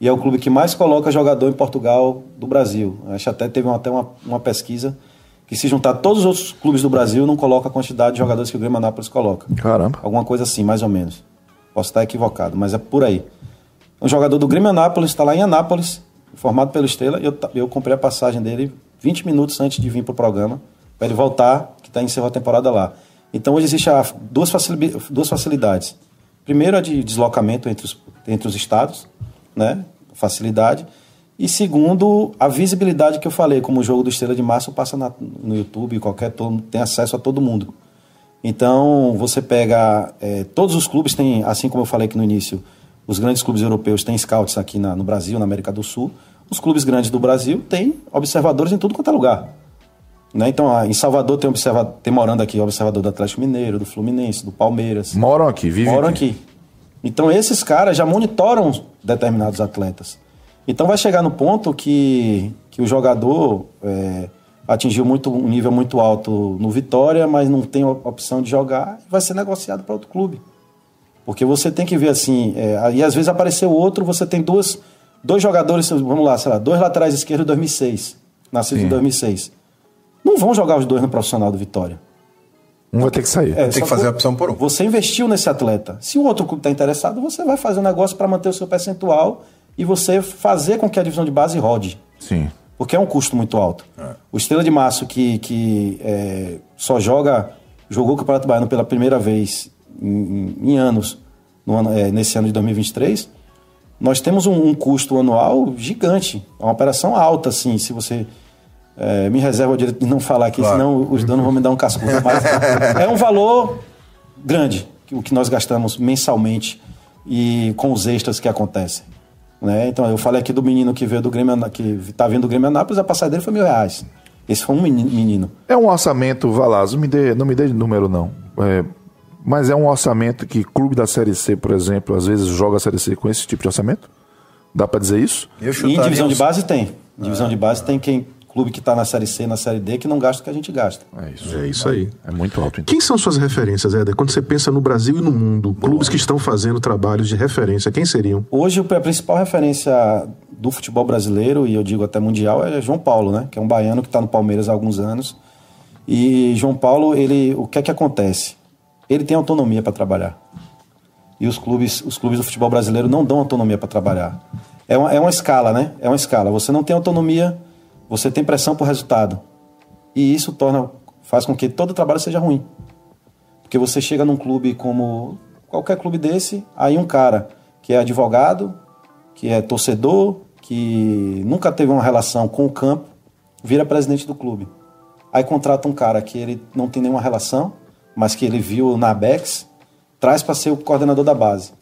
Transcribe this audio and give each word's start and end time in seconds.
e 0.00 0.08
é 0.08 0.12
o 0.12 0.18
clube 0.18 0.38
que 0.38 0.50
mais 0.50 0.74
coloca 0.74 1.10
jogador 1.10 1.48
em 1.48 1.52
Portugal 1.52 2.22
do 2.36 2.46
Brasil. 2.46 2.98
Acho 3.08 3.30
até 3.30 3.48
teve 3.48 3.68
até 3.68 3.90
uma, 3.90 4.08
uma 4.26 4.40
pesquisa 4.40 4.98
que 5.46 5.56
se 5.56 5.68
juntar 5.68 5.94
todos 5.94 6.20
os 6.20 6.26
outros 6.26 6.52
clubes 6.52 6.82
do 6.82 6.88
Brasil, 6.88 7.26
não 7.26 7.36
coloca 7.36 7.68
a 7.68 7.70
quantidade 7.70 8.12
de 8.12 8.18
jogadores 8.18 8.50
que 8.50 8.56
o 8.56 8.60
Grêmio 8.60 8.78
Anápolis 8.78 9.08
coloca. 9.08 9.46
Caramba. 9.54 9.98
Alguma 10.02 10.24
coisa 10.24 10.44
assim, 10.44 10.64
mais 10.64 10.82
ou 10.82 10.88
menos. 10.88 11.22
Posso 11.72 11.90
estar 11.90 12.02
equivocado, 12.02 12.56
mas 12.56 12.72
é 12.72 12.78
por 12.78 13.04
aí. 13.04 13.24
Um 14.00 14.08
jogador 14.08 14.38
do 14.38 14.48
Grêmio 14.48 14.70
Anápolis 14.70 15.10
está 15.10 15.24
lá 15.24 15.34
em 15.34 15.42
Anápolis, 15.42 16.02
formado 16.34 16.70
pelo 16.70 16.86
Estrela, 16.86 17.20
e 17.20 17.24
eu, 17.24 17.36
eu 17.54 17.68
comprei 17.68 17.94
a 17.94 17.98
passagem 17.98 18.40
dele 18.40 18.72
20 19.00 19.26
minutos 19.26 19.60
antes 19.60 19.82
de 19.82 19.90
vir 19.90 20.02
para 20.02 20.12
o 20.12 20.14
programa, 20.14 20.60
para 20.98 21.06
ele 21.06 21.14
voltar, 21.14 21.74
que 21.82 21.88
está 21.88 22.02
encerrando 22.02 22.28
a 22.28 22.32
temporada 22.32 22.70
lá. 22.70 22.92
Então 23.32 23.54
hoje 23.54 23.66
existem 23.66 23.92
duas, 24.30 24.50
duas 25.10 25.28
facilidades. 25.28 25.96
Primeiro, 26.44 26.76
a 26.76 26.80
de 26.80 27.02
deslocamento 27.02 27.68
entre 27.68 27.84
os, 27.84 27.98
entre 28.26 28.46
os 28.46 28.54
estados, 28.54 29.08
né? 29.56 29.84
facilidade. 30.14 30.86
E 31.38 31.48
segundo, 31.48 32.32
a 32.38 32.46
visibilidade 32.46 33.18
que 33.18 33.26
eu 33.26 33.30
falei, 33.30 33.60
como 33.60 33.80
o 33.80 33.82
jogo 33.82 34.04
do 34.04 34.08
Estrela 34.08 34.34
de 34.34 34.42
Março 34.42 34.70
passa 34.72 34.96
na, 34.96 35.12
no 35.20 35.56
YouTube, 35.56 35.98
qualquer 35.98 36.30
todo, 36.30 36.60
tem 36.62 36.80
acesso 36.80 37.16
a 37.16 37.18
todo 37.18 37.40
mundo. 37.40 37.74
Então, 38.42 39.16
você 39.18 39.42
pega. 39.42 40.14
É, 40.20 40.44
todos 40.44 40.74
os 40.74 40.86
clubes 40.86 41.14
têm, 41.14 41.42
assim 41.44 41.68
como 41.68 41.82
eu 41.82 41.86
falei 41.86 42.06
aqui 42.06 42.16
no 42.16 42.22
início, 42.22 42.62
os 43.06 43.18
grandes 43.18 43.42
clubes 43.42 43.62
europeus 43.62 44.04
têm 44.04 44.16
scouts 44.16 44.58
aqui 44.58 44.78
na, 44.78 44.94
no 44.94 45.02
Brasil, 45.02 45.38
na 45.38 45.44
América 45.44 45.72
do 45.72 45.82
Sul. 45.82 46.10
Os 46.50 46.60
clubes 46.60 46.84
grandes 46.84 47.10
do 47.10 47.18
Brasil 47.18 47.62
têm 47.68 47.94
observadores 48.12 48.72
em 48.72 48.78
tudo 48.78 48.94
quanto 48.94 49.08
é 49.08 49.12
lugar. 49.12 49.48
Né? 50.32 50.48
Então, 50.48 50.84
em 50.84 50.92
Salvador 50.92 51.38
tem, 51.38 51.48
observa, 51.48 51.84
tem 52.02 52.12
morando 52.12 52.42
aqui 52.42 52.60
observador 52.60 53.02
do 53.02 53.08
Atlético 53.08 53.40
Mineiro, 53.40 53.78
do 53.78 53.86
Fluminense, 53.86 54.44
do 54.44 54.52
Palmeiras. 54.52 55.14
Moram 55.14 55.48
aqui, 55.48 55.70
vivem 55.70 55.92
Moram 55.92 56.08
aqui. 56.08 56.30
aqui. 56.30 56.38
Então, 57.02 57.30
esses 57.30 57.62
caras 57.62 57.96
já 57.96 58.04
monitoram 58.04 58.72
determinados 59.02 59.60
atletas. 59.60 60.18
Então, 60.66 60.86
vai 60.86 60.96
chegar 60.96 61.22
no 61.22 61.30
ponto 61.30 61.72
que, 61.74 62.52
que 62.70 62.80
o 62.80 62.86
jogador 62.86 63.66
é, 63.82 64.28
atingiu 64.66 65.04
muito, 65.04 65.32
um 65.32 65.48
nível 65.48 65.70
muito 65.70 66.00
alto 66.00 66.56
no 66.58 66.70
Vitória, 66.70 67.26
mas 67.26 67.48
não 67.48 67.62
tem 67.62 67.84
opção 67.84 68.40
de 68.40 68.50
jogar 68.50 68.98
e 69.06 69.10
vai 69.10 69.20
ser 69.20 69.34
negociado 69.34 69.82
para 69.82 69.92
outro 69.92 70.08
clube. 70.08 70.40
Porque 71.26 71.44
você 71.44 71.70
tem 71.70 71.86
que 71.86 71.96
ver 71.96 72.08
assim, 72.08 72.54
é, 72.56 72.92
e 72.94 73.02
às 73.02 73.14
vezes 73.14 73.28
apareceu 73.28 73.70
outro, 73.70 74.04
você 74.04 74.26
tem 74.26 74.42
duas, 74.42 74.78
dois 75.22 75.42
jogadores, 75.42 75.88
vamos 75.90 76.24
lá, 76.24 76.36
sei 76.38 76.52
lá, 76.52 76.58
dois 76.58 76.80
laterais 76.80 77.14
esquerdos 77.14 77.44
de 77.44 77.48
2006, 77.48 78.16
nascidos 78.52 78.84
em 78.84 78.88
2006 78.88 79.52
não 80.24 80.38
vão 80.38 80.54
jogar 80.54 80.78
os 80.78 80.86
dois 80.86 81.02
no 81.02 81.08
profissional 81.08 81.52
do 81.52 81.58
Vitória. 81.58 82.00
Um 82.92 83.00
vai 83.00 83.10
ter 83.10 83.22
que 83.22 83.28
sair. 83.28 83.52
É, 83.58 83.68
tem 83.68 83.82
que 83.82 83.88
fazer 83.88 84.06
a 84.06 84.10
opção 84.10 84.34
por 84.34 84.50
um. 84.50 84.54
Você 84.54 84.84
investiu 84.84 85.28
nesse 85.28 85.50
atleta. 85.50 85.98
Se 86.00 86.16
o 86.16 86.24
outro 86.24 86.46
clube 86.46 86.60
está 86.60 86.70
interessado, 86.70 87.20
você 87.20 87.44
vai 87.44 87.56
fazer 87.56 87.80
um 87.80 87.82
negócio 87.82 88.16
para 88.16 88.26
manter 88.26 88.48
o 88.48 88.52
seu 88.52 88.66
percentual 88.66 89.44
e 89.76 89.84
você 89.84 90.22
fazer 90.22 90.78
com 90.78 90.88
que 90.88 90.98
a 90.98 91.02
divisão 91.02 91.24
de 91.24 91.30
base 91.30 91.58
rode. 91.58 92.00
Sim. 92.18 92.50
Porque 92.76 92.96
é 92.96 92.98
um 92.98 93.06
custo 93.06 93.36
muito 93.36 93.56
alto. 93.56 93.84
É. 93.96 94.14
O 94.32 94.36
Estrela 94.36 94.62
de 94.62 94.70
Março, 94.70 95.06
que, 95.06 95.38
que 95.38 96.00
é, 96.02 96.56
só 96.76 96.98
joga, 96.98 97.50
jogou 97.88 98.14
o 98.14 98.16
Campeonato 98.16 98.48
Baiano 98.48 98.66
pela 98.66 98.84
primeira 98.84 99.18
vez 99.18 99.70
em, 100.00 100.56
em 100.60 100.78
anos, 100.78 101.18
ano, 101.66 101.92
é, 101.96 102.10
nesse 102.10 102.36
ano 102.36 102.46
de 102.48 102.52
2023, 102.52 103.28
nós 104.00 104.20
temos 104.20 104.46
um, 104.46 104.68
um 104.68 104.74
custo 104.74 105.18
anual 105.18 105.74
gigante. 105.76 106.44
É 106.58 106.64
uma 106.64 106.72
operação 106.72 107.14
alta, 107.14 107.48
assim, 107.48 107.78
se 107.78 107.92
você 107.92 108.26
é, 108.96 109.30
me 109.30 109.38
reservo 109.38 109.74
o 109.74 109.76
direito 109.76 110.00
de 110.00 110.06
não 110.06 110.18
falar 110.18 110.46
aqui, 110.46 110.60
claro. 110.60 110.76
senão 110.76 111.12
os 111.12 111.24
donos 111.24 111.44
vão 111.44 111.52
me 111.52 111.60
dar 111.60 111.70
um 111.70 111.76
cascudo. 111.76 112.12
Mas 112.24 112.44
é 113.00 113.08
um 113.08 113.16
valor 113.16 113.78
grande 114.44 114.88
o 115.12 115.22
que 115.22 115.34
nós 115.34 115.48
gastamos 115.48 115.96
mensalmente 115.96 116.80
e 117.26 117.72
com 117.76 117.92
os 117.92 118.06
extras 118.06 118.40
que 118.40 118.48
acontecem. 118.48 119.04
Né? 119.60 119.88
Então, 119.88 120.08
eu 120.10 120.18
falei 120.18 120.40
aqui 120.40 120.52
do 120.52 120.62
menino 120.62 120.92
que 120.92 121.06
veio 121.06 121.22
do 121.22 121.30
Grêmio, 121.30 121.54
que 121.70 121.82
está 122.08 122.28
vindo 122.28 122.42
do 122.42 122.48
Grêmio 122.48 122.68
Anápolis, 122.68 122.98
a 122.98 123.04
passagem 123.04 123.30
dele 123.30 123.42
foi 123.42 123.52
mil 123.52 123.64
reais. 123.64 124.04
Esse 124.48 124.64
foi 124.64 124.76
um 124.76 124.82
menino. 124.82 125.50
É 125.66 125.76
um 125.76 125.86
orçamento, 125.86 126.50
Valazo, 126.50 126.98
me 126.98 127.08
dê, 127.08 127.34
não 127.34 127.46
me 127.46 127.54
dê 127.54 127.66
número 127.68 128.08
não. 128.08 128.30
É, 128.58 128.84
mas 129.44 129.70
é 129.70 129.74
um 129.74 129.86
orçamento 129.86 130.46
que 130.46 130.62
clube 130.62 130.94
da 130.94 131.06
Série 131.06 131.34
C, 131.34 131.56
por 131.56 131.70
exemplo, 131.70 132.14
às 132.14 132.26
vezes 132.26 132.46
joga 132.46 132.76
a 132.76 132.80
Série 132.80 132.98
C 132.98 133.16
com 133.16 133.28
esse 133.28 133.46
tipo 133.46 133.62
de 133.62 133.68
orçamento? 133.68 134.10
Dá 134.74 134.86
para 134.86 135.00
dizer 135.00 135.20
isso? 135.20 135.48
em 135.60 136.00
divisão 136.00 136.28
de 136.28 136.34
base 136.34 136.64
tem. 136.64 136.92
Divisão 137.16 137.48
de 137.48 137.56
base 137.56 137.84
tem 137.84 137.98
quem 137.98 138.26
clube 138.54 138.70
que 138.70 138.78
está 138.78 138.94
na 138.94 139.04
Série 139.04 139.26
C, 139.26 139.48
na 139.48 139.56
Série 139.56 139.80
D, 139.80 139.98
que 139.98 140.06
não 140.06 140.16
gasta 140.16 140.40
o 140.40 140.44
que 140.44 140.48
a 140.48 140.52
gente 140.52 140.70
gasta. 140.70 141.04
É 141.20 141.30
isso, 141.30 141.58
é 141.58 141.68
isso 141.68 141.88
aí. 141.88 142.08
É 142.24 142.30
muito 142.30 142.60
alto. 142.60 142.80
Então. 142.80 142.84
Quem 142.84 143.00
são 143.00 143.18
suas 143.18 143.36
referências, 143.36 143.92
Éder? 143.94 144.14
Quando 144.14 144.30
você 144.30 144.40
pensa 144.40 144.70
no 144.70 144.80
Brasil 144.80 145.18
e 145.18 145.20
no 145.20 145.32
mundo, 145.32 145.72
Boa. 145.72 145.90
clubes 145.90 146.08
que 146.08 146.14
estão 146.14 146.38
fazendo 146.38 146.78
trabalhos 146.78 147.28
de 147.28 147.34
referência, 147.34 147.90
quem 147.90 148.06
seriam? 148.06 148.46
Hoje, 148.52 148.78
a 148.78 149.00
principal 149.00 149.36
referência 149.36 149.92
do 150.52 150.70
futebol 150.70 151.04
brasileiro, 151.04 151.66
e 151.66 151.74
eu 151.74 151.82
digo 151.82 152.04
até 152.04 152.20
mundial, 152.20 152.64
é 152.64 152.80
João 152.80 152.96
Paulo, 152.98 153.32
né? 153.32 153.48
Que 153.50 153.58
é 153.58 153.62
um 153.62 153.66
baiano 153.66 154.02
que 154.02 154.08
está 154.08 154.20
no 154.20 154.28
Palmeiras 154.28 154.68
há 154.68 154.72
alguns 154.72 155.00
anos. 155.00 155.36
E 156.06 156.54
João 156.54 156.76
Paulo, 156.76 157.16
ele, 157.16 157.56
o 157.56 157.66
que 157.66 157.80
é 157.80 157.82
que 157.82 157.90
acontece? 157.90 158.54
Ele 159.10 159.24
tem 159.24 159.36
autonomia 159.36 159.82
para 159.82 159.92
trabalhar. 159.92 160.40
E 161.40 161.48
os 161.48 161.58
clubes, 161.58 162.02
os 162.06 162.16
clubes 162.16 162.38
do 162.38 162.44
futebol 162.44 162.70
brasileiro 162.70 163.08
não 163.08 163.24
dão 163.24 163.40
autonomia 163.40 163.76
para 163.76 163.88
trabalhar. 163.88 164.48
É 164.86 164.96
uma, 164.96 165.12
é 165.12 165.18
uma 165.18 165.30
escala, 165.30 165.72
né? 165.72 165.90
É 165.98 166.08
uma 166.08 166.14
escala. 166.14 166.52
Você 166.52 166.70
não 166.70 166.84
tem 166.84 166.94
autonomia 166.94 167.58
você 168.16 168.30
tem 168.30 168.44
pressão 168.44 168.76
por 168.76 168.86
resultado. 168.86 169.40
E 170.14 170.34
isso 170.34 170.52
torna, 170.52 170.90
faz 171.22 171.44
com 171.44 171.54
que 171.54 171.68
todo 171.68 171.90
o 171.90 171.94
trabalho 171.94 172.20
seja 172.20 172.38
ruim. 172.38 172.64
Porque 173.62 173.76
você 173.76 174.00
chega 174.00 174.24
num 174.24 174.36
clube 174.36 174.74
como 174.74 175.38
qualquer 175.66 175.96
clube 175.96 176.16
desse, 176.16 176.64
aí 176.76 176.96
um 176.96 177.04
cara 177.04 177.48
que 177.82 177.92
é 177.92 177.98
advogado, 177.98 178.78
que 179.34 179.48
é 179.48 179.60
torcedor, 179.60 180.42
que 180.62 181.42
nunca 181.44 181.72
teve 181.72 181.90
uma 181.90 182.02
relação 182.02 182.46
com 182.46 182.66
o 182.66 182.70
campo, 182.70 183.08
vira 183.62 183.84
presidente 183.84 184.26
do 184.26 184.34
clube. 184.34 184.68
Aí 185.32 185.42
contrata 185.42 185.88
um 185.88 185.92
cara 185.92 186.22
que 186.22 186.38
ele 186.38 186.62
não 186.74 186.88
tem 186.88 187.02
nenhuma 187.02 187.20
relação, 187.20 187.72
mas 188.14 188.36
que 188.36 188.44
ele 188.44 188.60
viu 188.60 188.96
na 188.96 189.12
Bex, 189.12 189.68
traz 190.20 190.42
para 190.42 190.54
ser 190.54 190.70
o 190.70 190.76
coordenador 190.76 191.24
da 191.24 191.34
base. 191.34 191.72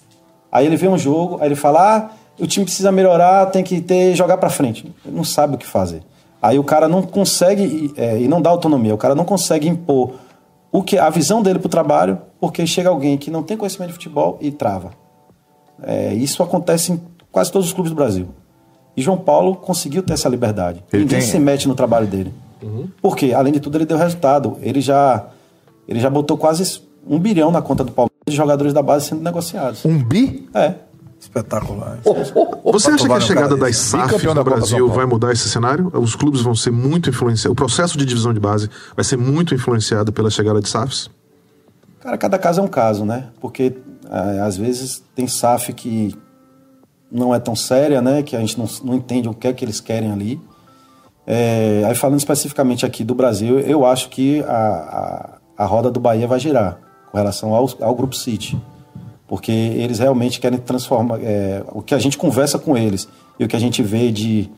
Aí 0.51 0.64
ele 0.64 0.76
vê 0.76 0.89
um 0.89 0.97
jogo, 0.97 1.37
aí 1.41 1.49
ele 1.49 1.55
fala: 1.55 1.97
ah, 1.97 2.11
o 2.39 2.47
time 2.47 2.64
precisa 2.64 2.91
melhorar, 2.91 3.47
tem 3.47 3.62
que 3.62 3.80
ter 3.80 4.14
jogar 4.14 4.39
para 4.39 4.49
frente. 4.49 4.93
Ele 5.05 5.14
não 5.14 5.24
sabe 5.24 5.57
o 5.57 5.59
que 5.59 5.66
fazer. 5.66 6.03
Aí 6.43 6.59
o 6.59 6.64
cara 6.64 6.88
não 6.88 7.03
consegue, 7.03 7.95
é, 7.97 8.20
e 8.20 8.26
não 8.26 8.43
dá 8.43 8.51
autonomia, 8.51 8.93
o 8.93 8.99
cara 8.99 9.14
não 9.14 9.24
consegue 9.24 9.68
impor 9.68 10.14
o 10.72 10.82
que 10.82 10.99
a 10.99 11.09
visão 11.09 11.40
dele 11.40 11.61
para 11.61 11.66
o 11.66 11.70
trabalho, 11.70 12.18
porque 12.40 12.66
chega 12.66 12.88
alguém 12.88 13.16
que 13.16 13.30
não 13.30 13.45
tem 13.45 13.57
conhecimento 13.57 13.90
de 13.90 13.95
futebol 13.95 14.38
e 14.40 14.51
trava. 14.51 14.90
É, 15.82 16.12
isso 16.14 16.43
acontece 16.43 16.93
em 16.93 17.01
quase 17.30 17.53
todos 17.53 17.68
os 17.68 17.72
clubes 17.72 17.93
do 17.93 17.95
Brasil. 17.95 18.28
E 18.97 19.03
João 19.03 19.18
Paulo 19.18 19.55
conseguiu 19.55 20.03
ter 20.03 20.14
essa 20.14 20.28
liberdade. 20.28 20.82
Ele 20.93 21.05
Ninguém 21.05 21.20
tem... 21.20 21.28
se 21.28 21.38
mete 21.38 21.68
no 21.68 21.74
trabalho 21.74 22.07
dele. 22.07 22.32
Uhum. 22.62 22.88
Porque, 23.01 23.32
além 23.32 23.53
de 23.53 23.61
tudo, 23.61 23.78
ele 23.78 23.86
deu 23.86 23.97
resultado. 23.97 24.59
Ele 24.61 24.80
já, 24.80 25.28
ele 25.86 26.01
já 26.01 26.11
botou 26.11 26.36
quase 26.36 26.82
um 27.07 27.18
bilhão 27.18 27.51
na 27.51 27.62
conta 27.62 27.84
do 27.84 27.93
Palmeiras 27.93 28.12
de 28.26 28.36
jogadores 28.36 28.72
da 28.72 28.82
base 28.82 29.07
sendo 29.07 29.22
negociados. 29.22 29.84
Um 29.84 30.03
bi? 30.03 30.49
É. 30.55 30.74
Espetacular. 31.23 32.01
Você 32.64 32.91
acha 32.91 33.07
que 33.07 33.12
a 33.12 33.20
chegada 33.20 33.57
das 33.57 33.77
SAFs 33.77 34.25
no 34.25 34.43
Brasil 34.43 34.89
vai 34.89 35.07
mudar 35.07 35.31
esse 35.31 35.49
cenário? 35.49 35.89
Os 35.95 36.16
clubes 36.16 36.41
vão 36.41 36.53
ser 36.53 36.73
muito 36.73 37.11
influenciados. 37.11 37.53
O 37.53 37.55
processo 37.55 37.97
de 37.97 38.05
divisão 38.05 38.35
de 38.35 38.41
base 38.41 38.68
vai 38.97 39.05
ser 39.05 39.16
muito 39.16 39.55
influenciado 39.55 40.12
pela 40.12 40.31
chegada 40.31 40.61
de 40.61 40.68
SAFs? 40.68 41.09
Cara, 42.01 42.18
cada 42.18 42.37
caso 42.41 42.61
é 42.61 42.64
um 42.64 42.68
caso, 42.68 43.05
né? 43.05 43.29
Porque 43.41 43.73
é, 44.11 44.41
às 44.41 44.57
vezes 44.57 45.01
tem 45.14 45.29
SAF 45.29 45.73
que 45.73 46.12
não 47.09 47.33
é 47.33 47.39
tão 47.39 47.55
séria, 47.55 48.03
né? 48.03 48.25
Que 48.25 48.35
a 48.35 48.41
gente 48.41 48.59
não, 48.59 48.68
não 48.83 48.95
entende 48.95 49.29
o 49.29 49.35
que 49.35 49.47
é 49.47 49.53
que 49.53 49.64
eles 49.64 49.81
querem 49.81 50.11
ali. 50.11 50.41
É, 51.25 51.85
aí 51.87 51.95
falando 51.95 52.18
especificamente 52.18 52.85
aqui 52.85 53.05
do 53.05 53.14
Brasil, 53.14 53.61
eu 53.61 53.87
acho 53.87 54.09
que 54.09 54.43
a, 54.43 55.39
a, 55.57 55.62
a 55.62 55.66
roda 55.66 55.89
do 55.89 56.01
Bahia 56.01 56.27
vai 56.27 56.41
girar 56.41 56.81
com 57.12 57.16
relação 57.16 57.55
ao, 57.55 57.70
ao 57.81 57.95
Grupo 57.95 58.16
City 58.16 58.61
porque 59.33 59.51
eles 59.51 59.99
realmente 59.99 60.39
querem 60.39 60.59
transformar. 60.59 61.18
É, 61.22 61.64
o 61.72 61.80
que 61.80 61.95
a 61.95 61.99
gente 61.99 62.18
conversa 62.18 62.59
com 62.59 62.76
eles 62.76 63.09
e 63.41 63.45
o 63.47 63.49
que 63.49 63.57
a 63.57 63.59
gente 63.59 63.83
vê 63.83 64.12
de, 64.12 64.51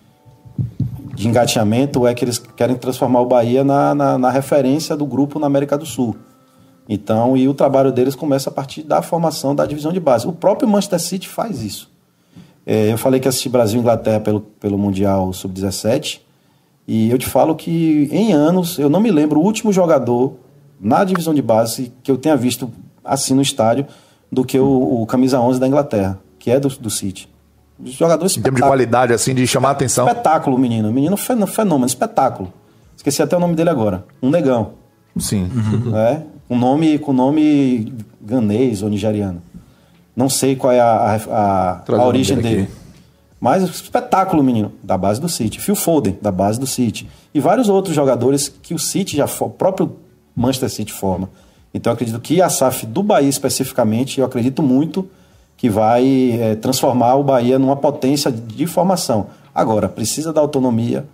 de 1.14 1.29
engateamento 1.29 2.05
é 2.09 2.12
que 2.12 2.25
eles 2.25 2.39
querem 2.39 2.75
transformar 2.75 3.20
o 3.20 3.27
Bahia 3.27 3.62
na, 3.62 3.95
na, 3.95 4.18
na, 4.18 4.31
referência 4.31 4.97
do 4.97 5.07
grupo 5.07 5.39
na 5.39 5.47
América 5.47 5.79
do 5.79 5.87
Sul. 5.87 6.16
Então, 6.89 7.37
e 7.37 7.47
o 7.47 7.55
trabalho 7.55 7.93
deles 7.93 8.16
começa 8.16 8.51
a 8.51 8.53
partir 8.53 8.83
da 8.83 9.01
formação 9.01 9.55
da 9.55 9.64
divisão 9.64 9.93
de 9.93 10.01
base. 10.01 10.27
O 10.27 10.33
próprio 10.33 10.68
Manchester 10.68 10.99
City 10.99 11.29
faz 11.29 11.62
isso. 11.62 11.89
É, 12.66 12.91
eu 12.91 12.99
falei 12.99 13.20
que 13.20 13.29
assisti 13.29 13.49
Brasil 13.49 13.79
e 13.79 13.81
Inglaterra 13.81 14.18
pelo, 14.18 14.41
pelo 14.41 14.77
Mundial 14.77 15.33
Sub-17 15.33 16.18
e 16.89 17.12
eu 17.12 17.16
te 17.16 17.27
falo 17.27 17.55
que 17.55 18.09
em 18.11 18.33
anos 18.33 18.77
eu 18.81 18.91
não 18.91 18.99
me 18.99 19.12
lembro 19.12 19.39
o 19.39 19.45
último 19.45 19.72
jogador 19.72 20.35
na 20.81 21.05
divisão 21.05 21.33
de 21.33 21.43
base 21.43 21.93
que 22.03 22.11
eu 22.11 22.18
tenha 22.18 22.37
visto 22.37 22.72
assim 23.05 23.35
no 23.35 23.43
estádio 23.43 23.87
do 24.35 24.45
que 24.45 24.59
o, 24.59 25.03
o 25.03 25.07
camisa 25.07 25.41
11 25.41 25.61
da 25.61 25.68
Inglaterra, 25.68 26.18
que 26.39 26.51
é 26.51 26.59
do, 26.59 26.68
do 26.68 26.91
City. 26.91 27.28
Jogador 27.85 28.26
Em 28.26 28.43
termos 28.43 28.61
de 28.61 28.66
qualidade, 28.66 29.12
assim, 29.12 29.35
de 29.35 29.47
chamar 29.47 29.70
a 29.70 29.72
atenção. 29.72 30.07
Espetáculo, 30.07 30.59
menino. 30.59 30.93
Menino 30.93 31.16
fenômeno, 31.16 31.87
espetáculo. 31.87 32.53
Esqueci 32.97 33.22
até 33.22 33.37
o 33.37 33.41
nome 33.41 33.55
dele 33.55 33.70
agora. 33.70 34.05
Um 34.22 34.30
negão. 34.30 34.72
Sim. 35.18 35.51
Uhum. 35.55 35.97
É? 35.97 36.22
Com 36.49 36.57
nome, 36.57 36.99
com 36.99 37.12
nome 37.12 37.93
ganês 38.20 38.82
ou 38.82 38.89
nigeriano. 38.89 39.43
Não 40.14 40.28
sei 40.28 40.55
qual 40.55 40.72
é 40.72 40.80
a, 40.80 40.87
a, 40.87 41.16
a, 41.16 41.97
a 41.97 42.07
origem 42.07 42.39
dele. 42.39 42.68
Mas 43.41 43.62
espetáculo, 43.62 44.43
menino, 44.43 44.72
da 44.82 44.97
base 44.97 45.20
do 45.20 45.28
City. 45.28 45.61
Phil 45.61 45.74
Foden, 45.74 46.16
da 46.22 46.30
base 46.30 46.59
do 46.59 46.66
City. 46.66 47.09
E 47.35 47.41
vários 47.41 47.68
outros 47.68 47.95
jogadores 47.95 48.49
que 48.49 48.72
o 48.72 48.78
City 48.78 49.16
já 49.16 49.26
o 49.26 49.51
próprio 49.51 49.97
Manchester 50.35 50.70
City 50.70 50.93
forma. 50.93 51.28
Então 51.75 51.93
acredito 51.93 52.20
que 52.20 52.41
a 52.41 52.49
SAF 52.49 52.87
do 52.87 53.03
Bahia 53.03 53.29
especificamente, 53.29 54.20
eu 54.20 54.25
acredito 54.25 54.62
muito 54.62 55.07
que 55.57 55.68
vai 55.68 56.39
é, 56.41 56.55
transformar 56.55 57.16
o 57.16 57.25
Bahia 57.25 57.59
numa 57.59 57.77
potência 57.77 58.31
de 58.31 58.66
formação. 58.66 59.27
Agora, 59.55 59.89
precisa 59.89 60.33
da 60.33 60.41
autonomia, 60.41 61.05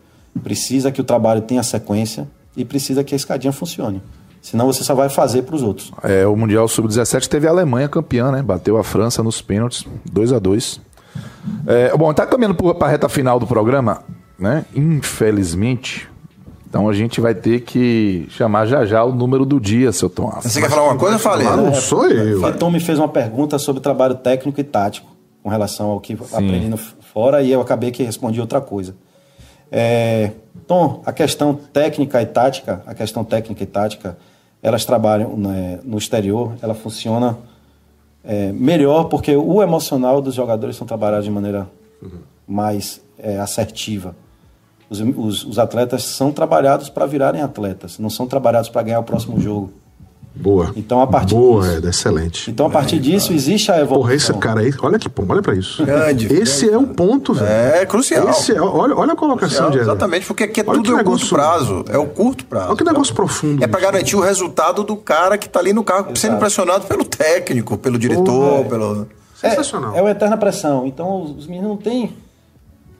precisa 0.42 0.92
que 0.92 1.00
o 1.00 1.04
trabalho 1.04 1.40
tenha 1.40 1.62
sequência 1.62 2.28
e 2.56 2.64
precisa 2.64 3.02
que 3.02 3.14
a 3.14 3.16
escadinha 3.16 3.52
funcione. 3.52 4.02
Senão 4.42 4.66
você 4.66 4.82
só 4.82 4.94
vai 4.94 5.08
fazer 5.08 5.42
para 5.42 5.54
os 5.54 5.62
outros. 5.62 5.92
É, 6.02 6.26
o 6.26 6.34
Mundial 6.34 6.66
Sub-17 6.66 7.26
teve 7.26 7.46
a 7.46 7.50
Alemanha 7.50 7.88
campeã, 7.88 8.32
né? 8.32 8.42
Bateu 8.42 8.78
a 8.78 8.84
França 8.84 9.22
nos 9.22 9.42
pênaltis, 9.42 9.84
2 10.10 10.32
a 10.32 10.38
2 10.38 10.80
é, 11.66 11.96
Bom, 11.96 12.12
tá 12.14 12.26
caminhando 12.26 12.54
para 12.54 12.86
a 12.86 12.90
reta 12.90 13.08
final 13.08 13.38
do 13.38 13.46
programa, 13.46 14.02
né? 14.38 14.64
Infelizmente. 14.74 16.08
Então 16.70 16.88
a 16.88 16.92
gente 16.92 17.20
vai 17.20 17.34
ter 17.34 17.62
que 17.62 18.28
chamar 18.30 18.64
já 18.64 18.86
já 18.86 19.02
o 19.02 19.12
número 19.12 19.44
do 19.44 19.58
dia, 19.58 19.90
seu 19.90 20.08
Tom. 20.08 20.30
Você 20.40 20.60
quer 20.60 20.70
falar 20.70 20.84
uma 20.84 20.96
coisa? 20.96 21.16
Eu 21.16 21.18
falei. 21.18 21.44
Ah, 21.44 21.56
não 21.56 21.74
sou 21.74 22.06
eu. 22.06 22.40
O 22.44 22.52
Tom 22.52 22.70
me 22.70 22.78
fez 22.78 22.96
uma 22.96 23.08
pergunta 23.08 23.58
sobre 23.58 23.82
trabalho 23.82 24.14
técnico 24.14 24.60
e 24.60 24.64
tático 24.64 25.10
com 25.42 25.48
relação 25.48 25.90
ao 25.90 25.98
que 25.98 26.16
Sim. 26.16 26.22
aprendi 26.32 26.68
no 26.68 26.76
fora 26.76 27.42
e 27.42 27.50
eu 27.50 27.60
acabei 27.60 27.90
que 27.90 28.04
respondi 28.04 28.40
outra 28.40 28.60
coisa. 28.60 28.94
É, 29.70 30.30
Tom, 30.64 31.02
a 31.04 31.12
questão 31.12 31.54
técnica 31.54 32.22
e 32.22 32.26
tática, 32.26 32.82
a 32.86 32.94
questão 32.94 33.24
técnica 33.24 33.64
e 33.64 33.66
tática, 33.66 34.16
elas 34.62 34.84
trabalham 34.84 35.36
né, 35.36 35.80
no 35.82 35.98
exterior, 35.98 36.52
ela 36.62 36.74
funciona 36.74 37.36
é, 38.22 38.52
melhor 38.52 39.04
porque 39.04 39.34
o 39.34 39.60
emocional 39.60 40.22
dos 40.22 40.34
jogadores 40.34 40.76
são 40.76 40.86
trabalhados 40.86 41.24
de 41.24 41.32
maneira 41.32 41.68
uhum. 42.00 42.20
mais 42.46 43.00
é, 43.18 43.40
assertiva. 43.40 44.14
Os, 44.90 45.00
os, 45.00 45.44
os, 45.44 45.58
atletas 45.58 46.02
são 46.02 46.32
trabalhados 46.32 46.88
para 46.88 47.06
virarem 47.06 47.40
atletas, 47.40 47.96
não 48.00 48.10
são 48.10 48.26
trabalhados 48.26 48.68
para 48.68 48.82
ganhar 48.82 48.98
o 48.98 49.04
próximo 49.04 49.40
jogo. 49.40 49.72
Boa. 50.34 50.72
Então, 50.76 51.00
a 51.00 51.06
partir 51.06 51.34
Boa, 51.34 51.62
disso, 51.62 51.86
é 51.86 51.90
excelente. 51.90 52.50
Então, 52.50 52.66
a 52.66 52.70
partir 52.70 52.96
é, 52.96 52.98
disso, 52.98 53.32
existe 53.32 53.70
a 53.70 53.76
evolução. 53.80 54.00
Porra, 54.00 54.14
esse 54.14 54.32
cara 54.34 54.60
aí, 54.60 54.72
olha 54.82 54.98
que 54.98 55.08
ponto, 55.08 55.30
olha 55.32 55.42
para 55.42 55.54
isso. 55.54 55.84
Grande, 55.84 56.32
esse 56.32 56.66
grande. 56.66 56.74
é 56.74 56.90
o 56.90 56.94
ponto, 56.94 57.34
velho. 57.34 57.50
É 57.50 57.86
crucial. 57.86 58.28
Esse 58.30 58.52
é, 58.52 58.60
olha, 58.60 58.96
olha 58.96 59.12
a 59.12 59.16
colocação 59.16 59.66
crucial, 59.66 59.70
de 59.70 59.78
Exatamente, 59.78 60.26
porque 60.26 60.44
aqui 60.44 60.60
é 60.60 60.64
olha 60.66 60.82
tudo 60.82 60.98
é 60.98 61.02
o 61.02 61.04
curto 61.04 61.28
prazo. 61.28 61.84
É 61.88 61.98
o 61.98 62.06
curto 62.06 62.44
prazo. 62.46 62.68
Olha 62.68 62.76
que 62.76 62.84
negócio 62.84 63.14
profundo. 63.14 63.62
É 63.62 63.66
para 63.66 63.80
garantir 63.80 64.16
o 64.16 64.20
resultado 64.20 64.84
do 64.84 64.96
cara 64.96 65.36
que 65.36 65.48
tá 65.48 65.58
ali 65.58 65.72
no 65.72 65.84
carro 65.84 66.06
Exato. 66.06 66.18
sendo 66.18 66.38
pressionado 66.38 66.86
pelo 66.86 67.04
técnico, 67.04 67.76
pelo 67.76 67.98
diretor, 67.98 68.64
pelo. 68.66 69.08
Sensacional. 69.34 69.94
É, 69.94 69.98
é 69.98 70.02
uma 70.02 70.10
eterna 70.10 70.36
pressão. 70.36 70.86
Então, 70.86 71.22
os 71.22 71.46
meninos 71.46 71.70
não 71.70 71.76
têm 71.76 72.12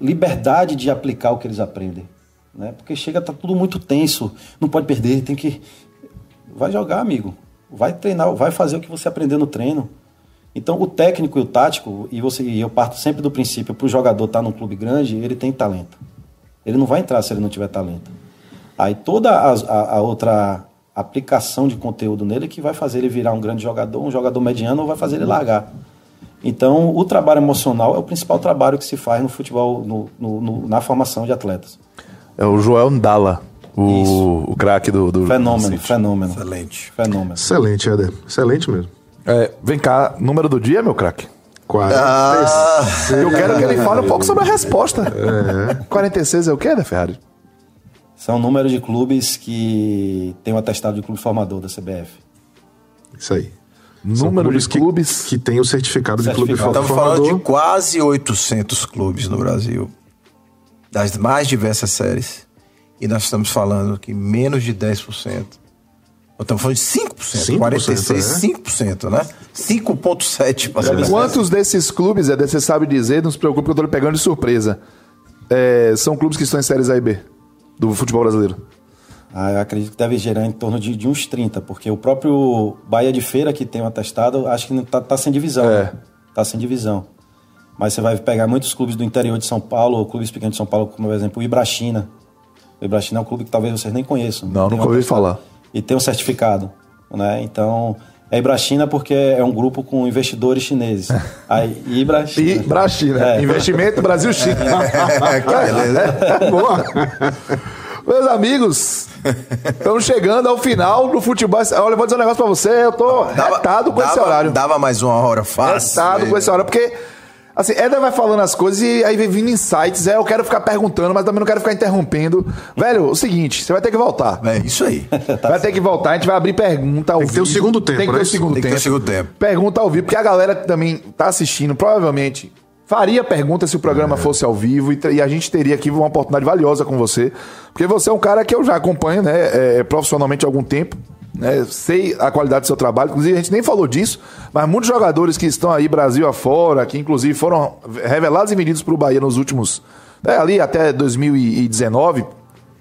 liberdade 0.01 0.75
de 0.75 0.91
aplicar 0.91 1.33
o 1.33 1.39
que 1.39 1.47
eles 1.47 1.61
aprendem. 1.61 2.09
Né? 2.55 2.73
Porque 2.77 2.97
chega, 2.97 3.21
tá 3.21 3.33
tudo 3.33 3.55
muito 3.55 3.79
tenso. 3.79 4.33
Não 4.61 4.69
pode 4.69 4.87
perder, 4.87 5.23
tem 5.23 5.37
que. 5.37 5.61
Vai 6.55 6.73
jogar, 6.73 7.01
amigo. 7.01 7.35
Vai 7.71 7.93
treinar, 7.93 8.35
vai 8.35 8.51
fazer 8.51 8.77
o 8.77 8.81
que 8.81 8.91
você 8.91 9.07
aprendeu 9.07 9.39
no 9.39 9.47
treino. 9.47 9.89
Então, 10.55 10.81
o 10.81 10.87
técnico 10.87 11.39
e 11.39 11.43
o 11.43 11.45
tático, 11.45 12.09
e 12.11 12.21
você 12.21 12.43
e 12.43 12.61
eu 12.61 12.69
parto 12.69 12.99
sempre 12.99 13.23
do 13.23 13.31
princípio, 13.31 13.73
para 13.73 13.85
o 13.85 13.89
jogador 13.89 14.25
estar 14.25 14.41
tá 14.41 14.43
num 14.43 14.51
clube 14.51 14.75
grande, 14.75 15.17
ele 15.17 15.37
tem 15.37 15.53
talento. 15.53 15.97
Ele 16.67 16.77
não 16.77 16.87
vai 16.87 17.01
entrar 17.01 17.23
se 17.23 17.33
ele 17.33 17.41
não 17.41 17.49
tiver 17.49 17.69
talento. 17.69 18.11
Aí 18.77 18.95
toda 18.95 19.31
a, 19.31 19.53
a, 19.53 19.97
a 19.97 20.01
outra 20.01 20.65
aplicação 20.95 21.69
de 21.69 21.77
conteúdo 21.77 22.25
nele 22.25 22.49
que 22.49 22.61
vai 22.61 22.75
fazer 22.75 22.99
ele 22.99 23.09
virar 23.09 23.33
um 23.33 23.41
grande 23.41 23.63
jogador, 23.63 24.03
um 24.03 24.11
jogador 24.11 24.41
mediano, 24.41 24.83
ou 24.83 24.89
vai 24.89 24.97
fazer 24.97 25.17
ele 25.17 25.25
largar. 25.25 25.73
Então, 26.43 26.97
o 26.97 27.05
trabalho 27.05 27.38
emocional 27.38 27.95
é 27.95 27.99
o 27.99 28.03
principal 28.03 28.38
trabalho 28.38 28.78
que 28.78 28.84
se 28.84 28.97
faz 28.97 29.22
no 29.22 29.28
futebol, 29.28 29.84
no, 29.84 30.09
no, 30.18 30.41
no, 30.41 30.68
na 30.68 30.80
formação 30.80 31.26
de 31.26 31.32
atletas. 31.32 31.78
É 32.38 32.47
o 32.47 32.59
Joel 32.59 32.91
Ndala, 32.91 33.43
o, 33.76 34.53
o 34.53 34.57
craque 34.57 34.91
do, 34.91 35.12
do. 35.12 35.26
Fenômeno, 35.26 35.78
fenômeno. 35.78 36.32
Excelente. 36.32 36.93
Fenômeno. 36.93 37.34
Excelente, 37.34 37.91
Éder. 37.91 38.12
Excelente 38.26 38.70
mesmo. 38.70 38.91
É, 39.26 39.51
vem 39.62 39.78
cá, 39.78 40.14
número 40.18 40.49
do 40.49 40.59
dia, 40.59 40.82
meu 40.82 40.95
craque? 40.95 41.28
46. 41.66 42.51
Ah, 42.51 42.86
eu 43.12 43.30
quero 43.30 43.57
que 43.57 43.62
ele 43.62 43.76
fale 43.76 44.01
um 44.01 44.09
pouco 44.09 44.24
sobre 44.24 44.43
a 44.43 44.47
resposta. 44.47 45.03
É. 45.70 45.74
46 45.84 46.49
é 46.49 46.53
o 46.53 46.57
que, 46.57 46.74
né, 46.74 46.82
Ferrari? 46.82 47.18
São 48.16 48.38
números 48.38 48.72
de 48.72 48.80
clubes 48.80 49.36
que 49.36 50.34
tem 50.43 50.53
o 50.53 50.59
atestado 50.59 50.97
de 50.97 51.03
clube 51.03 51.20
formador 51.20 51.61
da 51.61 51.68
CBF. 51.68 52.18
Isso 53.16 53.34
aí. 53.34 53.53
Número 54.03 54.49
clubes 54.49 54.63
de 54.63 54.69
clubes 54.69 55.23
que, 55.23 55.29
que 55.31 55.39
tem 55.39 55.61
o 55.61 55.65
certificado, 55.65 56.23
certificado. 56.23 56.47
de 56.49 56.55
clube 56.57 56.69
Estamos 56.71 56.89
formador. 56.89 57.17
falando 57.17 57.39
de 57.39 57.45
quase 57.45 58.01
800 58.01 58.87
clubes 58.87 59.29
no 59.29 59.37
Brasil, 59.37 59.91
das 60.91 61.17
mais 61.17 61.47
diversas 61.47 61.91
séries. 61.91 62.47
E 63.01 63.07
nós 63.09 63.25
estamos 63.25 63.51
falando 63.51 63.99
que 63.99 64.13
menos 64.13 64.63
de 64.63 64.75
10%. 64.75 65.61
Estamos 66.41 66.63
falando 66.63 66.77
de 66.77 66.83
5%, 66.83 67.57
5% 67.57 67.59
46, 67.59 68.43
né? 68.43 68.49
5%, 68.49 69.11
né? 69.11 69.27
5,7% 69.55 70.73
para 70.73 70.83
ser 70.83 71.11
Quantos 71.11 71.51
desses 71.51 71.91
clubes, 71.91 72.31
é, 72.31 72.37
você 72.37 72.61
sabe 72.61 72.87
dizer, 72.87 73.23
não 73.23 73.31
se 73.31 73.39
preocupe 73.39 73.65
que 73.65 73.71
eu 73.71 73.73
estou 73.73 73.85
lhe 73.85 73.91
pegando 73.91 74.15
de 74.15 74.21
surpresa. 74.21 74.81
É, 75.51 75.93
são 75.97 76.17
clubes 76.17 76.39
que 76.39 76.45
estão 76.45 76.59
em 76.59 76.63
séries 76.63 76.89
A 76.89 76.97
e 76.97 77.01
B 77.01 77.19
do 77.79 77.95
futebol 77.95 78.23
brasileiro? 78.23 78.57
Ah, 79.33 79.53
eu 79.53 79.61
acredito 79.61 79.93
que 79.93 79.97
deve 79.97 80.18
gerar 80.18 80.45
em 80.45 80.51
torno 80.51 80.78
de, 80.81 80.97
de, 80.97 81.07
uns 81.07 81.26
30, 81.26 81.61
porque 81.61 81.91
o 81.91 81.97
próprio 81.97 82.76
Bahia 82.89 83.12
de 83.12 83.20
Feira, 83.20 83.53
que 83.53 83.64
tem 83.64 83.81
um 83.81 83.87
atestado, 83.87 84.49
acho 84.49 84.66
que 84.66 84.74
está 84.74 85.01
tá 85.01 85.16
sem 85.16 85.33
divisão. 85.33 85.70
É. 85.70 85.93
Tá 86.35 86.45
sem 86.45 86.59
divisão. 86.59 87.07
Mas 87.78 87.95
você 87.95 88.01
vai 88.01 88.16
pegar 88.18 88.47
muitos 88.47 88.74
clubes 88.74 88.97
do 88.97 89.05
interior 89.05 89.39
de 89.39 89.47
São 89.47 89.61
Paulo, 89.61 90.05
clubes 90.07 90.31
pequenos 90.31 90.55
de 90.55 90.59
São 90.59 90.66
Paulo, 90.66 90.89
como 90.89 91.09
por 91.09 91.14
exemplo 91.14 91.41
o 91.41 91.43
Ibrachina. 91.43 92.09
O 92.81 92.85
Ibrachina 92.85 93.20
é 93.20 93.22
um 93.22 93.24
clube 93.24 93.45
que 93.45 93.51
talvez 93.51 93.81
vocês 93.81 93.95
nem 93.95 94.03
conheçam. 94.03 94.49
Não, 94.49 94.68
nunca 94.68 94.85
ouvi 94.85 95.03
falar. 95.03 95.39
E 95.72 95.81
tem 95.81 95.97
um 95.97 96.01
certificado. 96.01 96.70
Né? 97.11 97.43
Então, 97.43 97.97
é 98.31 98.39
Ibrachina 98.39 98.87
porque 98.87 99.14
é 99.14 99.43
um 99.43 99.53
grupo 99.53 99.83
com 99.83 100.07
investidores 100.07 100.62
chineses. 100.62 101.09
Aí, 101.49 101.83
Ibrachina. 101.87 102.62
Ibrachina. 102.62 103.26
É. 103.37 103.43
Investimento 103.43 104.03
Brasil-China. 104.03 104.57
É, 106.41 106.51
Boa. 106.51 106.85
Meus 108.11 108.27
amigos, 108.27 109.07
estamos 109.79 110.03
chegando 110.05 110.49
ao 110.49 110.59
final 110.59 111.07
do 111.11 111.21
futebol. 111.21 111.61
Olha, 111.61 111.93
eu 111.93 111.97
vou 111.97 112.07
dizer 112.07 112.17
um 112.17 112.19
negócio 112.19 112.39
pra 112.39 112.47
você, 112.47 112.87
eu 112.87 112.91
tô 112.91 113.23
dava, 113.27 113.55
retado 113.55 113.93
com 113.93 114.01
dava, 114.01 114.11
esse 114.11 114.21
horário. 114.21 114.51
Dava 114.51 114.79
mais 114.81 115.01
uma 115.01 115.15
hora 115.15 115.45
fácil. 115.45 115.91
Retado 115.91 116.27
com 116.27 116.37
esse 116.37 116.51
horário, 116.51 116.65
porque 116.65 116.93
Assim, 117.55 117.73
Éder 117.73 118.01
vai 118.01 118.11
falando 118.11 118.41
as 118.41 118.53
coisas 118.53 118.83
e 118.83 119.05
aí 119.05 119.17
vem 119.17 119.29
vindo 119.29 119.51
insights. 119.51 120.09
É, 120.09 120.17
eu 120.17 120.25
quero 120.25 120.43
ficar 120.43 120.61
perguntando, 120.61 121.15
mas 121.15 121.25
também 121.25 121.39
não 121.39 121.47
quero 121.47 121.61
ficar 121.61 121.73
interrompendo. 121.73 122.45
Velho, 122.77 123.11
o 123.11 123.15
seguinte, 123.15 123.63
você 123.63 123.73
vai 123.73 123.81
ter 123.81 123.93
que 123.93 123.97
voltar. 123.97 124.41
É 124.45 124.59
isso 124.59 124.83
aí. 124.85 125.07
vai 125.41 125.61
ter 125.61 125.71
que 125.71 125.81
voltar, 125.81 126.11
a 126.11 126.15
gente 126.15 126.27
vai 126.27 126.37
abrir 126.37 126.55
pergunta 126.55 127.13
ao 127.13 127.21
Tem 127.21 127.29
que 127.29 127.35
ter 127.35 127.41
o 127.43 127.47
segundo 127.47 127.81
tempo, 127.81 127.99
Tem 127.99 128.07
que 128.09 128.13
ter 128.13 128.19
né? 128.19 128.25
o 128.25 128.27
segundo 128.27 128.55
Tem 128.55 128.63
tempo. 128.63 128.75
que 128.75 128.83
ter 128.83 128.89
o 128.89 128.93
segundo 128.93 129.05
tempo. 129.05 129.31
Pergunta 129.39 129.81
ao 129.81 129.89
vivo, 129.89 130.07
porque 130.07 130.17
a 130.17 130.23
galera 130.23 130.57
também 130.57 130.97
tá 131.17 131.27
assistindo, 131.27 131.77
provavelmente 131.77 132.53
faria 132.91 133.22
pergunta 133.22 133.68
se 133.68 133.76
o 133.76 133.78
programa 133.78 134.16
é. 134.16 134.18
fosse 134.18 134.45
ao 134.45 134.53
vivo 134.53 134.93
e, 134.93 134.99
e, 135.12 135.22
a 135.22 135.28
gente 135.28 135.49
teria 135.49 135.76
aqui 135.76 135.88
uma 135.93 136.07
oportunidade 136.07 136.45
valiosa 136.45 136.84
com 136.84 136.99
você. 136.99 137.32
Porque 137.72 137.86
você 137.86 138.11
é 138.11 138.12
um 138.12 138.18
cara 138.18 138.45
que 138.45 138.53
eu 138.53 138.64
já 138.64 138.74
acompanho, 138.74 139.22
né, 139.22 139.78
é, 139.78 139.84
profissionalmente 139.84 140.45
há 140.45 140.49
algum 140.49 140.64
tempo. 140.64 140.97
Né, 141.32 141.64
sei 141.70 142.16
a 142.18 142.32
qualidade 142.32 142.62
do 142.62 142.66
seu 142.66 142.74
trabalho, 142.74 143.11
inclusive 143.11 143.34
a 143.34 143.36
gente 143.36 143.53
nem 143.53 143.62
falou 143.62 143.86
disso, 143.86 144.18
mas 144.53 144.68
muitos 144.68 144.88
jogadores 144.88 145.38
que 145.38 145.47
estão 145.47 145.70
aí 145.70 145.86
Brasil 145.86 146.26
afora, 146.26 146.84
que 146.84 146.99
inclusive 146.99 147.32
foram 147.32 147.74
revelados 148.05 148.51
e 148.51 148.57
vendidos 148.57 148.82
para 148.82 148.93
o 148.93 148.97
Bahia 148.97 149.20
nos 149.20 149.36
últimos. 149.36 149.80
Né, 150.20 150.36
ali 150.36 150.61
até 150.61 150.93
2019, 150.93 152.24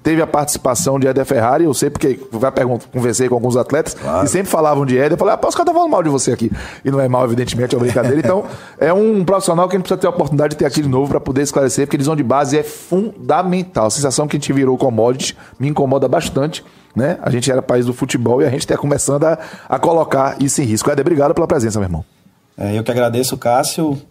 teve 0.09 0.23
a 0.23 0.27
participação 0.27 0.99
de 0.99 1.07
Éder 1.07 1.23
Ferrari, 1.23 1.65
eu 1.65 1.73
sei 1.73 1.91
porque 1.91 2.19
já 2.41 2.51
conversei 2.91 3.29
com 3.29 3.35
alguns 3.35 3.55
atletas 3.55 3.93
claro. 3.93 4.25
e 4.25 4.27
sempre 4.27 4.49
falavam 4.49 4.83
de 4.83 4.97
Éder. 4.97 5.11
Eu 5.11 5.17
falei, 5.19 5.35
ah, 5.35 5.47
os 5.47 5.53
caras 5.53 5.67
tá 5.67 5.71
falando 5.71 5.91
mal 5.91 6.01
de 6.01 6.09
você 6.09 6.31
aqui. 6.31 6.51
E 6.83 6.89
não 6.89 6.99
é 6.99 7.07
mal, 7.07 7.23
evidentemente, 7.25 7.75
é 7.75 7.77
uma 7.77 7.83
brincadeira. 7.83 8.17
Então, 8.17 8.43
é 8.79 8.91
um 8.91 9.23
profissional 9.23 9.69
que 9.69 9.75
a 9.75 9.77
gente 9.77 9.83
precisa 9.83 10.01
ter 10.01 10.07
a 10.07 10.09
oportunidade 10.09 10.55
de 10.55 10.57
ter 10.57 10.65
aqui 10.65 10.81
de 10.81 10.89
novo 10.89 11.09
para 11.09 11.19
poder 11.19 11.43
esclarecer, 11.43 11.85
porque 11.85 11.95
divisão 11.95 12.15
de 12.15 12.23
base 12.23 12.57
é 12.57 12.63
fundamental. 12.63 13.85
A 13.85 13.89
sensação 13.91 14.27
que 14.27 14.35
a 14.35 14.39
gente 14.39 14.51
virou 14.51 14.75
commodity 14.79 15.37
me 15.59 15.67
incomoda 15.67 16.07
bastante. 16.07 16.65
Né? 16.95 17.19
A 17.21 17.29
gente 17.29 17.51
era 17.51 17.61
país 17.61 17.85
do 17.85 17.93
futebol 17.93 18.41
e 18.41 18.47
a 18.47 18.49
gente 18.49 18.61
está 18.61 18.75
começando 18.75 19.25
a, 19.25 19.37
a 19.69 19.77
colocar 19.77 20.37
isso 20.41 20.59
em 20.59 20.65
risco. 20.65 20.89
Éder, 20.89 21.03
obrigado 21.03 21.35
pela 21.35 21.45
presença, 21.45 21.77
meu 21.77 21.85
irmão. 21.85 22.03
É, 22.57 22.75
eu 22.75 22.83
que 22.83 22.89
agradeço, 22.89 23.37
Cássio. 23.37 24.01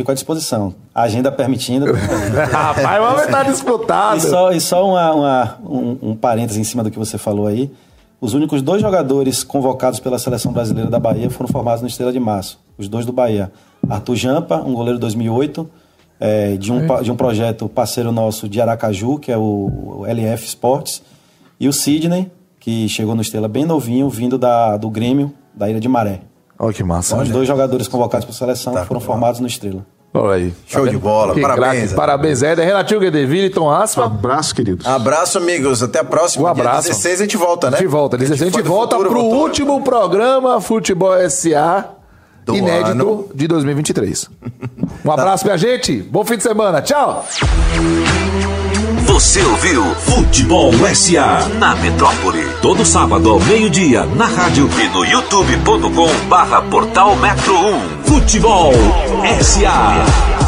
Fico 0.00 0.10
à 0.10 0.14
disposição. 0.14 0.74
A 0.94 1.02
agenda 1.02 1.30
permitindo. 1.30 1.84
Rapaz, 2.50 3.02
vamos 3.02 3.22
estar 3.24 3.42
disputado. 3.42 4.16
E 4.16 4.20
só, 4.22 4.50
e 4.50 4.58
só 4.58 4.88
uma, 4.88 5.12
uma, 5.12 5.58
um, 5.62 5.98
um 6.00 6.16
parêntese 6.16 6.58
em 6.58 6.64
cima 6.64 6.82
do 6.82 6.90
que 6.90 6.98
você 6.98 7.18
falou 7.18 7.46
aí. 7.46 7.70
Os 8.18 8.32
únicos 8.32 8.62
dois 8.62 8.80
jogadores 8.80 9.44
convocados 9.44 10.00
pela 10.00 10.18
seleção 10.18 10.54
brasileira 10.54 10.88
da 10.88 10.98
Bahia 10.98 11.28
foram 11.28 11.52
formados 11.52 11.82
no 11.82 11.86
Estrela 11.86 12.10
de 12.10 12.18
Março. 12.18 12.58
Os 12.78 12.88
dois 12.88 13.04
do 13.04 13.12
Bahia. 13.12 13.52
Arthur 13.90 14.16
Jampa, 14.16 14.56
um 14.62 14.72
goleiro 14.72 14.96
de 14.96 15.02
2008, 15.02 15.68
é, 16.18 16.56
de, 16.56 16.72
um, 16.72 17.02
de 17.02 17.12
um 17.12 17.16
projeto 17.16 17.68
parceiro 17.68 18.10
nosso 18.10 18.48
de 18.48 18.58
Aracaju, 18.58 19.18
que 19.18 19.30
é 19.30 19.36
o, 19.36 20.00
o 20.00 20.06
LF 20.06 20.46
Sports. 20.46 21.02
E 21.60 21.68
o 21.68 21.74
Sidney, 21.74 22.30
que 22.58 22.88
chegou 22.88 23.14
no 23.14 23.20
Estrela 23.20 23.48
bem 23.48 23.66
novinho, 23.66 24.08
vindo 24.08 24.38
da, 24.38 24.78
do 24.78 24.88
Grêmio, 24.88 25.30
da 25.54 25.68
Ilha 25.68 25.78
de 25.78 25.88
Maré. 25.88 26.22
Olha 26.62 26.74
que 26.74 26.84
massa. 26.84 27.08
São 27.10 27.20
os 27.22 27.28
dois 27.30 27.48
jogadores 27.48 27.88
convocados 27.88 28.26
para 28.26 28.34
a 28.34 28.38
seleção 28.38 28.74
tá, 28.74 28.84
foram 28.84 29.00
formados 29.00 29.40
no 29.40 29.46
Estrela. 29.46 29.84
Olha 30.12 30.34
aí. 30.34 30.54
Show 30.66 30.86
de 30.86 30.98
bola, 30.98 31.32
Que 31.34 31.40
parabéns, 31.40 31.78
craque. 31.78 31.94
Parabéns, 31.94 32.42
Éder. 32.42 32.66
Renatinho 32.66 33.00
Guedeville, 33.00 33.48
Tom 33.48 33.70
Aspa. 33.70 34.04
Abraço, 34.04 34.54
queridos. 34.54 34.86
Abraço, 34.86 35.38
amigos. 35.38 35.82
Até 35.82 36.00
a 36.00 36.04
próxima. 36.04 36.50
Um 36.50 36.52
Dia 36.54 36.62
abraço. 36.64 36.88
16 36.88 37.20
a 37.20 37.24
gente 37.24 37.36
volta, 37.38 37.70
né? 37.70 37.78
De 37.78 37.86
volta, 37.86 38.18
16. 38.18 38.42
A 38.42 38.44
gente 38.44 38.52
foi 38.52 38.62
do 38.62 38.68
volta 38.68 38.98
pro 38.98 39.08
voltou. 39.10 39.40
último 39.40 39.80
programa 39.82 40.60
Futebol 40.60 41.12
SA 41.30 41.90
Do 42.44 42.54
inédito 42.56 42.90
ano. 42.90 43.28
de 43.34 43.46
2023. 43.48 44.28
Um 45.02 45.10
abraço, 45.10 45.46
minha 45.46 45.56
gente. 45.56 46.02
Bom 46.02 46.22
fim 46.26 46.36
de 46.36 46.42
semana. 46.42 46.82
Tchau. 46.82 47.24
Você 49.06 49.42
ouviu 49.42 49.82
Futebol 50.10 50.72
SA 50.92 51.48
na 51.60 51.76
Metrópole. 51.76 52.44
Todo 52.60 52.84
sábado 52.84 53.30
ao 53.30 53.38
meio-dia 53.38 54.04
na 54.06 54.26
rádio 54.26 54.68
e 54.82 54.88
no 54.88 55.04
youtube.com 55.04 56.28
barra 56.28 56.60
portal 56.62 57.14
Metro 57.14 57.54
1. 57.54 58.02
Futebol 58.06 58.72
SA. 59.40 60.39